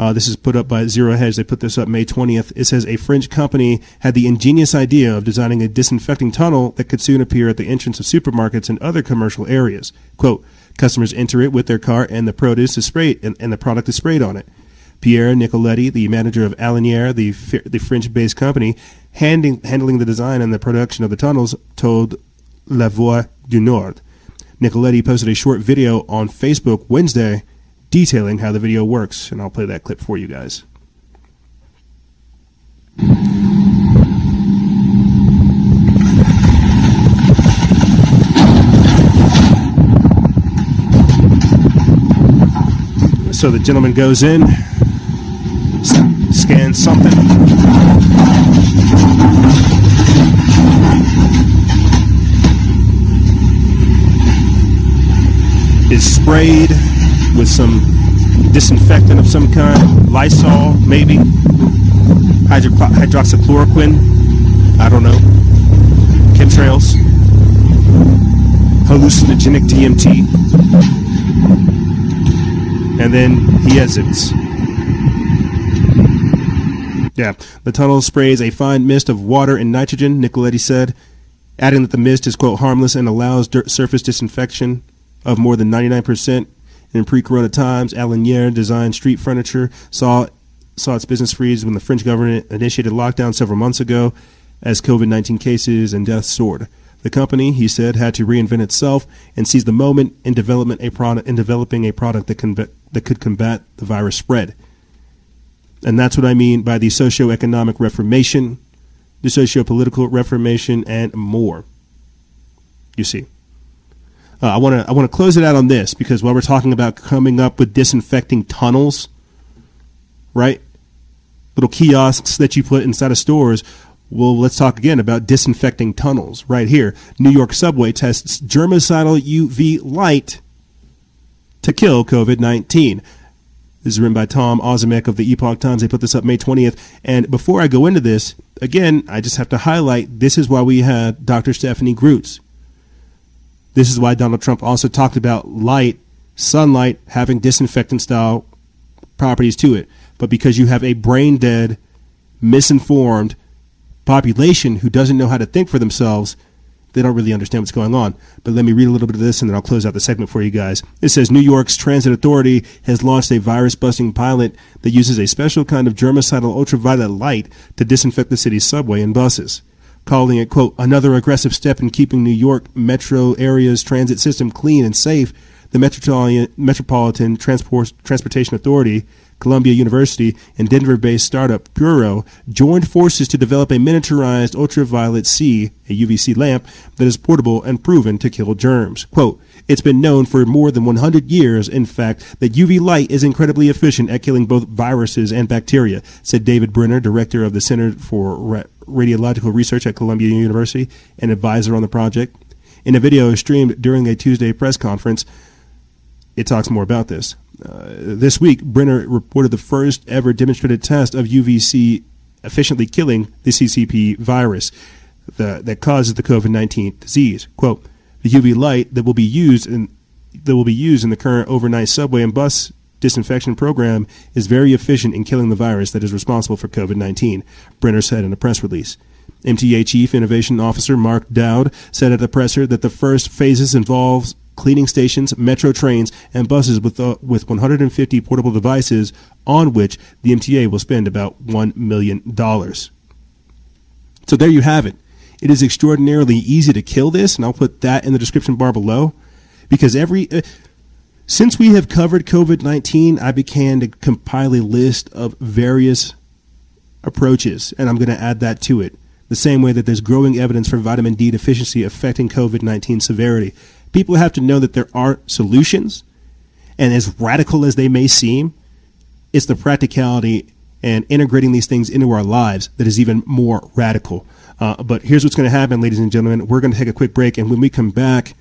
[0.00, 1.36] Uh, this is put up by Zero Hedge.
[1.36, 2.54] They put this up May 20th.
[2.56, 6.88] It says a French company had the ingenious idea of designing a disinfecting tunnel that
[6.88, 9.92] could soon appear at the entrance of supermarkets and other commercial areas.
[10.16, 10.42] Quote,
[10.78, 13.90] customers enter it with their car and the produce is sprayed and, and the product
[13.90, 14.48] is sprayed on it.
[15.02, 17.32] Pierre Nicoletti, the manager of Alanier, the,
[17.68, 18.76] the French-based company,
[19.12, 22.14] handing, handling the design and the production of the tunnels, told
[22.64, 24.00] La Voix du Nord.
[24.62, 27.42] Nicoletti posted a short video on Facebook Wednesday
[27.90, 30.64] detailing how the video works, and I'll play that clip for you guys.
[43.32, 44.46] So the gentleman goes in,
[46.30, 47.12] scans something.
[55.90, 56.70] Is sprayed
[57.40, 57.80] with some
[58.52, 61.16] disinfectant of some kind, Lysol maybe,
[62.46, 63.96] hydro- hydroxychloroquine,
[64.78, 65.16] I don't know,
[66.36, 66.92] chemtrails,
[68.84, 70.06] hallucinogenic DMT,
[73.00, 74.32] and then he exits.
[77.16, 77.32] Yeah,
[77.64, 80.94] the tunnel sprays a fine mist of water and nitrogen, Nicoletti said,
[81.58, 84.82] adding that the mist is, quote, harmless and allows dirt surface disinfection
[85.24, 86.46] of more than 99%
[86.92, 90.26] in pre-corona times, Alanier designed street furniture, saw
[90.76, 94.14] saw its business freeze when the French government initiated lockdown several months ago
[94.62, 96.68] as COVID-19 cases and deaths soared.
[97.02, 99.06] The company, he said, had to reinvent itself
[99.36, 103.20] and seize the moment in development a product in developing a product that, that could
[103.20, 104.54] combat the virus spread.
[105.84, 108.58] And that's what I mean by the socio-economic reformation,
[109.22, 111.64] the socio-political reformation, and more.
[112.96, 113.26] You see.
[114.42, 116.40] Uh, I want to I want to close it out on this because while we're
[116.40, 119.08] talking about coming up with disinfecting tunnels,
[120.32, 120.60] right?
[121.56, 123.62] Little kiosks that you put inside of stores.
[124.08, 126.96] Well, let's talk again about disinfecting tunnels right here.
[127.18, 130.40] New York subway tests germicidal UV light
[131.62, 133.02] to kill COVID 19.
[133.82, 135.82] This is written by Tom Ozimek of the Epoch Times.
[135.82, 136.76] They put this up May 20th.
[137.04, 140.60] And before I go into this, again, I just have to highlight this is why
[140.62, 141.52] we had Dr.
[141.52, 142.40] Stephanie Groots
[143.74, 145.98] this is why Donald Trump also talked about light,
[146.34, 148.44] sunlight having disinfectant style
[149.16, 149.88] properties to it.
[150.18, 151.78] But because you have a brain dead,
[152.40, 153.36] misinformed
[154.04, 156.36] population who doesn't know how to think for themselves,
[156.92, 158.16] they don't really understand what's going on.
[158.42, 160.00] But let me read a little bit of this and then I'll close out the
[160.00, 160.82] segment for you guys.
[161.00, 165.26] It says New York's Transit Authority has launched a virus busting pilot that uses a
[165.26, 169.62] special kind of germicidal ultraviolet light to disinfect the city's subway and buses.
[170.04, 174.84] Calling it, quote, another aggressive step in keeping New York metro area's transit system clean
[174.84, 175.32] and safe.
[175.70, 179.04] The Metropolitan, Metropolitan Transport, Transportation Authority,
[179.40, 185.72] Columbia University, and Denver based startup Puro joined forces to develop a miniaturized ultraviolet C,
[185.88, 189.06] a UVC lamp, that is portable and proven to kill germs.
[189.06, 193.24] Quote, it's been known for more than 100 years, in fact, that UV light is
[193.24, 197.92] incredibly efficient at killing both viruses and bacteria, said David Brenner, director of the Center
[197.92, 200.88] for Ra- Radiological Research at Columbia University
[201.18, 202.36] and advisor on the project.
[202.84, 205.24] In a video streamed during a Tuesday press conference,
[206.36, 207.36] it talks more about this.
[207.64, 212.02] Uh, this week, Brenner reported the first ever demonstrated test of UVC
[212.42, 214.72] efficiently killing the CCP virus
[215.36, 217.48] the, that causes the COVID 19 disease.
[217.56, 217.84] Quote,
[218.22, 219.94] the UV light that will be used in
[220.44, 224.72] that will be used in the current overnight subway and bus disinfection program is very
[224.72, 227.42] efficient in killing the virus that is responsible for COVID 19,
[227.80, 228.96] Brenner said in a press release.
[229.44, 234.34] MTA Chief Innovation Officer Mark Dowd said at the presser that the first phases involves
[234.60, 239.12] cleaning stations, metro trains, and buses with, uh, with 150 portable devices
[239.46, 242.22] on which the MTA will spend about $1 million.
[242.36, 244.96] So there you have it.
[245.40, 248.72] It is extraordinarily easy to kill this, and I'll put that in the description bar
[248.72, 249.14] below
[249.70, 250.30] because every.
[250.30, 250.42] Uh,
[251.26, 256.14] since we have covered COVID 19, I began to compile a list of various
[257.04, 258.96] approaches, and I'm going to add that to it.
[259.28, 263.54] The same way that there's growing evidence for vitamin D deficiency affecting COVID 19 severity.
[263.92, 266.04] People have to know that there are solutions,
[266.78, 268.54] and as radical as they may seem,
[269.32, 270.52] it's the practicality
[270.82, 274.26] and integrating these things into our lives that is even more radical.
[274.58, 276.46] Uh, but here's what's going to happen, ladies and gentlemen.
[276.46, 278.34] We're going to take a quick break, and when we come back,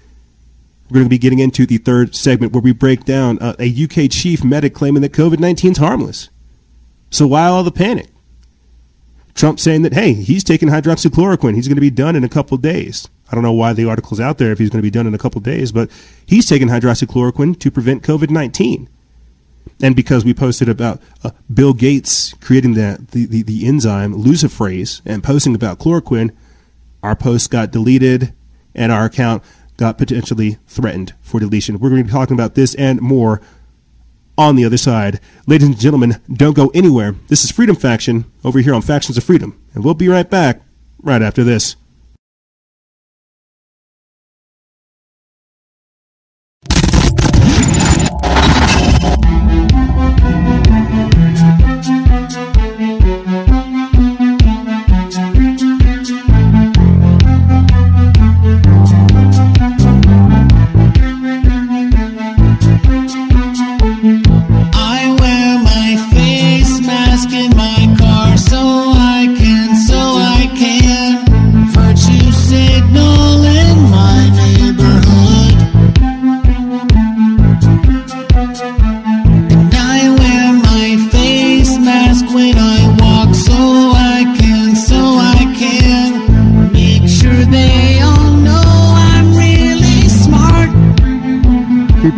[0.90, 3.84] we're going to be getting into the third segment where we break down uh, a
[3.84, 6.30] UK chief medic claiming that COVID 19 is harmless.
[7.12, 8.08] So why all the panic?
[9.36, 11.56] Trump saying that, hey, he's taking hydroxychloroquine.
[11.56, 13.08] He's going to be done in a couple days.
[13.32, 15.14] I don't know why the article's out there if he's going to be done in
[15.14, 15.90] a couple days, but
[16.26, 18.90] he's taking hydroxychloroquine to prevent COVID 19
[19.82, 25.02] and because we posted about uh, Bill Gates creating that the, the, the enzyme luciferase
[25.06, 26.36] and posting about chloroquine,
[27.02, 28.34] our post got deleted
[28.76, 29.44] and our account
[29.78, 31.80] got potentially threatened for deletion.
[31.80, 33.42] We're going to be talking about this and more
[34.38, 35.20] on the other side.
[35.48, 37.16] Ladies and gentlemen, don't go anywhere.
[37.28, 40.62] This is Freedom Faction over here on Factions of Freedom, and we'll be right back
[41.02, 41.78] right after this.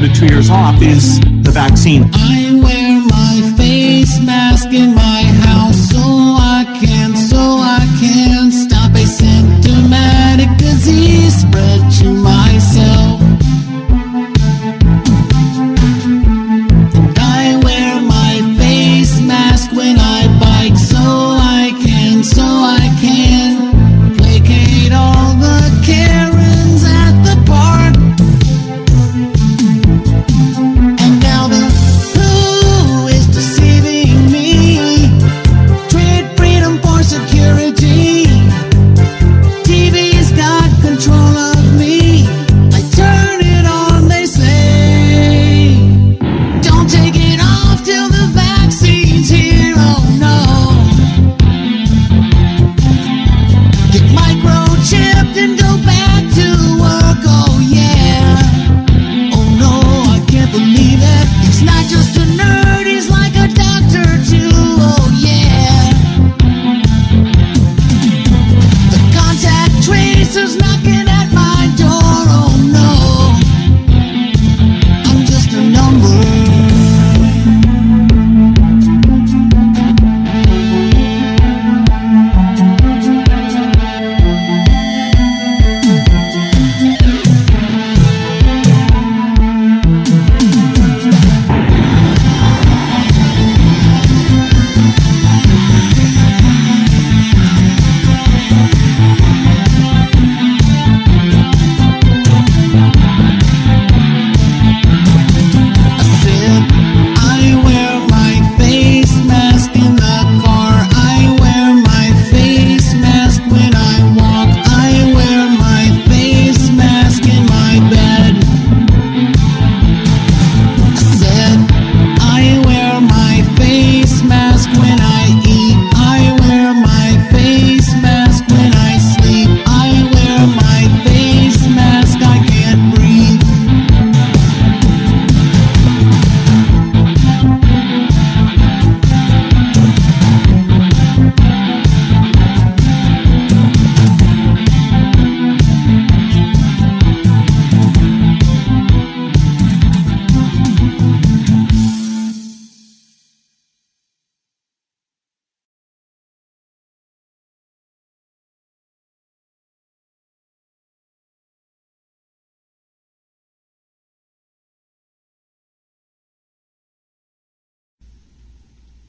[0.00, 2.10] year to two years off is the vaccine.
[2.12, 5.90] I wear my face mask in my house.
[5.90, 6.15] So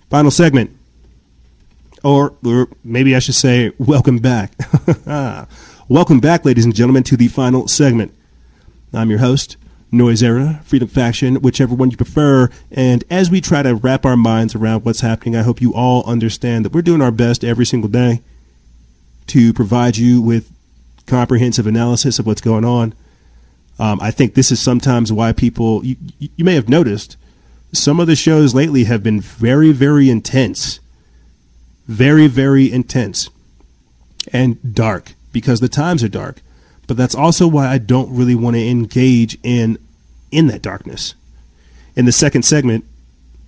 [0.10, 0.72] Final segment.
[2.04, 4.54] Or, or maybe I should say, welcome back.
[5.90, 8.14] welcome back, ladies and gentlemen, to the final segment.
[8.94, 9.58] I'm your host,
[9.92, 12.50] Noise Era, Freedom Faction, whichever one you prefer.
[12.72, 16.06] And as we try to wrap our minds around what's happening, I hope you all
[16.06, 18.22] understand that we're doing our best every single day
[19.28, 20.54] to provide you with
[21.06, 22.94] comprehensive analysis of what's going on.
[23.78, 27.18] Um, I think this is sometimes why people, you, you may have noticed,
[27.74, 30.80] some of the shows lately have been very, very intense.
[31.88, 33.30] Very, very intense
[34.34, 36.42] and dark because the times are dark.
[36.88, 39.78] But that's also why I don't really want to engage in
[40.32, 41.16] in that darkness.
[41.96, 42.86] In the second segment,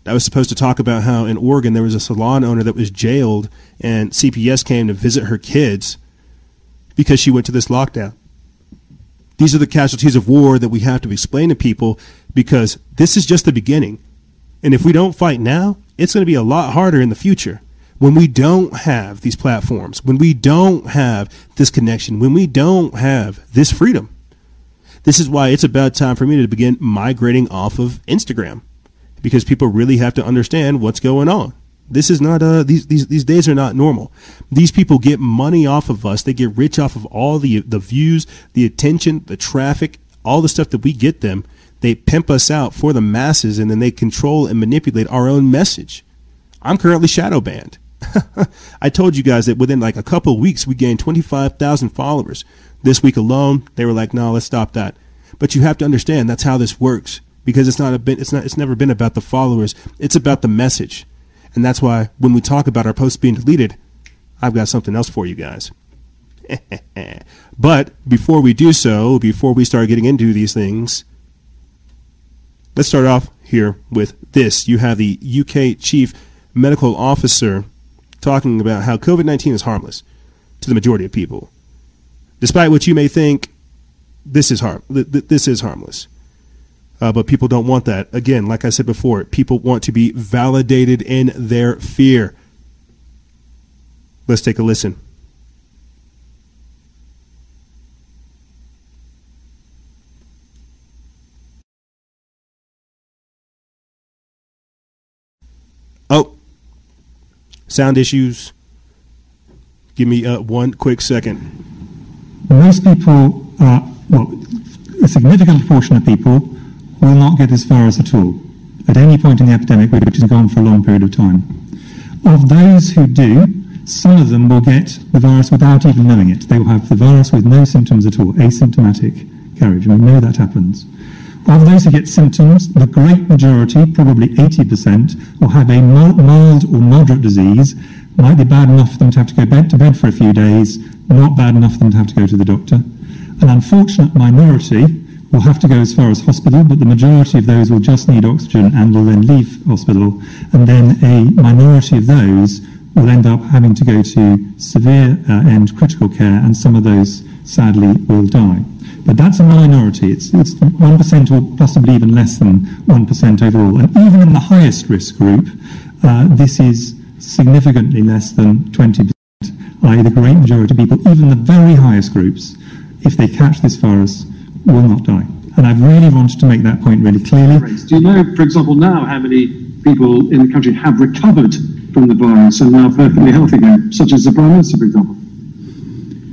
[0.05, 2.75] I was supposed to talk about how in Oregon there was a salon owner that
[2.75, 5.97] was jailed and CPS came to visit her kids
[6.95, 8.13] because she went to this lockdown.
[9.37, 11.99] These are the casualties of war that we have to explain to people
[12.33, 14.01] because this is just the beginning.
[14.61, 17.15] And if we don't fight now, it's going to be a lot harder in the
[17.15, 17.61] future.
[17.97, 22.95] When we don't have these platforms, when we don't have this connection, when we don't
[22.95, 24.15] have this freedom.
[25.03, 28.61] This is why it's about time for me to begin migrating off of Instagram
[29.21, 31.53] because people really have to understand what's going on.
[31.89, 34.11] This is not uh these these these days are not normal.
[34.51, 36.21] These people get money off of us.
[36.21, 40.49] They get rich off of all the the views, the attention, the traffic, all the
[40.49, 41.43] stuff that we get them
[41.81, 45.49] they pimp us out for the masses and then they control and manipulate our own
[45.49, 46.03] message.
[46.61, 47.77] I'm currently shadow banned.
[48.81, 52.45] I told you guys that within like a couple weeks we gained 25,000 followers.
[52.81, 54.95] This week alone, they were like, "No, let's stop that."
[55.37, 58.31] But you have to understand that's how this works because it's not a bit it's
[58.31, 59.75] not it's never been about the followers.
[59.97, 61.05] It's about the message.
[61.55, 63.75] And that's why when we talk about our posts being deleted,
[64.41, 65.71] I've got something else for you guys.
[67.57, 71.03] but before we do so, before we start getting into these things,
[72.75, 74.67] Let's start off here with this.
[74.67, 76.13] You have the UK chief
[76.53, 77.65] medical officer
[78.21, 80.03] talking about how COVID 19 is harmless
[80.61, 81.49] to the majority of people.
[82.39, 83.49] Despite what you may think,
[84.25, 84.83] this is harm.
[84.89, 86.07] This is harmless.
[87.01, 88.13] Uh, but people don't want that.
[88.13, 92.35] Again, like I said before, people want to be validated in their fear.
[94.27, 94.99] Let's take a listen.
[107.69, 108.51] Sound issues.
[109.95, 111.39] Give me uh, one quick second.
[112.49, 114.43] Most people, well,
[115.03, 116.39] a significant portion of people
[116.99, 118.39] will not get this virus at all
[118.89, 121.43] at any point in the epidemic, which has gone for a long period of time.
[122.25, 123.45] Of those who do,
[123.85, 126.49] some of them will get the virus without even knowing it.
[126.49, 130.19] They will have the virus with no symptoms at all, asymptomatic carriage, and we know
[130.19, 130.85] that happens.
[131.49, 136.79] Of those who get symptoms, the great majority, probably 80%, will have a mild or
[136.79, 137.73] moderate disease,
[138.17, 140.11] might be bad enough for them to have to go bed to bed for a
[140.11, 140.77] few days,
[141.07, 142.75] not bad enough for them to have to go to the doctor.
[143.41, 147.47] An unfortunate minority will have to go as far as hospital, but the majority of
[147.47, 150.21] those will just need oxygen and will then leave hospital.
[150.53, 152.61] And then a minority of those
[152.93, 156.83] will end up having to go to severe uh, and critical care, and some of
[156.83, 158.65] those sadly will die.
[159.09, 160.11] But that's a minority.
[160.11, 163.79] It's, it's 1% or possibly even less than 1% overall.
[163.79, 165.47] And even in the highest risk group,
[166.03, 169.09] uh, this is significantly less than 20%,
[169.81, 172.55] i.e., the great majority of people, even the very highest groups,
[173.01, 174.27] if they catch this virus,
[174.67, 175.25] will not die.
[175.57, 177.77] And I've really wanted to make that point really clearly.
[177.87, 179.47] Do you know, for example, now how many
[179.81, 181.55] people in the country have recovered
[181.95, 184.85] from the virus and are now perfectly healthy again, such as the Prime Minister, for
[184.85, 185.18] example?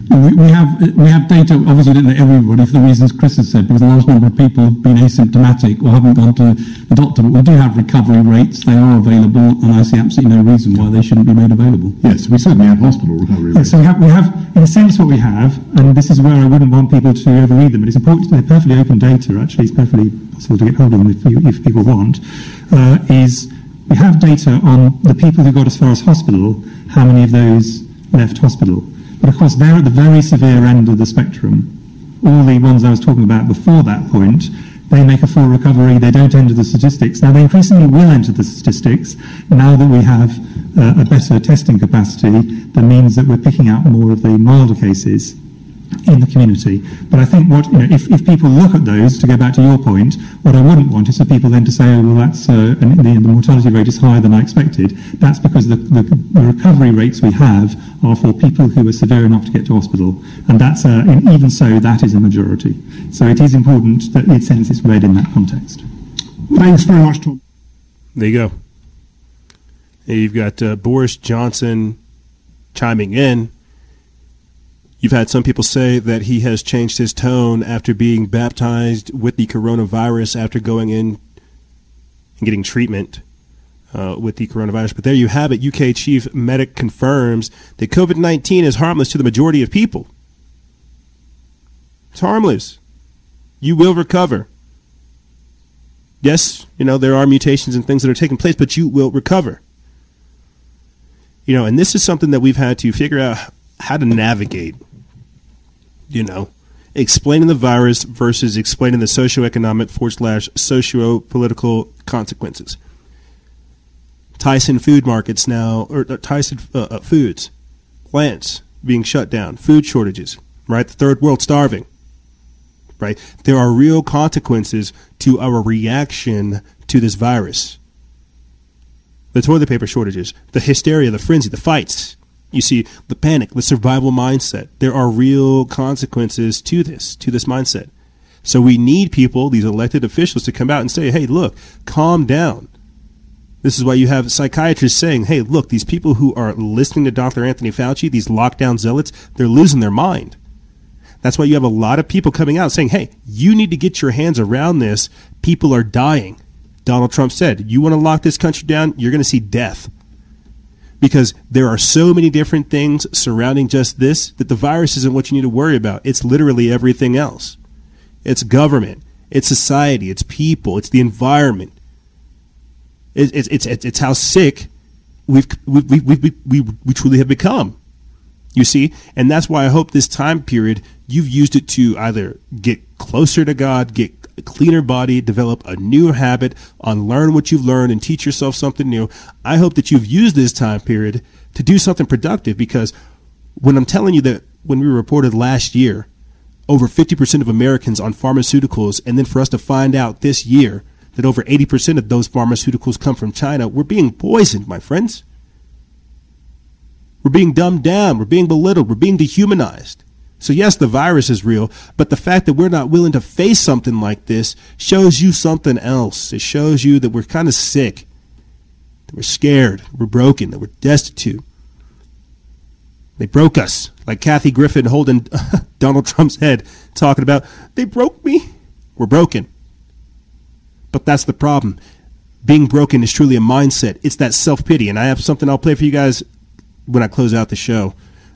[0.08, 3.66] We, we, have we have data, obviously not everybody, for the reasons Chris has said,
[3.66, 7.22] because a large number of people have been asymptomatic or haven't gone to the doctor,
[7.22, 10.74] but we do have recovery rates, they are available, and I see absolutely no reason
[10.74, 11.92] why they shouldn't be made available.
[12.02, 13.58] Yes, we certainly have hospital recovery rates.
[13.58, 16.20] Yes, so we have, we have, in a sense, what we have, and this is
[16.20, 19.40] where I wouldn't want people to overread them, but it's important, they're perfectly open data,
[19.42, 22.20] actually, it's perfectly possible to get hold of them if, you, if people want,
[22.70, 23.52] uh, is
[23.88, 27.32] we have data on the people who got as far as hospital, how many of
[27.32, 28.86] those left hospital.
[29.20, 31.72] But of course, they're at the very severe end of the spectrum.
[32.24, 34.44] All the ones I was talking about before that point,
[34.88, 37.22] they make a full recovery, they don't enter the statistics.
[37.22, 39.16] Now, they increasingly will enter the statistics
[39.50, 40.38] now that we have
[40.78, 42.40] uh, a better testing capacity
[42.72, 45.34] that means that we're picking out more of the milder cases
[46.06, 46.78] in the community.
[47.10, 49.54] But I think what, you know, if, if people look at those, to go back
[49.54, 52.14] to your point, what I wouldn't want is for people then to say, oh, well,
[52.14, 54.90] that's, uh, and the, the mortality rate is higher than I expected.
[55.18, 59.26] That's because the, the, the, recovery rates we have are for people who are severe
[59.26, 60.22] enough to get to hospital.
[60.48, 62.74] And that's, uh, and even so, that is a majority.
[63.12, 65.82] So it is important that it sense is read in that context.
[66.54, 67.40] Thanks very much, Tom.
[68.14, 68.52] There you go.
[70.06, 71.98] You've got uh, Boris Johnson
[72.74, 73.50] chiming in.
[75.06, 79.36] You've had some people say that he has changed his tone after being baptized with
[79.36, 81.20] the coronavirus after going in
[82.38, 83.20] and getting treatment
[83.94, 84.96] uh, with the coronavirus.
[84.96, 85.64] But there you have it.
[85.64, 90.08] UK chief medic confirms that COVID 19 is harmless to the majority of people.
[92.10, 92.80] It's harmless.
[93.60, 94.48] You will recover.
[96.20, 99.12] Yes, you know, there are mutations and things that are taking place, but you will
[99.12, 99.60] recover.
[101.44, 104.74] You know, and this is something that we've had to figure out how to navigate.
[106.08, 106.50] You know,
[106.94, 112.76] explaining the virus versus explaining the socioeconomic forward slash socio political consequences.
[114.38, 117.50] Tyson food markets now, or uh, Tyson uh, uh, foods,
[118.04, 120.38] plants being shut down, food shortages,
[120.68, 120.86] right?
[120.86, 121.86] The third world starving,
[122.98, 123.18] right?
[123.44, 127.78] There are real consequences to our reaction to this virus.
[129.32, 132.15] The toilet paper shortages, the hysteria, the frenzy, the fights.
[132.56, 134.68] You see, the panic, the survival mindset.
[134.80, 137.90] There are real consequences to this, to this mindset.
[138.42, 141.54] So we need people, these elected officials, to come out and say, hey, look,
[141.84, 142.68] calm down.
[143.62, 147.10] This is why you have psychiatrists saying, hey, look, these people who are listening to
[147.10, 147.44] Dr.
[147.44, 150.36] Anthony Fauci, these lockdown zealots, they're losing their mind.
[151.22, 153.76] That's why you have a lot of people coming out saying, hey, you need to
[153.76, 155.10] get your hands around this.
[155.42, 156.40] People are dying.
[156.84, 159.90] Donald Trump said, you want to lock this country down, you're going to see death.
[161.00, 165.30] Because there are so many different things surrounding just this that the virus isn't what
[165.30, 166.00] you need to worry about.
[166.04, 167.56] It's literally everything else.
[168.24, 171.72] It's government, it's society, it's people, it's the environment,
[173.14, 174.66] it's it's it's, it's how sick
[175.26, 177.78] we've we we, we, we, we truly have become.
[178.54, 182.38] You see, and that's why I hope this time period you've used it to either
[182.60, 187.64] get closer to God, get a cleaner body, develop a new habit, unlearn what you've
[187.64, 189.08] learned, and teach yourself something new.
[189.44, 192.92] I hope that you've used this time period to do something productive because
[193.54, 196.08] when I'm telling you that when we reported last year,
[196.68, 200.84] over 50% of Americans on pharmaceuticals, and then for us to find out this year
[201.14, 205.22] that over 80% of those pharmaceuticals come from China, we're being poisoned, my friends.
[207.22, 208.18] We're being dumbed down.
[208.18, 208.88] We're being belittled.
[208.88, 210.04] We're being dehumanized.
[210.38, 213.58] So, yes, the virus is real, but the fact that we're not willing to face
[213.58, 216.32] something like this shows you something else.
[216.32, 218.06] It shows you that we're kind of sick,
[219.06, 221.42] that we're scared, we're broken, that we're destitute.
[223.18, 225.26] They broke us, like Kathy Griffin holding
[225.78, 226.64] Donald Trump's head,
[226.94, 227.44] talking about,
[227.74, 228.50] they broke me.
[228.96, 229.48] We're broken.
[230.92, 231.78] But that's the problem.
[232.44, 233.98] Being broken is truly a mindset.
[234.02, 234.88] It's that self pity.
[234.88, 236.22] And I have something I'll play for you guys
[236.86, 237.94] when I close out the show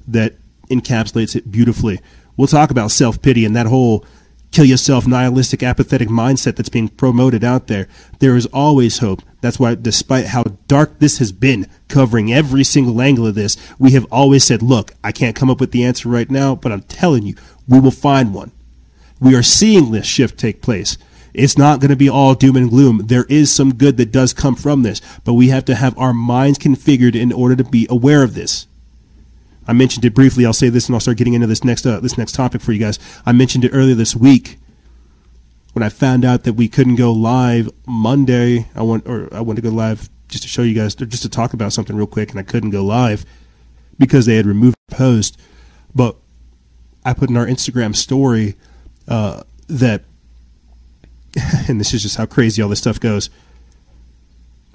[0.08, 0.34] that
[0.70, 2.00] encapsulates it beautifully.
[2.36, 4.04] We'll talk about self pity and that whole
[4.50, 7.88] kill yourself nihilistic apathetic mindset that's being promoted out there.
[8.18, 9.22] There is always hope.
[9.40, 13.92] That's why, despite how dark this has been, covering every single angle of this, we
[13.92, 16.82] have always said, look, I can't come up with the answer right now, but I'm
[16.82, 17.34] telling you,
[17.68, 18.52] we will find one.
[19.20, 20.98] We are seeing this shift take place.
[21.32, 23.06] It's not going to be all doom and gloom.
[23.06, 26.12] There is some good that does come from this, but we have to have our
[26.12, 28.66] minds configured in order to be aware of this.
[29.66, 30.44] I mentioned it briefly.
[30.46, 32.72] I'll say this, and I'll start getting into this next uh, this next topic for
[32.72, 32.98] you guys.
[33.24, 34.58] I mentioned it earlier this week
[35.72, 38.68] when I found out that we couldn't go live Monday.
[38.74, 41.28] I want or I wanted to go live just to show you guys, just to
[41.28, 43.24] talk about something real quick, and I couldn't go live
[43.98, 45.38] because they had removed the post.
[45.94, 46.16] But
[47.04, 48.56] I put in our Instagram story
[49.08, 50.04] uh, that
[51.68, 53.30] and this is just how crazy all this stuff goes.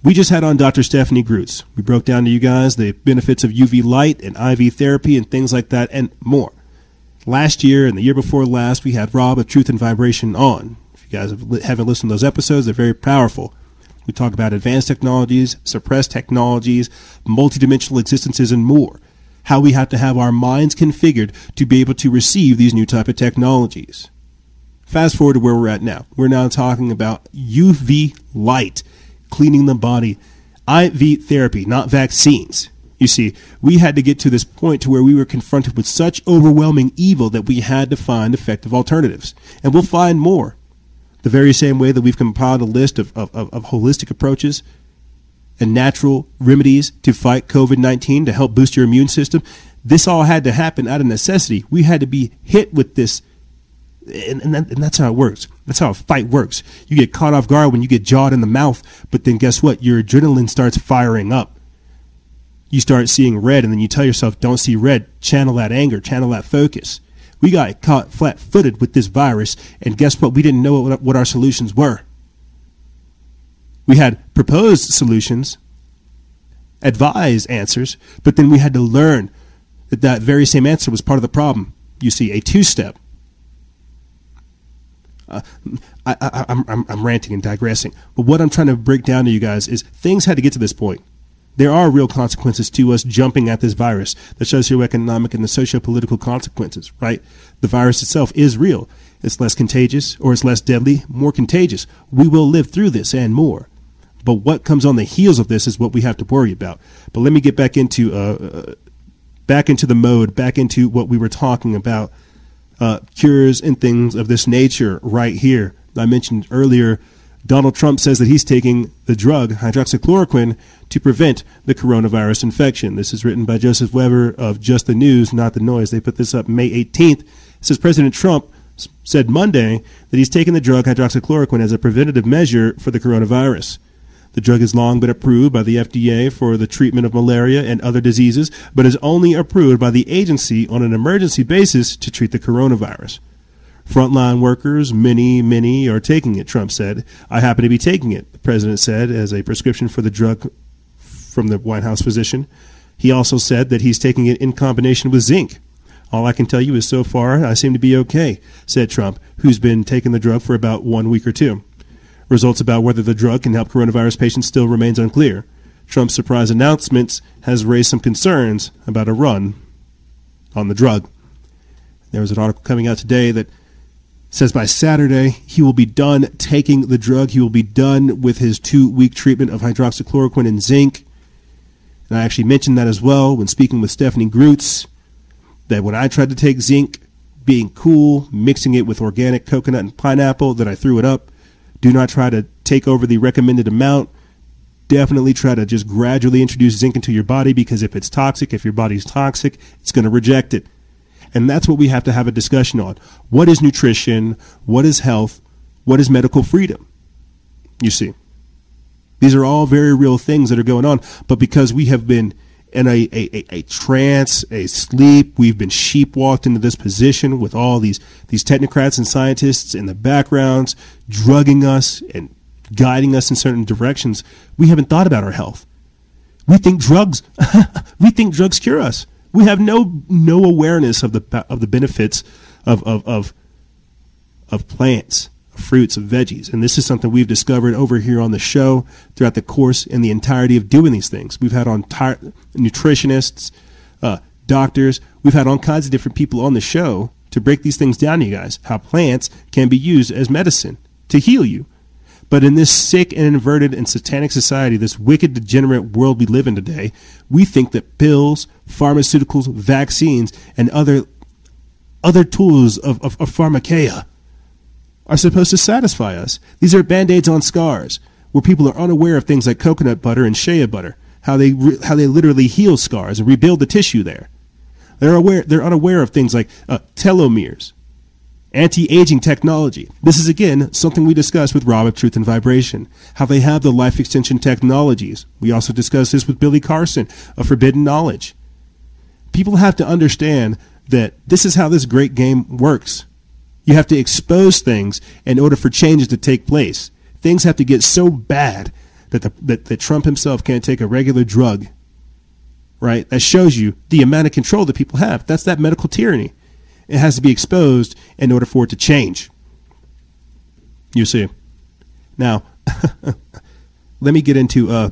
[0.05, 0.83] We just had on Dr.
[0.83, 1.63] Stephanie Groots.
[1.75, 5.29] We broke down to you guys the benefits of UV light and IV therapy and
[5.29, 6.53] things like that and more.
[7.25, 10.77] Last year and the year before last, we had Rob of Truth and Vibration on.
[10.93, 11.31] If you guys
[11.63, 13.55] haven't listened to those episodes, they're very powerful.
[14.05, 16.87] We talk about advanced technologies, suppressed technologies,
[17.25, 18.99] multidimensional existences, and more.
[19.45, 22.85] How we have to have our minds configured to be able to receive these new
[22.85, 24.11] type of technologies.
[24.85, 26.05] Fast forward to where we're at now.
[26.15, 28.83] We're now talking about UV light
[29.29, 30.17] cleaning the body,
[30.67, 32.69] IV therapy, not vaccines.
[32.97, 35.85] You see, we had to get to this point to where we were confronted with
[35.85, 39.35] such overwhelming evil that we had to find effective alternatives.
[39.63, 40.55] And we'll find more.
[41.23, 44.63] The very same way that we've compiled a list of, of, of holistic approaches
[45.59, 49.41] and natural remedies to fight COVID 19 to help boost your immune system,
[49.83, 51.65] this all had to happen out of necessity.
[51.69, 53.21] We had to be hit with this
[54.07, 55.47] and, and, that, and, that's how it works.
[55.65, 56.63] That's how a fight works.
[56.87, 59.63] You get caught off guard when you get jawed in the mouth, but then guess
[59.63, 59.81] what?
[59.81, 61.59] Your adrenaline starts firing up.
[62.69, 65.07] You start seeing red, and then you tell yourself, don't see red.
[65.21, 66.99] Channel that anger, channel that focus.
[67.41, 70.33] We got caught flat footed with this virus, and guess what?
[70.33, 72.01] We didn't know what, our solutions were.
[73.85, 75.57] We had proposed solutions,
[76.81, 79.31] advised answers, but then we had to learn
[79.89, 81.73] that that very same answer was part of the problem.
[82.01, 82.97] You see, a two step.
[85.27, 85.41] Uh,
[86.05, 89.25] I, I, I'm, I'm, I'm ranting and digressing, but what I'm trying to break down
[89.25, 91.01] to you guys is things had to get to this point.
[91.57, 96.17] There are real consequences to us jumping at this virus, the socioeconomic and the socio-political
[96.17, 97.23] consequences, right?
[97.61, 98.89] The virus itself is real.
[99.23, 101.87] It's less contagious or it's less deadly, more contagious.
[102.11, 103.69] We will live through this and more.
[104.25, 106.79] But what comes on the heels of this is what we have to worry about.
[107.13, 108.73] But let me get back into uh, uh,
[109.47, 112.11] back into the mode, back into what we were talking about,
[112.79, 115.75] uh, cures and things of this nature right here.
[115.97, 116.99] I mentioned earlier,
[117.45, 120.57] Donald Trump says that he's taking the drug hydroxychloroquine
[120.89, 122.95] to prevent the coronavirus infection.
[122.95, 125.91] This is written by Joseph Weber of Just the News, not the Noise.
[125.91, 127.21] They put this up May 18th.
[127.21, 127.25] It
[127.61, 128.51] says President Trump
[129.03, 133.77] said Monday that he's taken the drug hydroxychloroquine as a preventative measure for the coronavirus.
[134.35, 137.79] The drug has long been approved by the FDA for the treatment of malaria and
[137.79, 142.31] other diseases, but is only approved by the agency on an emergency basis to treat
[142.33, 143.19] the coronavirus.
[143.87, 147.05] Frontline workers, many, many are taking it, Trump said.
[147.29, 150.51] I happen to be taking it, the president said, as a prescription for the drug
[150.97, 152.45] from the White House physician.
[152.97, 155.59] He also said that he's taking it in combination with zinc.
[156.11, 159.17] All I can tell you is so far I seem to be okay, said Trump,
[159.37, 161.63] who's been taking the drug for about one week or two.
[162.27, 165.45] Results about whether the drug can help coronavirus patients still remains unclear.
[165.87, 169.53] Trump's surprise announcements has raised some concerns about a run
[170.55, 171.07] on the drug.
[172.11, 173.49] There was an article coming out today that
[174.29, 177.29] says by Saturday he will be done taking the drug.
[177.31, 181.05] He will be done with his two week treatment of hydroxychloroquine and zinc.
[182.09, 184.87] And I actually mentioned that as well when speaking with Stephanie Groots
[185.67, 186.99] that when I tried to take zinc,
[187.43, 191.31] being cool, mixing it with organic coconut and pineapple, that I threw it up.
[191.85, 194.09] Do not try to take over the recommended amount.
[194.87, 198.65] Definitely try to just gradually introduce zinc into your body because if it's toxic, if
[198.65, 200.65] your body's toxic, it's going to reject it.
[201.31, 202.97] And that's what we have to have a discussion on.
[203.29, 204.35] What is nutrition?
[204.65, 205.41] What is health?
[205.83, 206.87] What is medical freedom?
[207.79, 208.15] You see,
[209.19, 211.01] these are all very real things that are going on.
[211.27, 212.33] But because we have been
[212.75, 215.39] in a, a, a, trance, a sleep.
[215.39, 219.95] We've been sheepwalked into this position with all these, these technocrats and scientists in the
[219.95, 220.75] backgrounds
[221.07, 222.35] drugging us and
[222.75, 224.23] guiding us in certain directions.
[224.57, 225.65] We haven't thought about our health.
[226.47, 227.23] We think drugs,
[227.99, 229.07] we think drugs cure us.
[229.31, 232.23] We have no, no awareness of the, of the benefits
[232.65, 233.33] of, of, of,
[234.49, 236.51] of plants fruits, veggies.
[236.51, 240.03] And this is something we've discovered over here on the show throughout the course and
[240.03, 241.39] the entirety of doing these things.
[241.39, 243.51] We've had on nutritionists,
[244.01, 247.77] uh, doctors, we've had all kinds of different people on the show to break these
[247.77, 250.77] things down to you guys, how plants can be used as medicine
[251.09, 251.65] to heal you.
[252.29, 256.47] But in this sick and inverted and satanic society, this wicked, degenerate world we live
[256.47, 256.91] in today,
[257.29, 261.05] we think that pills, pharmaceuticals, vaccines, and other
[262.03, 264.05] other tools of, of, of pharmakeia
[265.07, 266.39] are supposed to satisfy us.
[266.59, 267.99] These are band aids on scars,
[268.31, 271.77] where people are unaware of things like coconut butter and shea butter, how they, re-
[271.83, 274.29] how they literally heal scars and rebuild the tissue there.
[274.99, 277.73] They're, aware, they're unaware of things like uh, telomeres,
[278.53, 279.89] anti aging technology.
[280.01, 283.61] This is, again, something we discussed with Rob of Truth and Vibration, how they have
[283.61, 285.25] the life extension technologies.
[285.39, 287.07] We also discussed this with Billy Carson
[287.37, 288.35] of Forbidden Knowledge.
[289.33, 290.57] People have to understand
[290.87, 293.05] that this is how this great game works.
[293.65, 296.91] You have to expose things in order for changes to take place.
[297.17, 298.71] Things have to get so bad
[299.09, 301.67] that, the, that, that Trump himself can't take a regular drug,
[302.79, 303.09] right?
[303.09, 305.25] That shows you the amount of control that people have.
[305.25, 306.33] That's that medical tyranny.
[306.87, 309.31] It has to be exposed in order for it to change.
[310.93, 311.27] You see.
[312.17, 312.43] Now,
[313.99, 314.91] let me get into uh,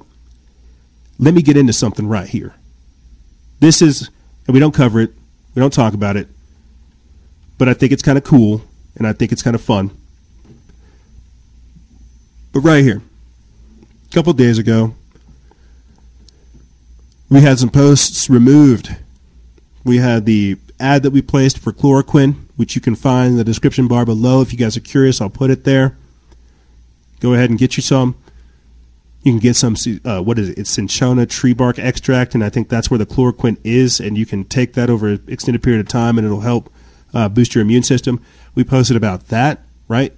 [1.20, 2.56] let me get into something right here.
[3.60, 4.10] This is,
[4.48, 5.14] and we don't cover it,
[5.56, 6.28] we don't talk about it,
[7.64, 8.62] but I think it's kind of cool
[8.98, 9.92] and I think it's kind of fun.
[12.52, 13.02] But right here,
[14.06, 14.96] a couple days ago,
[17.30, 18.98] we had some posts removed.
[19.86, 23.46] We had the ad that we placed for chloroquine, which you can find in the
[23.46, 24.42] description bar below.
[24.42, 25.98] If you guys are curious, I'll put it there.
[27.22, 28.18] Go ahead and get you some.
[29.22, 30.58] You can get some, uh, what is it?
[30.58, 34.26] It's cinchona tree bark extract, and I think that's where the chloroquine is, and you
[34.26, 36.70] can take that over an extended period of time, and it'll help
[37.14, 38.22] uh, boost your immune system.
[38.56, 40.14] We posted about that, right?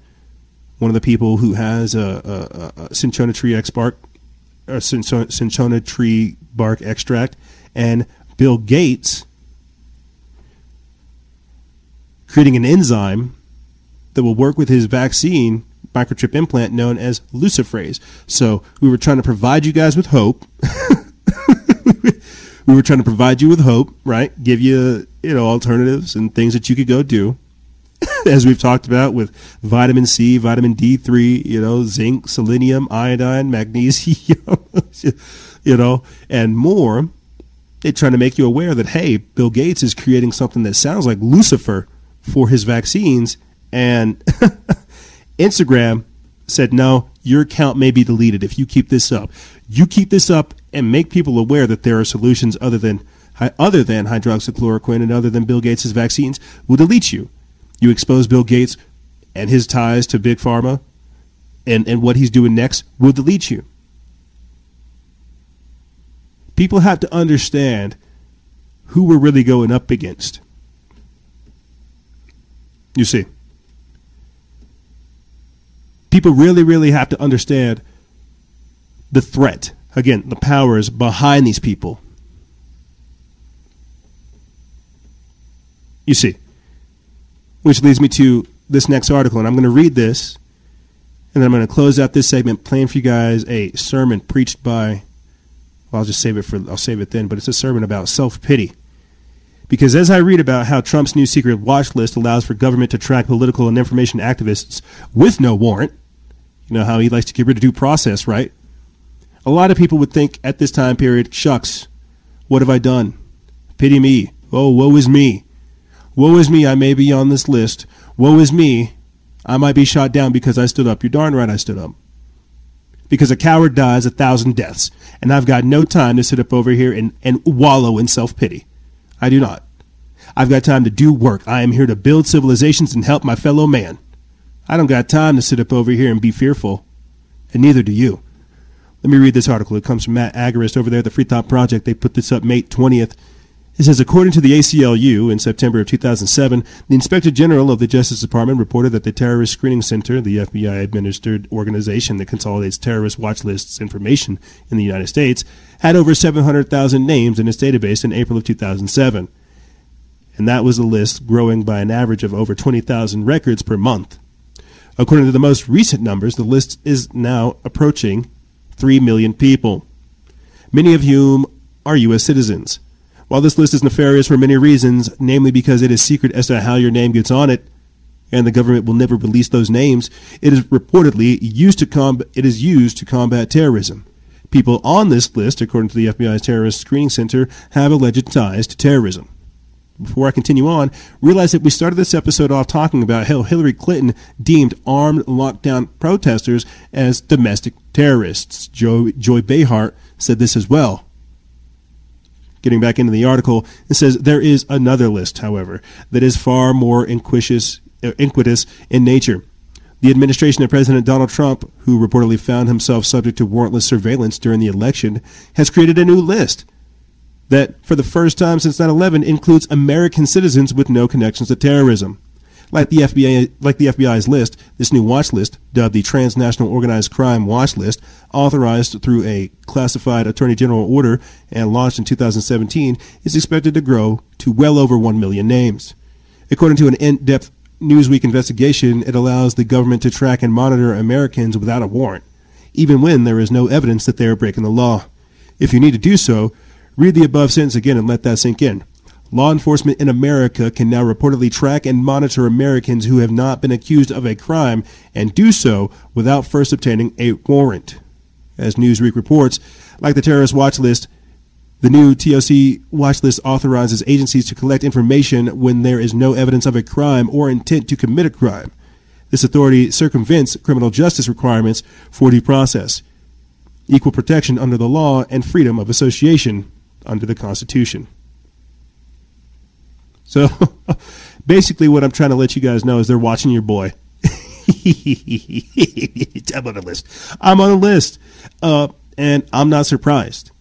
[0.80, 3.98] One of the people who has a, a, a cinchona tree bark,
[4.68, 7.36] a cinchona tree bark extract,
[7.74, 8.06] and
[8.38, 9.26] Bill Gates
[12.28, 13.36] creating an enzyme
[14.14, 15.64] that will work with his vaccine
[15.94, 18.00] microchip implant known as Luciferase.
[18.28, 20.46] So we were trying to provide you guys with hope.
[22.66, 24.44] We were trying to provide you with hope, right?
[24.44, 27.38] Give you, you know, alternatives and things that you could go do.
[28.26, 34.66] As we've talked about with vitamin C, vitamin D3, you know, zinc, selenium, iodine, magnesium,
[35.64, 37.10] you know, and more.
[37.82, 41.06] They're trying to make you aware that, hey, Bill Gates is creating something that sounds
[41.06, 41.88] like Lucifer
[42.20, 43.38] for his vaccines.
[43.72, 44.18] And
[45.38, 46.04] Instagram
[46.48, 49.30] said, no, your account may be deleted if you keep this up.
[49.68, 53.04] You keep this up and make people aware that there are solutions other than
[53.58, 57.30] other than hydroxychloroquine and other than Bill Gates' vaccines will delete you.
[57.82, 58.78] You expose Bill Gates
[59.34, 60.80] and his ties to Big Pharma
[61.68, 63.66] and, and what he's doing next will delete you.
[66.56, 67.98] People have to understand
[68.88, 70.40] who we're really going up against.
[72.96, 73.26] You see
[76.10, 77.82] people really, really have to understand
[79.12, 79.75] the threat.
[79.96, 82.02] Again, the powers behind these people.
[86.06, 86.36] You see,
[87.64, 90.38] which leads me to this next article, and I'm going to read this,
[91.34, 94.20] and then I'm going to close out this segment playing for you guys a sermon
[94.20, 95.04] preached by.
[95.92, 96.58] Well, I'll just save it for.
[96.70, 98.74] I'll save it then, but it's a sermon about self pity.
[99.68, 103.00] Because as I read about how Trump's new secret watch list allows for government to
[103.00, 104.82] track political and information activists
[105.14, 105.92] with no warrant,
[106.68, 108.52] you know how he likes to get rid of due process, right?
[109.46, 111.88] A lot of people would think at this time period, shucks,
[112.48, 113.18] what have I done?
[113.78, 114.32] Pity me.
[114.52, 115.46] Oh, woe is me.
[116.16, 117.86] Woe is me, I may be on this list.
[118.18, 118.94] Woe is me,
[119.46, 121.04] I might be shot down because I stood up.
[121.04, 121.92] You're darn right I stood up.
[123.08, 124.90] Because a coward dies a thousand deaths,
[125.22, 128.36] and I've got no time to sit up over here and, and wallow in self
[128.36, 128.66] pity.
[129.22, 129.64] I do not.
[130.36, 131.48] I've got time to do work.
[131.48, 134.00] I am here to build civilizations and help my fellow man.
[134.68, 136.84] I don't got time to sit up over here and be fearful,
[137.54, 138.24] and neither do you.
[139.06, 139.78] Let me read this article.
[139.78, 141.86] It comes from Matt Agorist over there at the Free Thought Project.
[141.86, 143.16] They put this up May 20th.
[143.78, 147.86] It says, according to the ACLU, in September of 2007, the Inspector General of the
[147.86, 153.20] Justice Department reported that the Terrorist Screening Center, the FBI administered organization that consolidates terrorist
[153.20, 154.40] watch lists information
[154.72, 155.46] in the United States,
[155.82, 159.28] had over 700,000 names in its database in April of 2007.
[160.36, 164.18] And that was a list growing by an average of over 20,000 records per month.
[164.98, 168.32] According to the most recent numbers, the list is now approaching
[168.78, 169.86] 3 million people,
[170.72, 171.46] many of whom
[171.86, 172.24] are U.S.
[172.24, 172.80] citizens.
[173.28, 176.62] While this list is nefarious for many reasons, namely because it is secret as to
[176.62, 177.68] how your name gets on it,
[178.32, 180.10] and the government will never release those names,
[180.42, 184.06] it is reportedly used to it is used to combat terrorism.
[184.52, 188.78] People on this list, according to the FBI's Terrorist Screening Center, have alleged ties to
[188.78, 189.35] terrorism
[190.02, 190.92] before I continue on,
[191.22, 195.90] realize that we started this episode off talking about how Hillary Clinton deemed armed lockdown
[196.00, 198.68] protesters as domestic terrorists.
[198.68, 201.06] Joy, Joy Behar said this as well.
[202.62, 205.82] Getting back into the article, it says there is another list, however,
[206.12, 209.46] that is far more iniquitous in nature.
[210.02, 214.60] The administration of President Donald Trump, who reportedly found himself subject to warrantless surveillance during
[214.60, 215.22] the election,
[215.56, 216.66] has created a new list
[217.50, 221.56] that, for the first time since 9 11, includes American citizens with no connections to
[221.56, 222.20] terrorism.
[222.72, 227.12] Like the, FBI, like the FBI's list, this new watch list, dubbed the Transnational Organized
[227.12, 228.02] Crime Watch List,
[228.34, 234.22] authorized through a classified Attorney General order and launched in 2017, is expected to grow
[234.40, 235.94] to well over 1 million names.
[236.50, 240.94] According to an in depth Newsweek investigation, it allows the government to track and monitor
[240.94, 242.24] Americans without a warrant,
[242.74, 245.06] even when there is no evidence that they are breaking the law.
[245.60, 246.52] If you need to do so,
[246.98, 248.84] Read the above sentence again and let that sink in.
[249.30, 253.72] Law enforcement in America can now reportedly track and monitor Americans who have not been
[253.72, 254.82] accused of a crime
[255.14, 258.00] and do so without first obtaining a warrant.
[258.58, 259.60] As Newsweek reports,
[260.00, 261.10] like the terrorist watch list,
[261.82, 266.66] the new TOC watch list authorizes agencies to collect information when there is no evidence
[266.66, 268.72] of a crime or intent to commit a crime.
[269.32, 273.04] This authority circumvents criminal justice requirements for due process,
[273.88, 276.72] equal protection under the law, and freedom of association
[277.08, 278.08] under the Constitution.
[280.24, 280.48] So
[281.48, 283.94] basically, what I'm trying to let you guys know is they're watching your boy.
[286.56, 287.08] I'm on the list.
[287.40, 288.20] I'm on the list,
[288.62, 288.88] uh,
[289.18, 290.52] and I'm not surprised.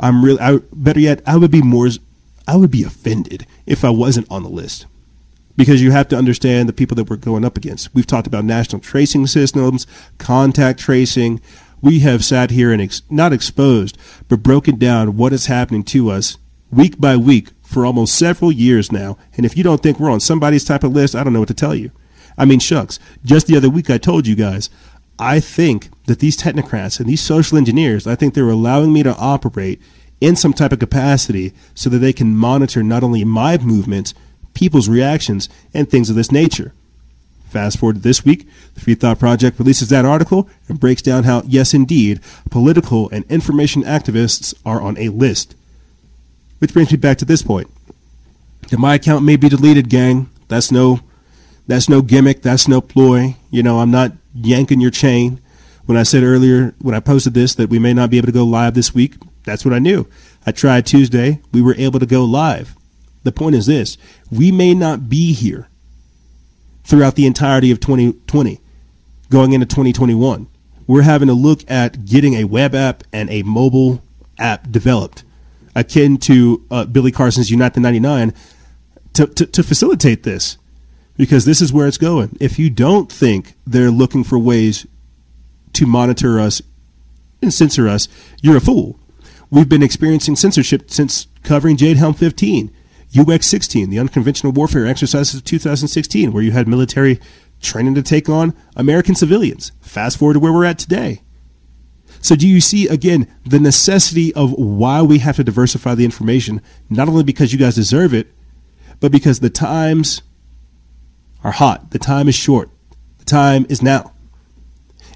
[0.00, 0.40] I'm really.
[0.40, 1.88] I, better yet, I would be more.
[2.46, 4.86] I would be offended if I wasn't on the list,
[5.56, 7.94] because you have to understand the people that we're going up against.
[7.94, 9.86] We've talked about national tracing systems,
[10.18, 11.40] contact tracing
[11.80, 13.96] we have sat here and ex- not exposed,
[14.28, 16.38] but broken down what is happening to us
[16.70, 19.16] week by week for almost several years now.
[19.36, 21.48] And if you don't think we're on somebody's type of list, I don't know what
[21.48, 21.90] to tell you.
[22.36, 22.98] I mean, shucks.
[23.24, 24.70] Just the other week, I told you guys,
[25.18, 29.16] I think that these technocrats and these social engineers, I think they're allowing me to
[29.16, 29.80] operate
[30.20, 34.14] in some type of capacity so that they can monitor not only my movements,
[34.54, 36.72] people's reactions, and things of this nature.
[37.48, 41.24] Fast forward to this week, the Free Thought Project releases that article and breaks down
[41.24, 42.20] how, yes, indeed,
[42.50, 45.54] political and information activists are on a list.
[46.58, 47.70] Which brings me back to this point.
[48.68, 50.28] That my account may be deleted, gang.
[50.48, 51.00] That's no
[51.66, 53.36] that's no gimmick, that's no ploy.
[53.50, 55.40] You know, I'm not yanking your chain.
[55.86, 58.32] When I said earlier when I posted this that we may not be able to
[58.32, 59.14] go live this week,
[59.44, 60.06] that's what I knew.
[60.44, 62.74] I tried Tuesday, we were able to go live.
[63.22, 63.96] The point is this,
[64.30, 65.68] we may not be here
[66.88, 68.60] throughout the entirety of 2020
[69.28, 70.48] going into 2021.
[70.86, 74.02] We're having to look at getting a web app and a mobile
[74.38, 75.22] app developed,
[75.76, 78.32] akin to uh, Billy Carson's Unite the 99,
[79.12, 80.56] to, to, to facilitate this.
[81.18, 82.36] Because this is where it's going.
[82.40, 84.86] If you don't think they're looking for ways
[85.74, 86.62] to monitor us
[87.42, 88.08] and censor us,
[88.40, 88.98] you're a fool.
[89.50, 92.70] We've been experiencing censorship since covering Jade Helm 15.
[93.16, 97.20] UX 16, the unconventional warfare exercises of 2016, where you had military
[97.60, 99.72] training to take on American civilians.
[99.80, 101.22] Fast forward to where we're at today.
[102.20, 106.60] So, do you see again the necessity of why we have to diversify the information,
[106.90, 108.28] not only because you guys deserve it,
[109.00, 110.22] but because the times
[111.44, 112.70] are hot, the time is short,
[113.18, 114.12] the time is now.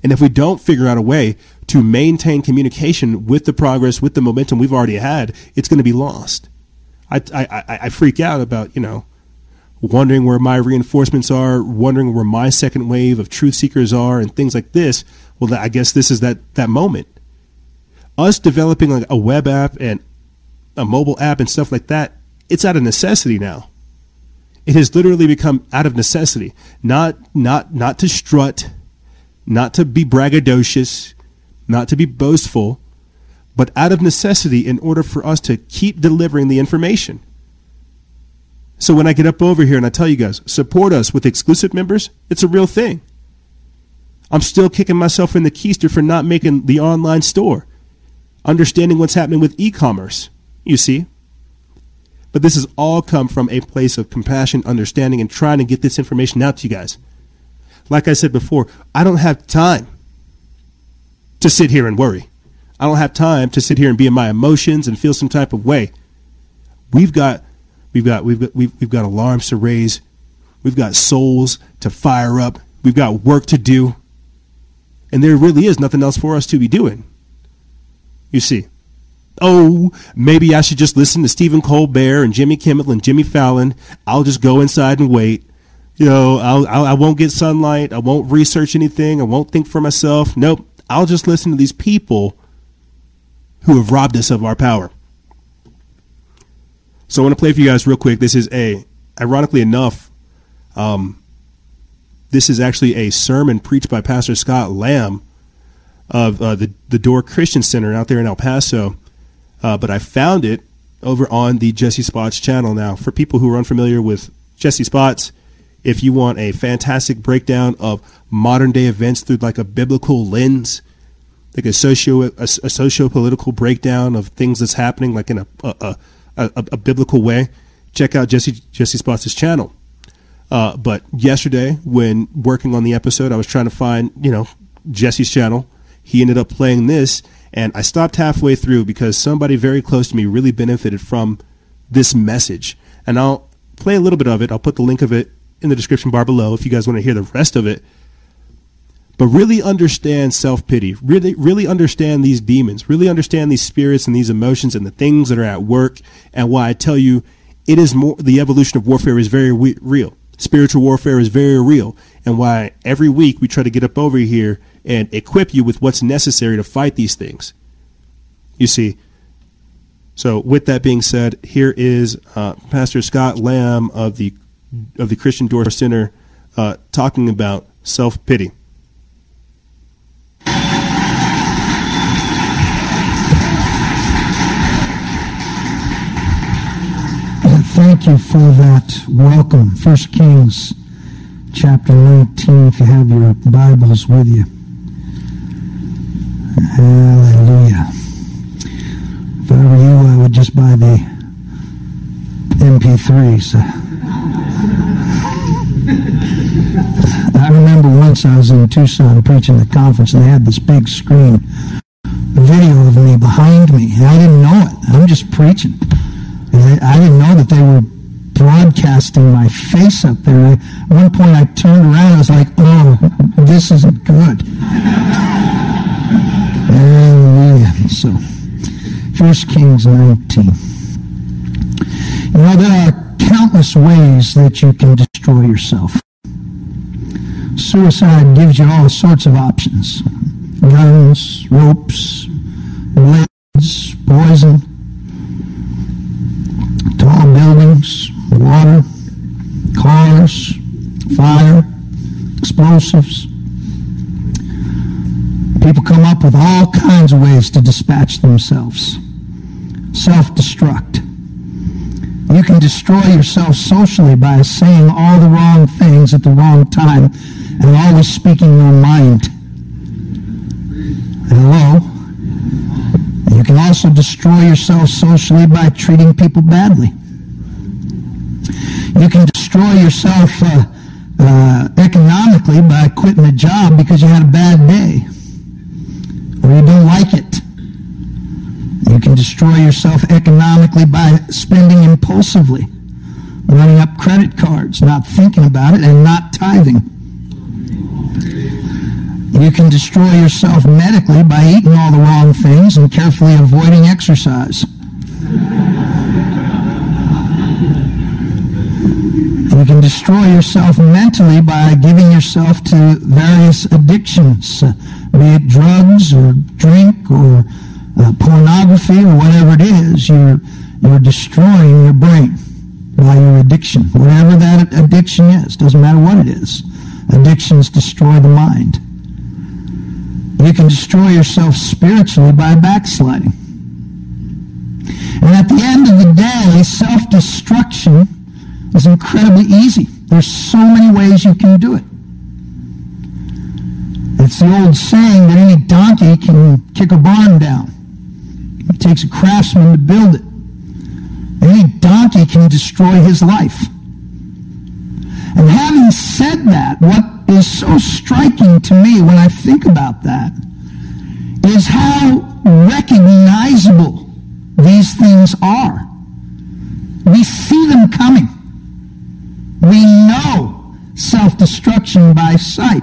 [0.03, 1.37] And if we don't figure out a way
[1.69, 5.85] to maintain communication with the progress, with the momentum we've already had, it's going to
[5.85, 6.49] be lost.
[7.13, 9.07] I, I, I freak out about, you know,
[9.81, 14.35] wondering where my reinforcements are, wondering where my second wave of truth seekers are, and
[14.35, 15.05] things like this.
[15.39, 17.09] Well, I guess this is that, that moment.
[18.17, 20.01] Us developing like a web app and
[20.77, 22.17] a mobile app and stuff like that,
[22.49, 23.69] it's out of necessity now.
[24.65, 26.53] It has literally become out of necessity,
[26.83, 28.71] not not not to strut,
[29.45, 31.15] not to be braggadocious,
[31.67, 32.81] not to be boastful,
[33.55, 37.21] but out of necessity in order for us to keep delivering the information.
[38.79, 41.27] So when I get up over here and I tell you guys, support us with
[41.27, 43.01] exclusive members, it's a real thing.
[44.31, 47.67] I'm still kicking myself in the keister for not making the online store,
[48.45, 50.31] understanding what's happening with e commerce,
[50.65, 51.07] you see.
[52.33, 55.83] But this has all come from a place of compassion, understanding, and trying to get
[55.83, 56.97] this information out to you guys.
[57.91, 59.87] Like I said before, I don't have time
[61.41, 62.31] to sit here and worry.
[62.83, 65.29] I don't have time to sit here and be in my emotions and feel some
[65.29, 65.93] type of way.
[66.93, 67.45] We've got
[67.93, 70.01] we've got we've got we've, we've got alarms to raise.
[70.65, 72.59] We've got souls to fire up.
[72.83, 73.95] We've got work to do.
[75.13, 77.05] And there really is nothing else for us to be doing.
[78.33, 78.67] You see.
[79.41, 83.77] Oh, maybe I should just listen to Stephen Colbert and Jimmy Kimmel and Jimmy Fallon.
[84.09, 85.49] I'll just go inside and wait.
[85.99, 87.93] You know, I'll, I'll, I won't get sunlight.
[87.93, 89.21] I won't research anything.
[89.21, 90.37] I won't think for myself.
[90.37, 90.67] Nope.
[90.91, 92.37] I'll just listen to these people
[93.65, 94.91] who have robbed us of our power.
[97.09, 98.21] So I want to play for you guys real quick.
[98.21, 98.85] This is a,
[99.21, 100.11] ironically enough,
[100.77, 101.23] um,
[102.31, 105.23] this is actually a sermon preached by Pastor Scott Lamb
[106.11, 108.97] of uh, the the Door Christian Center out there in El Paso.
[109.63, 110.63] Uh, but I found it
[111.03, 112.75] over on the Jesse Spots channel.
[112.75, 115.33] Now, for people who are unfamiliar with Jesse Spots,
[115.85, 120.83] if you want a fantastic breakdown of modern day events through like a biblical lens,
[121.57, 125.47] like a socio a, a socio political breakdown of things that's happening, like in a
[125.65, 125.97] a,
[126.37, 127.49] a, a biblical way,
[127.93, 129.75] check out Jesse Jesse Spots' channel.
[130.51, 134.49] Uh, but yesterday, when working on the episode, I was trying to find you know
[134.91, 135.69] Jesse's channel.
[136.03, 137.23] He ended up playing this,
[137.53, 141.39] and I stopped halfway through because somebody very close to me really benefited from
[141.91, 142.77] this message.
[143.07, 144.51] And I'll play a little bit of it.
[144.51, 145.31] I'll put the link of it
[145.61, 147.85] in the description bar below if you guys want to hear the rest of it
[149.23, 154.17] but really understand self pity, really, really understand these demons, really understand these spirits and
[154.17, 156.01] these emotions and the things that are at work,
[156.33, 157.23] and why I tell you
[157.65, 160.17] it is more, the evolution of warfare is very we- real.
[160.39, 161.97] Spiritual warfare is very real,
[162.27, 165.81] and why every week we try to get up over here and equip you with
[165.81, 167.55] what's necessary to fight these things.
[168.59, 168.99] You see,
[170.17, 174.35] so with that being said, here is uh, Pastor Scott Lamb of the
[174.99, 176.13] of the Christian Door Center
[176.57, 178.51] uh, talking about self pity.
[187.93, 189.77] Thank you for that welcome.
[189.77, 190.73] First Kings
[191.53, 194.45] chapter 19, if you have your Bibles with you.
[196.75, 197.87] Hallelujah.
[199.43, 201.05] If I were you, I would just buy the
[202.65, 203.57] MP3s.
[207.39, 210.89] I remember once I was in Tucson preaching a conference, and they had this big
[210.89, 211.43] screen
[212.07, 213.93] video of me behind me.
[213.97, 214.95] And I didn't know it.
[214.95, 215.79] I'm just preaching.
[216.53, 217.81] I, didn't know that they were
[218.35, 220.53] broadcasting my face up there.
[220.53, 222.13] At one point, I turned around.
[222.13, 222.99] I was like, "Oh,
[223.37, 224.43] this isn't good."
[227.89, 228.17] So,
[229.17, 230.45] First Kings 19.
[232.27, 236.01] You know, there are countless ways that you can destroy yourself.
[237.57, 240.03] Suicide gives you all sorts of options
[240.63, 242.27] guns, ropes,
[242.95, 244.72] blades, poison,
[247.03, 248.85] tall buildings, water,
[249.77, 250.55] cars,
[251.17, 251.65] fire,
[252.39, 253.27] explosives.
[255.61, 258.99] People come up with all kinds of ways to dispatch themselves.
[259.93, 260.99] Self destruct.
[262.33, 267.11] You can destroy yourself socially by saying all the wrong things at the wrong time
[267.61, 269.27] and always speaking your mind.
[271.29, 271.81] Hello?
[273.43, 276.93] You can also destroy yourself socially by treating people badly.
[278.95, 280.65] You can destroy yourself uh,
[281.19, 285.03] uh, economically by quitting a job because you had a bad day
[286.45, 287.41] or you don't like it.
[288.89, 292.69] You can destroy yourself economically by spending impulsively,
[293.47, 296.92] running up credit cards, not thinking about it, and not tithing.
[299.33, 304.65] You can destroy yourself medically by eating all the wrong things and carefully avoiding exercise.
[309.57, 314.61] You can destroy yourself mentally by giving yourself to various addictions,
[315.13, 317.45] be it drugs or drink or
[317.99, 320.09] uh, pornography or whatever it is.
[320.09, 320.41] You're,
[320.83, 322.37] you're destroying your brain
[322.97, 325.57] by your addiction, whatever that addiction is.
[325.57, 326.63] Doesn't matter what it is.
[327.13, 328.82] Addictions destroy the mind.
[330.43, 333.33] You can destroy yourself spiritually by backsliding.
[335.23, 338.09] And at the end of the day, self destruction
[338.75, 339.85] is incredibly easy.
[340.07, 341.85] There's so many ways you can do it.
[344.19, 347.71] It's the old saying that any donkey can kick a barn down.
[348.69, 350.23] It takes a craftsman to build it.
[351.41, 353.67] Any donkey can destroy his life.
[355.37, 360.33] And having said that, what is so striking to me when I think about that
[361.45, 364.09] is how recognizable
[364.57, 365.89] these things are.
[367.05, 368.29] We see them coming.
[369.61, 372.83] We know self-destruction by sight.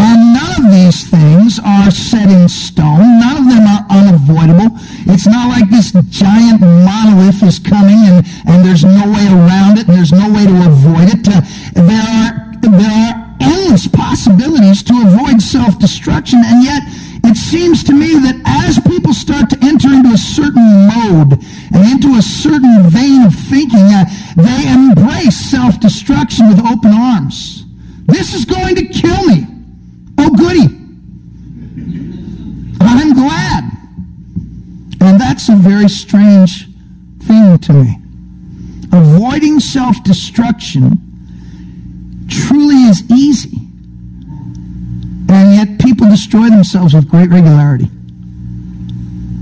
[0.00, 3.18] And none of these things are set in stone.
[3.18, 4.78] None of them are unavoidable.
[5.06, 9.88] It's not like this giant monolith is coming and, and there's no way around it
[9.88, 11.26] and there's no way to avoid it.
[11.26, 11.40] Uh,
[11.74, 16.82] there are there are endless possibilities to avoid self-destruction, and yet
[17.24, 21.40] it seems to me that as people start to enter into a certain mode
[21.74, 24.04] and into a certain vein of thinking, uh,
[24.36, 27.64] they embrace self-destruction with open arms.
[28.06, 29.46] This is going to kill me.
[30.16, 30.74] Oh, goody.
[32.80, 33.64] I'm glad.
[35.00, 36.66] And that's a very strange
[37.22, 37.96] thing to me.
[38.92, 41.07] Avoiding self-destruction
[42.28, 43.58] truly is easy.
[45.30, 47.90] And yet people destroy themselves with great regularity.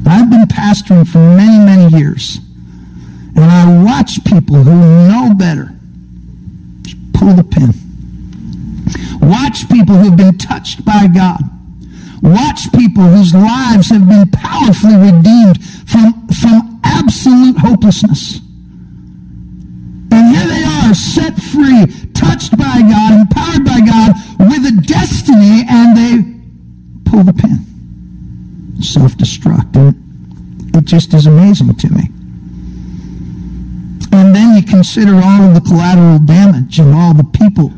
[0.07, 2.41] I've been pastoring for many, many years.
[3.35, 5.77] And I watch people who know better
[7.13, 7.73] pull the pin.
[9.21, 11.41] Watch people who've been touched by God.
[12.23, 18.41] Watch people whose lives have been powerfully redeemed from, from absolute hopelessness.
[20.13, 21.87] And here they are, set free,
[22.17, 27.65] touched by God, empowered by God, with a destiny, and they pull the pin.
[28.83, 29.77] Self-destruct.
[29.77, 32.09] And it just is amazing to me.
[34.13, 37.73] And then you consider all of the collateral damage and all the people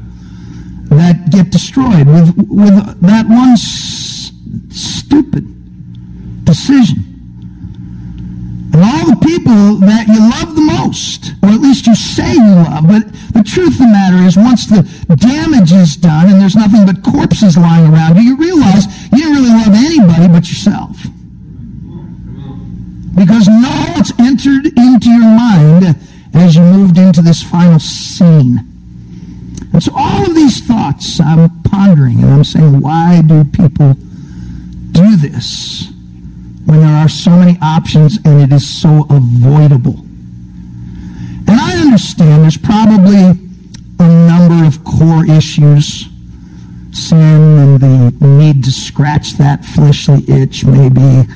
[0.89, 4.32] that get destroyed with, with that one s-
[4.70, 5.44] stupid
[6.44, 7.05] decision.
[8.73, 12.55] And all the people that you love the most, or at least you say you
[12.69, 14.85] love, but the truth of the matter is once the
[15.16, 19.35] damage is done and there's nothing but corpses lying around you, you realize you didn't
[19.35, 20.97] really love anybody but yourself.
[23.16, 25.97] Because no one's entered into your mind
[26.35, 28.59] as you moved into this final scene.
[29.73, 33.95] And so all of these thoughts I'm pondering and I'm saying, why do people
[34.93, 35.90] do this
[36.69, 40.01] when there are so many options and it is so avoidable?
[41.49, 43.49] And I understand there's probably
[43.99, 46.09] a number of core issues
[46.93, 51.27] sin and the need to scratch that fleshly itch, maybe.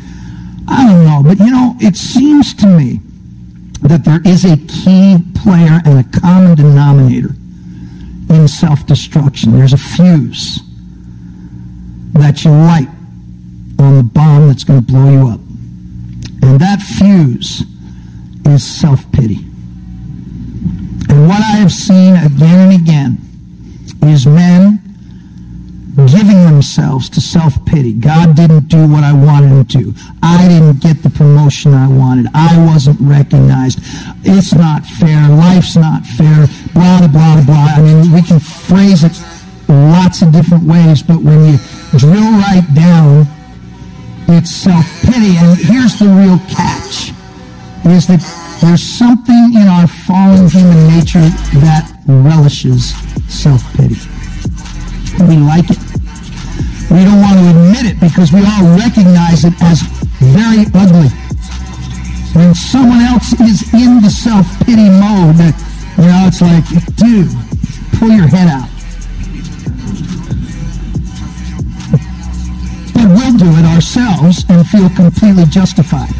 [0.68, 1.22] I don't know.
[1.24, 3.00] But you know, it seems to me
[3.80, 7.34] that there is a key player and a common denominator
[8.28, 9.52] in self destruction.
[9.52, 10.60] There's a fuse
[12.12, 12.88] that you light
[13.82, 15.40] on the bomb that's going to blow you up.
[16.42, 17.64] And that fuse
[18.46, 19.38] is self pity.
[21.08, 23.18] And what I have seen again and again
[24.02, 24.82] is men
[26.06, 27.92] giving themselves to self pity.
[27.92, 29.94] God didn't do what I wanted him to.
[30.22, 32.26] I didn't get the promotion I wanted.
[32.34, 33.78] I wasn't recognized.
[34.24, 35.28] It's not fair.
[35.28, 36.46] Life's not fair.
[36.72, 37.68] Blah, blah, blah, blah.
[37.76, 39.12] I mean, we can phrase it
[39.68, 41.58] lots of different ways, but when you
[41.96, 43.26] drill right down,
[44.28, 45.36] it's self pity.
[45.36, 47.12] And here's the real catch
[47.84, 48.22] is that
[48.60, 51.26] there's something in our fallen human nature
[51.60, 52.94] that relishes
[53.28, 53.96] self pity.
[55.26, 55.78] We like it.
[56.90, 59.82] We don't want to admit it because we all recognize it as
[60.20, 61.08] very ugly.
[62.34, 65.36] When someone else is in the self-pity mode,
[65.98, 66.64] you know, it's like,
[66.96, 67.30] dude,
[67.98, 68.71] pull your head out.
[73.02, 76.14] But we'll do it ourselves and feel completely justified.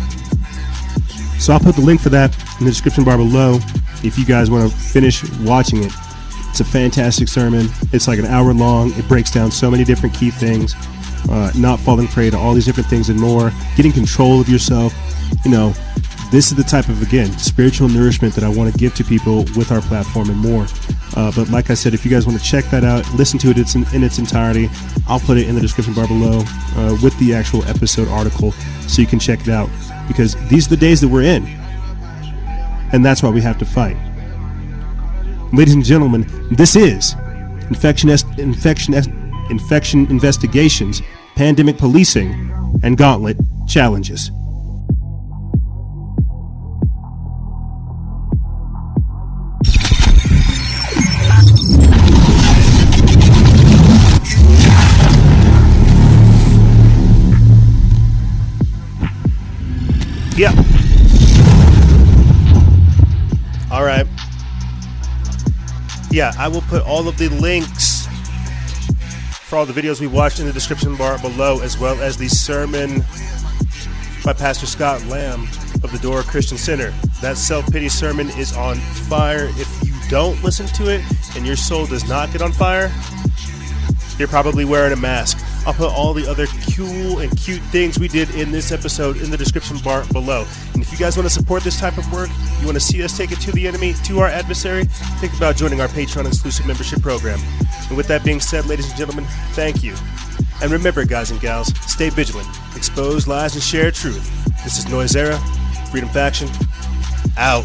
[1.39, 3.61] So I'll put the link for that in the description bar below
[4.03, 5.93] if you guys want to finish watching it.
[6.51, 7.69] It's a fantastic sermon.
[7.93, 8.93] It's like an hour long.
[8.95, 10.75] It breaks down so many different key things.
[11.31, 13.53] Uh, not falling prey to all these different things and more.
[13.77, 14.93] Getting control of yourself.
[15.45, 15.75] You know,
[16.33, 19.45] this is the type of again spiritual nourishment that I want to give to people
[19.55, 20.67] with our platform and more.
[21.15, 23.51] Uh, but like I said, if you guys want to check that out, listen to
[23.51, 24.71] it it's in, in its entirety.
[25.07, 26.43] I'll put it in the description bar below
[26.75, 28.53] uh, with the actual episode article,
[28.89, 29.69] so you can check it out.
[30.09, 31.45] Because these are the days that we're in,
[32.93, 33.99] and that's why we have to fight.
[35.53, 37.15] Ladies and gentlemen, this is
[37.69, 38.95] infection, infection,
[39.51, 41.03] infection investigations,
[41.37, 42.51] pandemic policing,
[42.83, 43.37] and gauntlet
[43.69, 44.31] challenges.
[60.35, 60.51] Yeah.
[63.71, 64.07] All right.
[66.11, 68.07] Yeah, I will put all of the links
[69.53, 72.29] for all the videos we watched in the description bar below, as well as the
[72.29, 73.05] sermon
[74.25, 75.43] by Pastor Scott Lamb
[75.83, 76.95] of the Door Christian Center.
[77.21, 79.51] That self pity sermon is on fire.
[79.57, 81.03] If you don't listen to it
[81.37, 82.91] and your soul does not get on fire,
[84.19, 85.39] you're probably wearing a mask.
[85.65, 89.31] I'll put all the other cool and cute things we did in this episode in
[89.31, 90.45] the description bar below.
[90.75, 92.31] And if you guys want to support this type of work,
[92.61, 94.85] you want to see us take it to the enemy, to our adversary,
[95.21, 97.39] think about joining our Patreon exclusive membership program.
[97.89, 99.95] And with that being said, ladies and gentlemen, thank you.
[100.63, 104.45] And remember, guys and gals, stay vigilant, expose lies, and share truth.
[104.65, 105.39] This is Noisera,
[105.91, 106.49] Freedom Faction,
[107.37, 107.65] out.